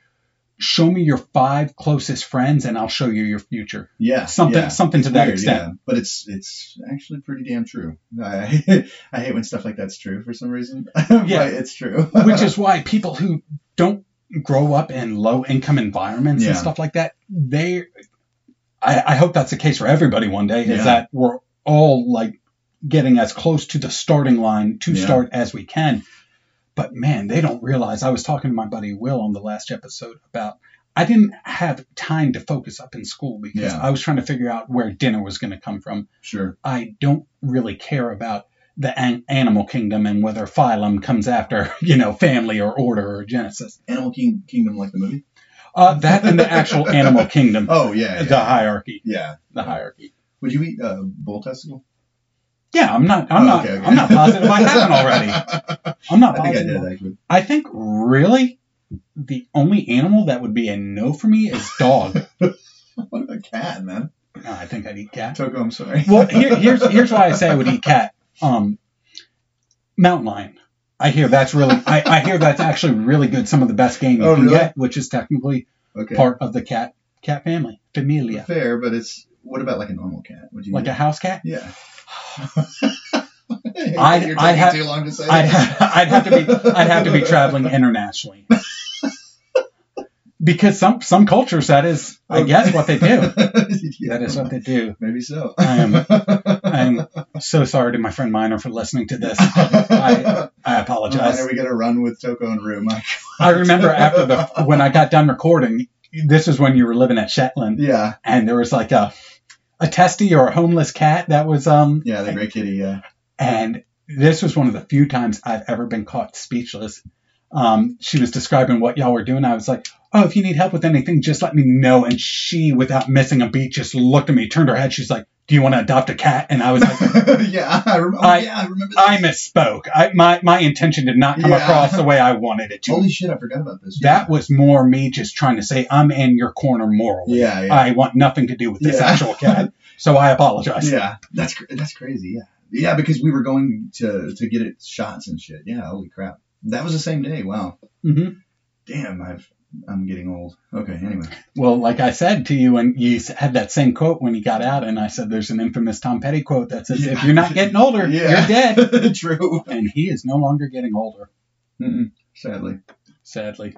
[0.57, 4.67] "Show me your five closest friends, and I'll show you your future." yeah, Something, yeah.
[4.69, 5.63] something to It's that extent.
[5.63, 5.73] yeah.
[5.85, 7.97] But it's it's actually pretty damn true.
[8.23, 8.63] I
[9.11, 10.87] I hate when stuff like that's true for some reason.
[11.09, 11.45] Yeah.
[11.45, 12.03] it's true.
[12.13, 13.43] Which is why people who
[13.75, 14.05] don't
[14.43, 17.83] grow up in low income environments and stuff like that, they,
[18.81, 20.61] I, I hope that's the case for everybody one day.
[20.63, 20.83] Is Yeah.
[20.85, 22.39] that we're all like
[22.87, 25.03] getting as close to the starting line to Yeah.
[25.05, 26.03] start as we can.
[26.75, 28.03] But man, they don't realize.
[28.03, 30.57] I was talking to my buddy Will on the last episode about
[30.95, 33.79] I didn't have time to focus up in school because Yeah.
[33.81, 36.07] I was trying to figure out where dinner was going to come from.
[36.21, 36.57] Sure.
[36.63, 38.47] I don't really care about
[38.77, 43.25] the an- animal kingdom and whether phylum comes after, you know, family or order or
[43.25, 43.81] genesis.
[43.87, 45.23] Animal King, Kingdom, like the movie.
[45.73, 48.23] Uh, that and the actual animal kingdom, Oh yeah.
[48.23, 48.45] the Yeah.
[48.45, 49.35] hierarchy, yeah.
[49.51, 50.13] the hierarchy.
[50.41, 51.83] Would you eat uh, bull testicle?
[52.75, 53.31] Yeah, I'm not.
[53.31, 53.65] I'm Oh, not.
[53.65, 53.85] okay, okay.
[53.85, 55.95] I'm not positive I haven't already.
[56.11, 56.81] I'm not I think I positive.
[56.81, 57.17] did actually.
[57.29, 58.59] I think really
[59.15, 62.19] the only animal that would be a no for me is dog.
[63.09, 64.09] What about cat, man?
[64.41, 65.35] No, I think I'd eat cat.
[65.35, 66.05] Toko, I'm sorry.
[66.07, 68.13] Well, here, here's here's why I say I would eat cat.
[68.41, 68.77] Um,
[69.97, 70.59] mountain lion.
[70.99, 71.75] I hear that's really.
[71.85, 73.49] I, I hear that's actually really good.
[73.49, 74.57] Some of the best game you Oh, can really?
[74.57, 76.15] get, which is technically okay.
[76.15, 80.21] part of the cat cat family, familia, Fair, but it's what about like a normal
[80.21, 80.47] cat?
[80.53, 81.41] Would you like eat a house cat.
[81.43, 81.69] Yeah.
[83.97, 85.27] I'd- I'd have- too long to say.
[85.27, 85.75] I'd, that.
[85.77, 88.45] ha- I'd have to be I'd have to be traveling internationally.
[90.43, 93.07] Because some some cultures that is I guess what they do.
[93.07, 94.95] Yeah, That is what they do.
[94.99, 95.53] Maybe so.
[95.57, 96.05] I am-
[96.63, 97.07] I'm
[97.39, 99.37] so sorry to my friend Minor for listening to this.
[99.39, 101.35] I I apologize.
[101.37, 102.85] Whenever we get a run with Toko and Rue,
[103.39, 105.87] I remember after the when I got done recording,
[106.27, 109.13] this was when you were living at Shetland, yeah, and there was like a
[109.79, 113.01] a testy or a homeless cat that was um yeah, the Great Kitty, yeah.
[113.37, 117.01] and this was one of the few times I've ever been caught speechless.
[117.51, 119.45] Um, she was describing what y'all were doing.
[119.45, 122.19] I was like, "Oh, if you need help with anything, just let me know." And
[122.19, 124.93] she, without missing a beat, just looked at me, turned her head.
[124.93, 126.99] She's like, "Do you want to adopt a cat?" And I was like,
[127.49, 129.09] yeah, I, rem- oh, I- yeah, I remember that.
[129.09, 129.87] "I misspoke.
[129.93, 131.57] I, my my intention did not come Yeah.
[131.63, 133.99] across the way I wanted it to." Holy shit, I forgot about this.
[134.01, 137.39] That was more me just trying to say I'm in your corner morally.
[137.39, 137.73] Yeah, yeah.
[137.73, 139.07] I want nothing to do with this Yeah.
[139.07, 140.91] actual cat, so I apologize.
[140.91, 142.33] Yeah, that's that's crazy.
[142.37, 145.61] Yeah, yeah, because we were going to to get it shots and shit.
[145.65, 147.43] Yeah, holy crap, that was the same day.
[147.43, 148.39] Wow, Mm-hmm.
[148.85, 149.49] damn, I've
[149.87, 150.55] I'm getting old.
[150.73, 151.27] Okay, anyway.
[151.55, 154.61] Well, like I said to you, and you had that same quote when you got
[154.61, 157.13] out, and I said there's an infamous Tom Petty quote that says, Yeah.
[157.13, 158.47] "If you're not getting older, Yeah.
[158.47, 159.63] you're dead." True.
[159.67, 161.29] And he is no longer getting older,
[161.81, 162.79] Mm-mm, sadly.
[163.23, 163.75] sadly.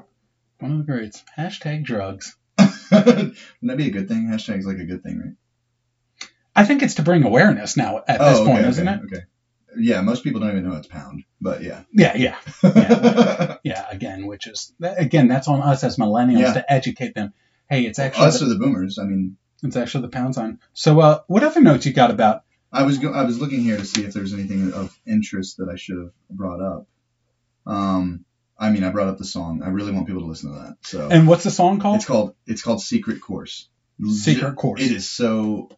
[0.59, 1.23] One of the greats.
[1.37, 2.35] Hashtag drugs.
[2.91, 4.27] Wouldn't that be a good thing?
[4.27, 6.29] Hashtag's like a good thing, right?
[6.55, 9.05] I think it's to bring awareness now at this oh, point, okay, isn't okay, it?
[9.05, 9.25] Okay.
[9.79, 11.83] Yeah, most people don't even know it's pound, but yeah.
[11.93, 12.37] Yeah, yeah,
[13.63, 13.85] yeah.
[13.91, 16.53] Again, which is again, that's on us as millennials Yeah.
[16.53, 17.33] to educate them.
[17.69, 18.97] Hey, it's actually Us or the boomers.
[18.99, 20.59] I mean, it's actually the pound sign.
[20.73, 22.43] So, uh, what other notes you got about?
[22.71, 25.57] I was go- I was looking here to see if there was anything of interest
[25.57, 26.87] that I should have brought up.
[27.65, 28.25] Um,
[28.59, 29.61] I mean, I brought up the song.
[29.63, 30.77] I really want people to listen to that.
[30.81, 31.97] So And what's the song called?
[31.97, 33.69] it's called it's called Secret Course.
[34.09, 34.81] Secret Course.
[34.81, 35.69] It is so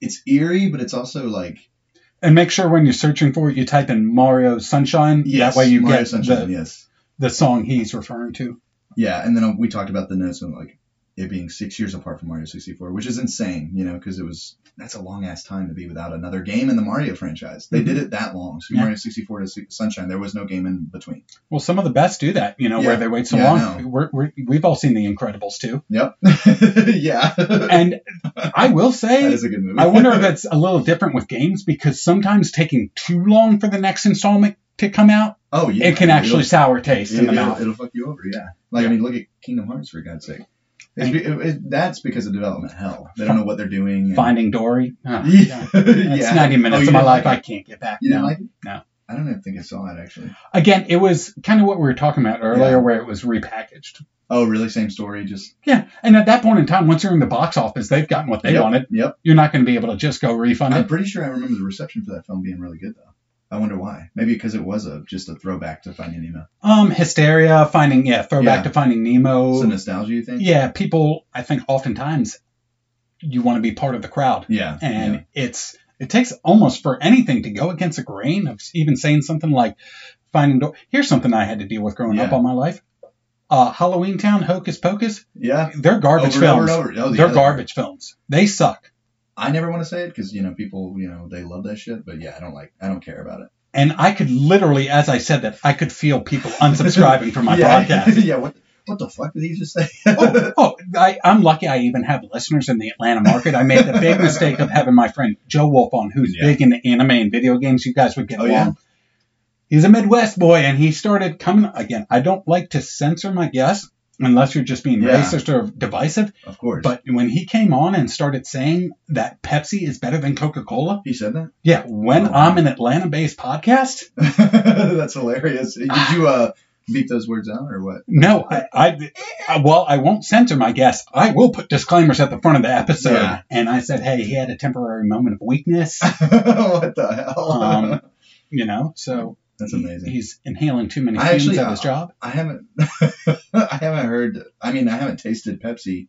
[0.00, 1.58] it's eerie, but it's also like
[2.22, 5.24] And make sure when you're searching for it, you type in Mario Sunshine.
[5.26, 6.46] yes, that way you Mario get Sunshine.
[6.46, 6.86] the, yes,
[7.18, 8.60] the song he's referring to.
[8.96, 9.24] yeah.
[9.24, 10.78] And then we talked about the notes and like
[11.16, 14.24] it being six years apart from Mario 64, which is insane, you know, because it
[14.24, 17.68] was that's a long ass time to be without another game in the Mario franchise.
[17.70, 17.84] They Mhm.
[17.86, 18.60] did it that long.
[18.60, 18.82] Super Yeah.
[18.82, 21.22] Mario 64 to Sunshine, there was no game in between.
[21.48, 22.86] Well, some of the best do that, you know, Yeah.
[22.88, 23.90] where they wait so Yeah, long.
[23.92, 25.84] We're, we're, we've all seen The Incredibles too.
[25.90, 26.16] Yep.
[26.94, 27.34] yeah.
[27.70, 28.00] And
[28.34, 29.78] I will say, is a good movie.
[29.78, 33.68] I wonder if it's a little different with games because sometimes taking too long for
[33.68, 35.86] the next installment to come out, oh yeah.
[35.86, 37.60] it can actually sour taste in the It'll, mouth.
[37.60, 38.48] it'll fuck you over, yeah.
[38.72, 38.86] Like.
[38.86, 40.40] I mean, look at Kingdom Hearts for God's sake.
[40.96, 43.10] It's be, it, it- that's because of development hell.
[43.16, 44.04] They don't know what they're doing.
[44.06, 44.94] and- Finding Dory.
[45.06, 45.66] Oh, Yeah.
[45.72, 45.88] That's
[46.20, 46.34] yeah.
[46.34, 47.98] 90 minutes Oh, of my life like I can't get back.
[48.00, 48.22] You now.
[48.24, 48.46] like it?
[48.64, 48.80] No.
[49.08, 50.34] I don't even think I saw it actually.
[50.54, 52.76] Again, it was kind of what we were talking about earlier, Yeah.
[52.76, 54.02] where it was repackaged.
[54.30, 54.70] Oh, really?
[54.70, 57.58] Same story, just Yeah, and at that point in time, once you're in the box
[57.58, 58.86] office, they've gotten what they Yep, wanted.
[58.90, 59.18] Yep.
[59.22, 60.88] You're not going to be able to just go refund I'm it.
[60.88, 63.13] pretty sure I remember the reception for that film being really good though.
[63.54, 64.10] I wonder why.
[64.14, 66.46] Maybe because it was a just a throwback to Finding Nemo.
[66.62, 68.62] Um, Hysteria, Finding, yeah, throwback Yeah.
[68.64, 69.58] to Finding Nemo.
[69.60, 70.40] Some nostalgia, you think?
[70.42, 72.38] yeah, people, I think oftentimes
[73.20, 74.46] you want to be part of the crowd.
[74.48, 74.76] Yeah.
[74.82, 75.44] And yeah.
[75.44, 79.50] it's, it takes almost for anything to go against the grain of even saying something
[79.50, 79.76] like
[80.32, 80.76] Finding Dory.
[80.90, 82.82] Here's something I had to deal with growing up all my life.
[83.48, 85.70] Uh, Halloween Town, Hocus Pocus, Yeah.
[85.76, 86.70] they're garbage Over and over films.
[86.98, 87.08] over.
[87.08, 87.34] Oh, they're yeah.
[87.34, 88.16] garbage films.
[88.28, 88.90] They suck.
[89.36, 91.78] I never want to say it because you know people, you know, they love that
[91.78, 92.04] shit.
[92.06, 92.72] But yeah, I don't like.
[92.80, 93.48] I don't care about it.
[93.72, 97.56] And I could literally, as I said that, I could feel people unsubscribing from my
[97.58, 97.84] yeah.
[97.84, 98.24] podcast.
[98.24, 98.36] yeah.
[98.36, 98.54] What?
[98.86, 99.88] What the fuck did he just say?
[100.06, 103.54] oh, oh I, I'm lucky I even have listeners in the Atlanta market.
[103.54, 106.44] I made the big mistake of having my friend Joe Wolf on, who's Yeah.
[106.48, 107.86] big into anime and video games.
[107.86, 108.50] You guys would get Oh, along.
[108.52, 108.72] yeah?
[109.70, 112.06] He's a Midwest boy, and he started coming again.
[112.10, 115.22] I don't like to censor my guests, unless you're just being Yeah.
[115.22, 116.32] racist or divisive.
[116.46, 116.82] Of course.
[116.82, 121.02] But when he came on and started saying that Pepsi is better than Coca Cola,
[121.04, 121.50] he said that.
[121.62, 122.32] yeah, when Oh.
[122.32, 125.74] I'm an Atlanta based podcast, That's hilarious.
[125.74, 126.52] Did you uh
[126.92, 128.02] beep those words out or what?
[128.06, 129.10] no, I, I,
[129.48, 131.06] I, well, I won't censor my guests.
[131.14, 133.14] I will put disclaimers at the front of the episode.
[133.14, 133.40] Yeah.
[133.50, 137.52] And I said, hey, he had a temporary moment of weakness, what the hell?
[137.52, 138.00] Um,
[138.50, 140.10] you know, so That's he- amazing.
[140.10, 142.12] he's inhaling too many fumes actually- at his uh, job.
[142.20, 142.66] I haven't
[143.54, 146.08] I haven't heard I mean I haven't tasted Pepsi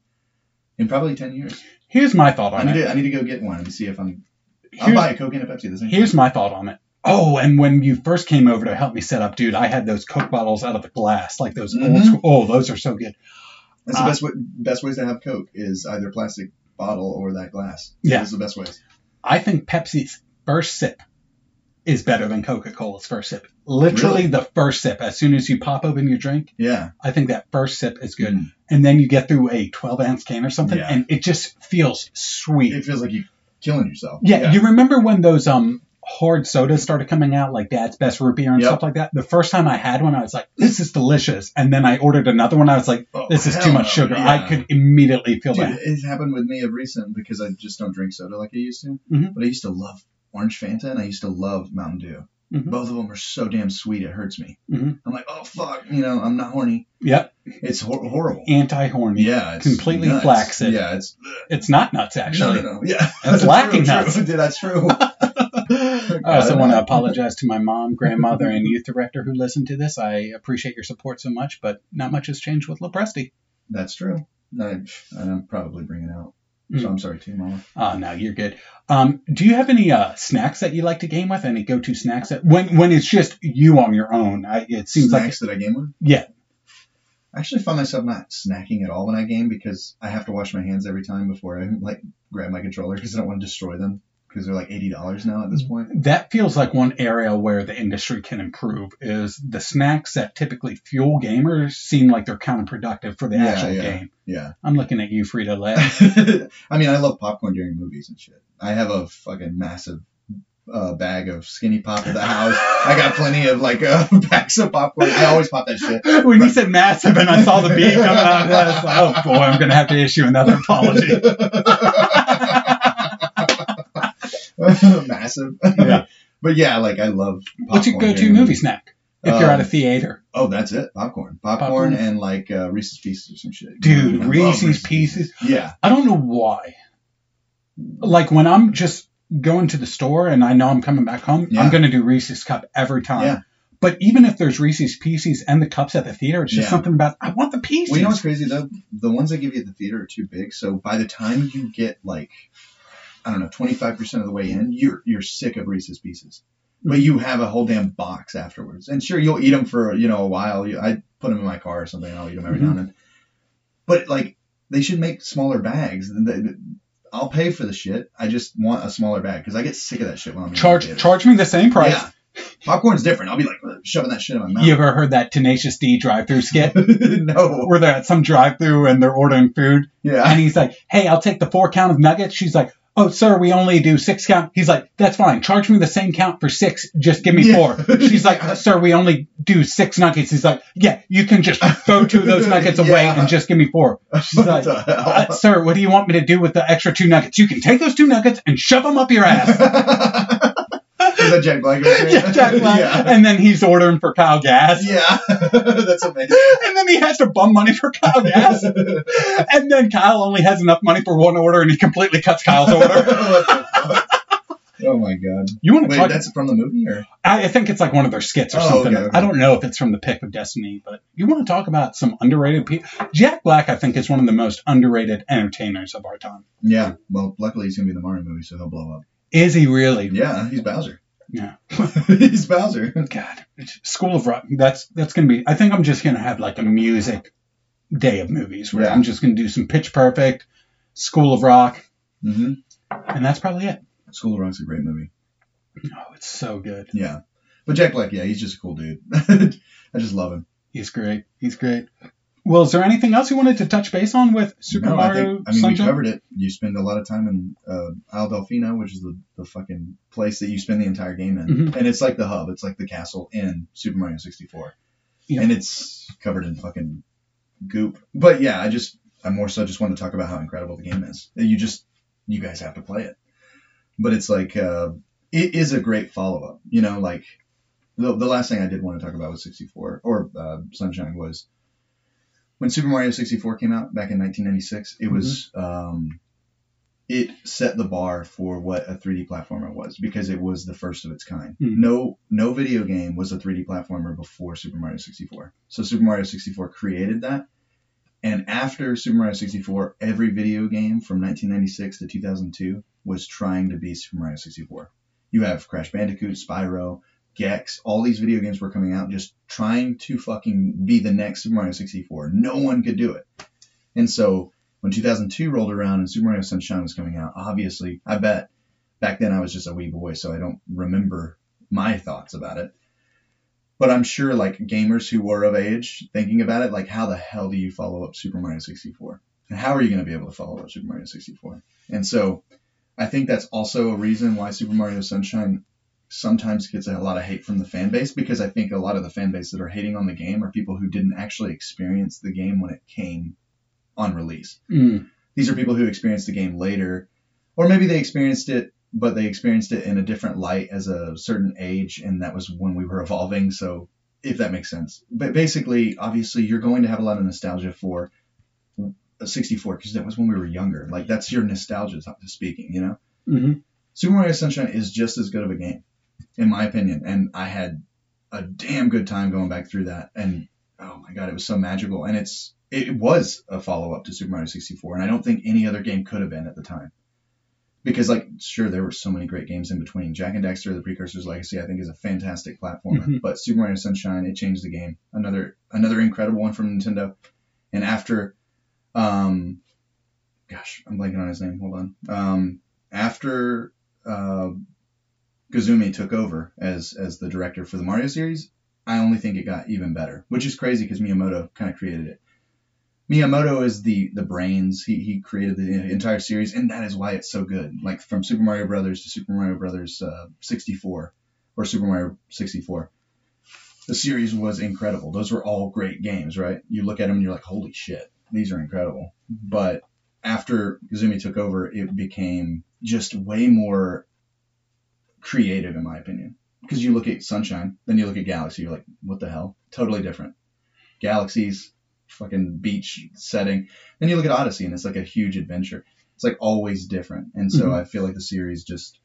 [0.78, 1.62] in probably ten years.
[1.88, 2.84] Here's my thought I on need it.
[2.86, 4.24] to I need to go get one and see if I'm
[4.82, 6.80] I'll buy a Coke and a Pepsi the same Here's my thought on it.
[7.08, 9.86] Oh, and when you first came over to help me set up, dude, I had
[9.86, 12.04] those Coke bottles out of the glass, like those old Mhm.
[12.04, 12.20] school.
[12.24, 13.14] Oh, those are so good.
[13.86, 17.34] That's the Uh, best way, best ways to have Coke is either plastic bottle or
[17.34, 17.94] that glass.
[18.02, 18.20] Yeah.
[18.22, 18.82] Those are the best ways.
[19.24, 21.00] I think Pepsi's first sip
[21.86, 23.48] is better than Coca Cola's first sip.
[23.66, 24.28] Literally Really?
[24.28, 25.02] the first sip.
[25.02, 26.92] As soon as you pop open your drink, Yeah.
[27.04, 28.34] I think that first sip is good.
[28.34, 28.52] Mm.
[28.70, 30.88] And then you get through a 12 ounce can or something, Yeah.
[30.90, 32.74] and it just feels sweet.
[32.74, 33.26] It feels like you're
[33.62, 34.22] killing yourself.
[34.24, 38.36] yeah, you remember when those um hard sodas started coming out, like Dad's Best Root
[38.36, 38.70] Beer and Yep.
[38.70, 39.10] stuff like that?
[39.12, 41.52] The first time I had one, I was like, this is delicious.
[41.56, 42.70] And then I ordered another one.
[42.70, 44.14] I was like, Oh, this is too much sugar.
[44.16, 44.28] Yeah.
[44.30, 45.80] I could immediately feel Dude, that.
[45.84, 48.82] it's happened with me of recent because I just don't drink soda like I used
[48.82, 49.00] to.
[49.12, 49.34] Mhm.
[49.34, 50.00] But I used to love
[50.36, 52.28] orange Fanta and I used to love Mountain Dew.
[52.54, 52.66] Mhm.
[52.70, 54.60] Both of them are so damn sweet it hurts me.
[54.72, 55.00] Mhm.
[55.04, 56.88] I'm like, oh fuck, you know, I'm not horny.
[57.02, 57.34] Yep.
[57.46, 58.44] It's hor- horrible.
[58.48, 59.24] Anti horny.
[59.24, 60.24] Yeah, it's Completely nuts.
[60.24, 60.74] flaccid.
[60.74, 61.18] Yeah, it's
[61.50, 62.62] It's not nuts, actually.
[62.62, 62.84] No, no, no.
[62.86, 64.14] Yeah, It's lacking true, nuts.
[64.16, 64.26] true.
[64.26, 64.88] Dude, that's true.
[65.70, 69.78] I also want to apologize to my mom, grandmother, and youth director who listened to
[69.78, 69.98] this.
[69.98, 73.32] I appreciate your support so much, but not much has changed with LoPresti.
[73.70, 74.26] That's true.
[74.60, 74.82] I,
[75.20, 76.34] I'm probably bringing it out.
[76.72, 76.82] Mm.
[76.82, 77.64] So I'm sorry too, Mama.
[77.76, 78.60] Oh, no, you're good.
[78.90, 81.46] Um, do you have any uh, snacks that you like to game with?
[81.46, 84.46] Any go-to snacks that when when it's just you on your own?
[84.46, 85.94] I, it seems like Snacks that I game with?
[86.02, 86.26] Yeah.
[87.34, 90.32] I actually find myself not snacking at all when I game because I have to
[90.32, 92.02] wash my hands every time before I like
[92.32, 94.02] grab my controller because I don't want to destroy them
[94.36, 96.04] because they're like eighty dollars now at this point.
[96.04, 98.92] that feels like one area where the industry can improve.
[99.00, 103.72] Is the snacks that typically fuel gamers seem like they're counterproductive for the Yeah, actual
[103.72, 103.82] yeah.
[103.82, 104.12] game.
[104.26, 104.52] Yeah.
[104.62, 106.50] I'm looking at you, Frito Lay.
[106.70, 108.42] I mean, I love popcorn during movies and shit.
[108.60, 110.00] I have a fucking massive
[110.72, 112.56] uh, bag of skinny pop at the house.
[112.58, 115.12] I got plenty of like uh, bags of popcorn.
[115.12, 116.04] I always pop that shit.
[116.26, 118.84] when you said massive and I saw the B coming out of that, I was
[118.84, 121.08] like, oh boy, I'm going to have to issue another apology.
[125.08, 125.54] Massive.
[125.78, 126.06] Yeah.
[126.42, 127.42] But yeah, like I love.
[127.66, 130.24] What's your go-to movie snack if you're at a Um, theater?
[130.32, 130.94] Oh, that's it.
[130.94, 131.40] Popcorn.
[131.42, 131.94] Popcorn, Popcorn?
[131.96, 133.80] and like uh, Reese's Pieces or some shit.
[133.80, 135.34] Dude, I love Reese's Pieces.
[135.44, 135.74] Yeah.
[135.82, 136.76] I don't know why.
[137.98, 139.10] Like when I'm just
[139.42, 141.62] going to the store and I know I'm coming back home, Yeah.
[141.62, 143.24] I'm going to do Reese's cup every time.
[143.24, 143.40] Yeah.
[143.80, 146.70] But even if there's Reese's Pieces and the cups at the theater, it's just Yeah.
[146.70, 147.92] something about I want the pieces.
[147.92, 148.70] Well, you know what's crazy though?
[148.92, 150.54] The ones they give you at the theater are too big.
[150.54, 152.30] So by the time you get like,
[153.26, 156.00] I don't know, twenty five percent of the way in, you're you're sick of Reese's
[156.00, 156.44] Pieces.
[156.84, 160.08] But you have a whole damn box afterwards, and sure you'll eat them for you
[160.08, 160.68] know a while.
[160.68, 162.10] You, I put them in my car or something.
[162.10, 162.66] and I'll eat them every mm-hmm.
[162.66, 162.94] now and then.
[163.88, 164.38] But like
[164.70, 166.12] they should make smaller bags.
[167.12, 168.12] I'll pay for the shit.
[168.18, 170.50] I just want a smaller bag because I get sick of that shit when I'm
[170.52, 171.00] the charge theater.
[171.00, 171.94] charge me the same price.
[171.94, 172.10] Yeah.
[172.66, 173.32] Popcorn's different.
[173.32, 174.66] I'll be like shoving that shit in my mouth.
[174.66, 177.64] You ever heard that Tenacious D drive-through skit no.
[177.66, 180.30] where they're at some drive-through and they're ordering food Yeah.
[180.30, 183.38] and he's like, "Hey, I'll take the four count of nuggets." She's like, "Oh, sir,
[183.38, 185.42] we only do six count." He's like, "That's fine.
[185.42, 186.88] Charge me the same count for six.
[186.98, 187.56] Just give me Yeah.
[187.56, 188.00] four.
[188.00, 192.06] She's like, "Sir, we only do six nuggets." He's like, "Yeah, you can just throw
[192.06, 193.20] two of those nuggets away Yeah.
[193.20, 194.00] and just give me four.
[194.24, 196.94] She's What like, uh, "Sir, what do you want me to do with the extra
[196.94, 197.38] two nuggets?
[197.38, 200.52] You can take those two nuggets and shove them up your ass."
[201.26, 201.84] Is that Jack Black?
[201.84, 202.80] yeah, Jack Black.
[202.80, 203.04] Yeah.
[203.08, 204.86] And then he's ordering for Kyle Gass.
[204.86, 205.18] Yeah.
[205.52, 206.38] That's amazing.
[206.66, 208.64] And then he has to bum money for Kyle Gass.
[208.64, 212.72] and then Kyle only has enough money for one order and he completely cuts Kyle's
[212.72, 213.66] order.
[214.84, 215.48] Oh my god.
[215.62, 216.10] You want to Wait, talk?
[216.10, 217.08] that's from the movie or?
[217.24, 218.94] I I think it's like one of their skits or Oh, something.
[218.94, 219.18] okay, okay.
[219.18, 221.68] I don't know if it's from the Pick of Destiny, but you want to talk
[221.68, 222.90] about some underrated people?
[223.14, 226.44] Jack Black, I think, is one of the most underrated entertainers of our time.
[226.62, 226.96] Yeah.
[227.10, 229.04] Well, luckily he's gonna be in the Mario movie, so he'll blow up.
[229.32, 230.10] Is he really?
[230.10, 231.00] Yeah, he's Bowser.
[231.30, 231.56] Yeah.
[232.08, 232.92] he's Bowser.
[233.10, 233.46] God,
[233.84, 234.46] School of Rock.
[234.50, 235.44] That's that's gonna be.
[235.48, 237.34] I think I'm just gonna have like a music
[237.92, 238.94] day of movies where Yeah.
[238.94, 240.46] I'm just gonna do some Pitch Perfect,
[240.94, 241.84] School of Rock,
[242.22, 242.54] hmm
[242.92, 243.84] and that's probably it.
[244.12, 245.10] School of Rock's a great movie.
[245.86, 246.90] Oh, it's so good.
[246.94, 247.22] Yeah.
[247.66, 249.02] But Jack Black, yeah, he's just a cool dude.
[249.14, 250.46] I just love him.
[250.72, 251.26] He's great.
[251.40, 251.88] He's great.
[252.48, 255.08] Well, is there anything else you wanted to touch base on with Super No, I
[255.08, 256.22] Mario think I mean we covered it.
[256.36, 259.98] You spend a lot of time in uh, Isle Delfino, which is the, the fucking
[260.12, 261.76] place that you spend the entire game in, Mhm.
[261.76, 262.50] and it's like the hub.
[262.50, 264.76] It's like the castle in Super Mario 64,
[265.28, 265.42] Yeah.
[265.42, 267.02] and it's covered in fucking
[267.68, 267.98] goop.
[268.14, 270.84] But yeah, I just I more so just want to talk about how incredible the
[270.84, 271.30] game is.
[271.36, 271.84] You just
[272.28, 273.16] you guys have to play it.
[273.98, 274.90] But it's like uh,
[275.32, 276.60] it is a great follow up.
[276.70, 277.24] You know, like
[277.98, 281.16] the, the last thing I did want to talk about was 64 or uh, Sunshine
[281.16, 281.48] was
[282.58, 284.98] when Super Mario 64 came out back in 1996.
[285.00, 286.20] It was um,
[287.08, 291.06] it set the bar for what a 3D platformer was because it was the first
[291.06, 291.56] of its kind.
[291.60, 291.80] Hmm.
[291.80, 295.54] No no video game was a 3D platformer before Super Mario 64.
[295.68, 297.48] So Super Mario 64 created that.
[298.24, 303.78] And after Super Mario 64, every video game from 1996 to 2002 was trying to
[303.78, 304.90] be Super Mario 64.
[305.30, 307.02] You have Crash Bandicoot, Spyro,
[307.36, 311.44] Gex, all these video games were coming out just trying to fucking be the next
[311.44, 312.32] Super Mario 64.
[312.34, 313.28] No one could do it.
[313.96, 314.52] And so
[314.82, 318.50] when 2002 rolled around and Super Mario Sunshine was coming out, obviously, I bet
[319.00, 321.38] back then I was just a wee boy, so I don't remember
[321.70, 322.74] my thoughts about it.
[323.78, 327.18] But I'm sure like gamers who were of age thinking about it, like how the
[327.18, 329.22] hell do you follow up Super Mario 64?
[329.50, 331.62] And how are you going to be able to follow up Super Mario 64?
[331.90, 332.44] And so
[332.98, 335.66] I think that's also a reason why Super Mario Sunshine
[336.10, 338.96] sometimes gets a lot of hate from the fan base because I think a lot
[338.96, 341.54] of the fan base that are hating on the game are people who didn't actually
[341.54, 343.36] experience the game when it came
[343.98, 344.60] on release.
[344.70, 345.08] Mm.
[345.36, 347.10] These are people who experienced the game later,
[347.56, 351.18] or maybe they experienced it, but they experienced it in a different light as a
[351.18, 353.52] certain age, and that was when we were evolving.
[353.52, 353.90] So,
[354.24, 355.04] if that makes sense.
[355.12, 358.12] But basically, obviously, you're going to have a lot of nostalgia for
[359.24, 360.88] 64 because that was when we were younger.
[360.90, 362.98] Like, that's your nostalgia speaking, you know?
[363.26, 363.54] hmm
[363.94, 365.84] Super Mario Sunshine is just as good of a game,
[366.38, 367.04] in my opinion.
[367.06, 367.84] And I had
[368.32, 370.12] a damn good time going back through that.
[370.16, 370.48] And
[370.80, 372.06] oh my god, it was so magical.
[372.06, 375.44] And it's it was a follow up to Super Mario 64, and I don't think
[375.46, 376.92] any other game could have been at the time.
[377.84, 380.16] Because like sure there were so many great games in between.
[380.16, 383.06] Jak and Daxter, The Precursor's Legacy, I think is a fantastic platformer.
[383.06, 383.22] Mhm.
[383.22, 384.98] But Super Mario Sunshine, it changed the game.
[385.14, 387.16] Another another incredible one from Nintendo.
[387.72, 388.36] And after
[388.96, 389.62] um
[390.50, 391.60] gosh, I'm blanking on his name.
[391.60, 391.96] Hold on.
[392.10, 392.60] Um
[392.92, 393.72] after
[394.06, 394.50] uh,
[395.52, 398.50] Koizumi took over as as the director for the Mario series,
[398.88, 402.08] I only think it got even better, which is crazy because Miyamoto kind of created
[402.08, 402.20] it.
[403.10, 404.84] Miyamoto is the the brains.
[404.84, 407.76] He he created the entire series, and that is why it's so good.
[407.84, 411.14] Like from Super Mario Brothers to Super Mario Brothers uh, 64
[411.56, 412.90] or Super Mario 64,
[413.88, 415.12] the series was incredible.
[415.12, 416.62] Those were all great games, right?
[416.70, 419.14] You look at them and you're like, holy shit, these are incredible.
[419.30, 419.82] But
[420.24, 424.06] after Koizumi took over, it became just way more
[425.26, 426.36] creative, in my opinion.
[426.62, 429.58] Because you look at Sunshine, then you look at Galaxy, you're like, what the hell?
[429.72, 430.34] Totally different.
[431.02, 431.74] Galaxies,
[432.08, 433.68] fucking beach setting.
[434.00, 435.84] Then you look at Odyssey, and it's like a huge adventure.
[436.16, 437.28] It's like always different.
[437.34, 437.74] And so Mhm.
[437.74, 439.00] I feel like the series just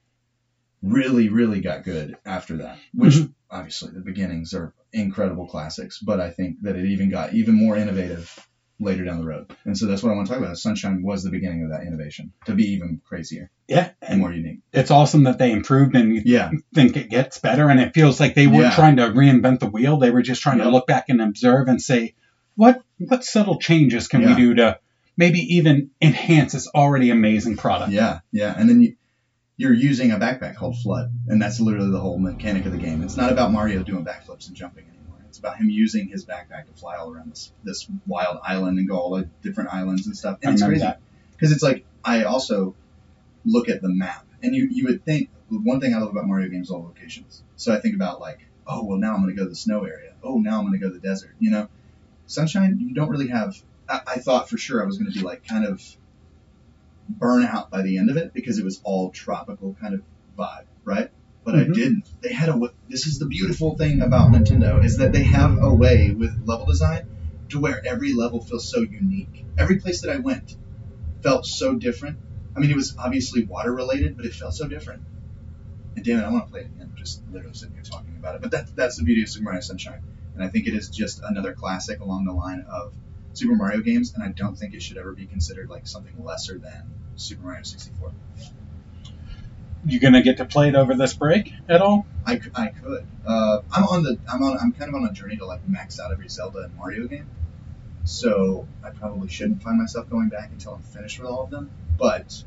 [0.82, 2.78] really, really got good after that.
[2.94, 3.34] Which Mhm.
[3.50, 7.76] obviously the beginnings are incredible classics, but I think that it even got even more
[7.76, 8.34] innovative
[8.80, 9.54] later down the road.
[9.64, 10.56] And so that's what I want to talk about.
[10.56, 14.60] Sunshine was the beginning of that innovation to be even crazier Yeah, and more unique.
[14.72, 17.68] it's awesome that they improved and you Yeah, think it gets better.
[17.68, 18.74] And it feels like they weren't Yeah.
[18.74, 19.98] trying to reinvent the wheel.
[19.98, 22.14] They were just trying to look back and observe and say,
[22.56, 24.28] what what subtle changes can Yeah.
[24.28, 24.78] we do to
[25.16, 27.92] maybe even enhance this already amazing product?
[27.92, 28.54] yeah, yeah.
[28.56, 28.96] And then you,
[29.58, 33.02] you're using a backpack called FLUDD, and that's literally the whole mechanic of the game.
[33.02, 34.84] It's not about Mario doing backflips and jumping
[35.40, 38.96] about him using his backpack to fly all around this this wild island and go
[38.98, 40.38] all the different islands and stuff.
[40.44, 40.86] I it's crazy
[41.32, 42.74] because it's like I also
[43.44, 46.48] look at the map, and you you would think one thing I love about Mario
[46.48, 47.42] games all locations.
[47.56, 49.84] So I think about like, oh well, now I'm going to go to the snow
[49.84, 50.12] area.
[50.22, 51.34] Oh, now I'm going to go to the desert.
[51.38, 51.68] You know,
[52.26, 53.56] Sunshine, you don't really have.
[53.88, 55.82] I, I thought for sure I was going to be like kind of
[57.08, 60.02] burn out by the end of it because it was all tropical kind of
[60.38, 61.10] vibe, right?
[61.44, 61.74] But I Mhm.
[61.74, 62.08] didn't.
[62.20, 62.60] They had a.
[62.88, 66.66] This is the beautiful thing about Nintendo is that they have a way with level
[66.66, 67.06] design
[67.48, 69.44] to where every level feels so unique.
[69.56, 70.56] Every place that I went
[71.22, 72.18] felt so different.
[72.54, 75.02] I mean, it was obviously water related, but it felt so different.
[75.96, 76.92] And damn it, I want to play it again.
[76.96, 78.42] Just literally sitting here talking about it.
[78.42, 80.02] But that, that's the beauty of Super Mario Sunshine.
[80.34, 82.92] And I think it is just another classic along the line of
[83.32, 84.12] Super Mario games.
[84.14, 87.62] And I don't think it should ever be considered like something lesser than Super Mario
[87.62, 88.12] 64.
[89.84, 92.06] You gonna get to play it over this break at all?
[92.26, 93.06] I, c- I could.
[93.26, 95.98] Uh, I'm on the I'm on I'm kind of on a journey to like max
[95.98, 97.26] out every Zelda and Mario game.
[98.04, 101.70] So I probably shouldn't find myself going back until I'm finished with all of them.
[101.98, 102.42] But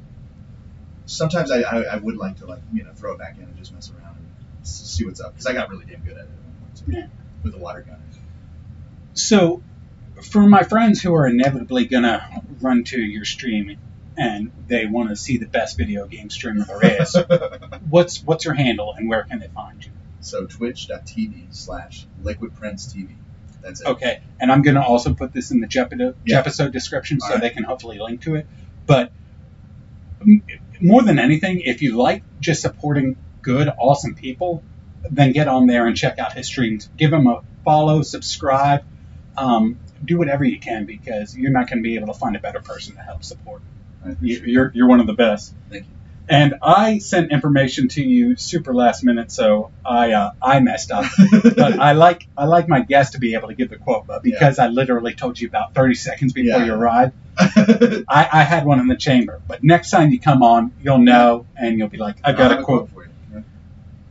[1.05, 3.57] sometimes I, I, I would like to like you know throw it back in and
[3.57, 4.27] just mess around and
[4.61, 6.75] s- see what's up because I got really damn good at it at one point
[6.77, 7.07] too, Yeah.
[7.43, 7.97] with the water gun.
[9.15, 9.61] So,
[10.23, 12.27] for my friends who are inevitably gonna
[12.61, 13.77] run to your stream
[14.17, 17.15] and they want to see the best video game streamer there is,
[17.89, 19.91] what's what's your handle and where can they find you?
[20.21, 23.09] so twitch.tv slash liquid prince TV.
[23.61, 23.87] That's it.
[23.87, 26.39] Okay, and I'm going to also put this in the Jepido, Yeah.
[26.39, 27.41] episode description so right.
[27.41, 28.47] they can hopefully link to it.
[28.85, 29.11] But
[30.81, 34.63] more than anything, if you like just supporting good, awesome people,
[35.09, 36.89] then get on there and check out his streams.
[36.97, 38.83] Give him a follow, subscribe,
[39.37, 42.39] um, do whatever you can because you're not going to be able to find a
[42.39, 43.61] better person to help support.
[44.03, 44.47] I You- appreciate it.
[44.51, 45.53] You're, you're one of the best.
[45.69, 45.89] Thank you.
[46.29, 51.03] And I sent information to you super last minute, so I uh, I messed up.
[51.43, 54.23] but I like I like my guest to be able to give the quote, but
[54.23, 56.65] because I literally told you about 30 seconds before Yeah.
[56.65, 59.41] you arrived, I, I had one in the chamber.
[59.45, 62.49] But next time you come on, you'll know, and you'll be like, I've got I'll
[62.51, 62.89] have a quote.
[62.91, 63.03] for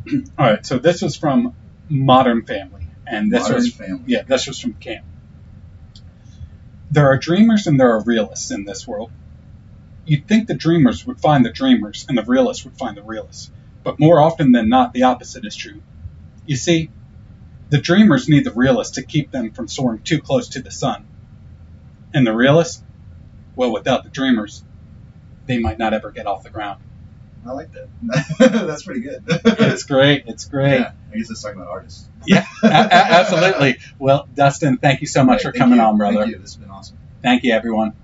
[0.04, 0.22] you.
[0.38, 1.54] All right, so this was from
[1.88, 4.02] Modern Family, and this Modern was family.
[4.06, 5.06] yeah, this was from Camp.
[6.90, 9.10] There are dreamers and there are realists in this world.
[10.04, 13.50] You'd think the dreamers would find the dreamers and the realists would find the realists,
[13.84, 15.80] but more often than not, the opposite is true.
[16.46, 16.90] You see,
[17.70, 21.06] the dreamers need the realists to keep them from soaring too close to the sun.
[22.12, 22.82] And the realists,
[23.56, 24.62] well, without the dreamers,
[25.46, 26.80] they might not ever get off the ground.
[27.46, 27.88] I like that.
[28.66, 29.24] That's pretty good.
[29.28, 30.24] It's great.
[30.26, 30.78] It's great.
[30.80, 32.08] Yeah, I guess it's talking about artists.
[32.26, 33.78] Yeah, a- a- absolutely.
[33.98, 35.84] Well, Dustin, thank you so much Right, for coming you.
[35.84, 36.18] on, brother.
[36.20, 36.38] Thank you.
[36.38, 36.96] This has been awesome.
[37.20, 37.94] Thank you, everyone.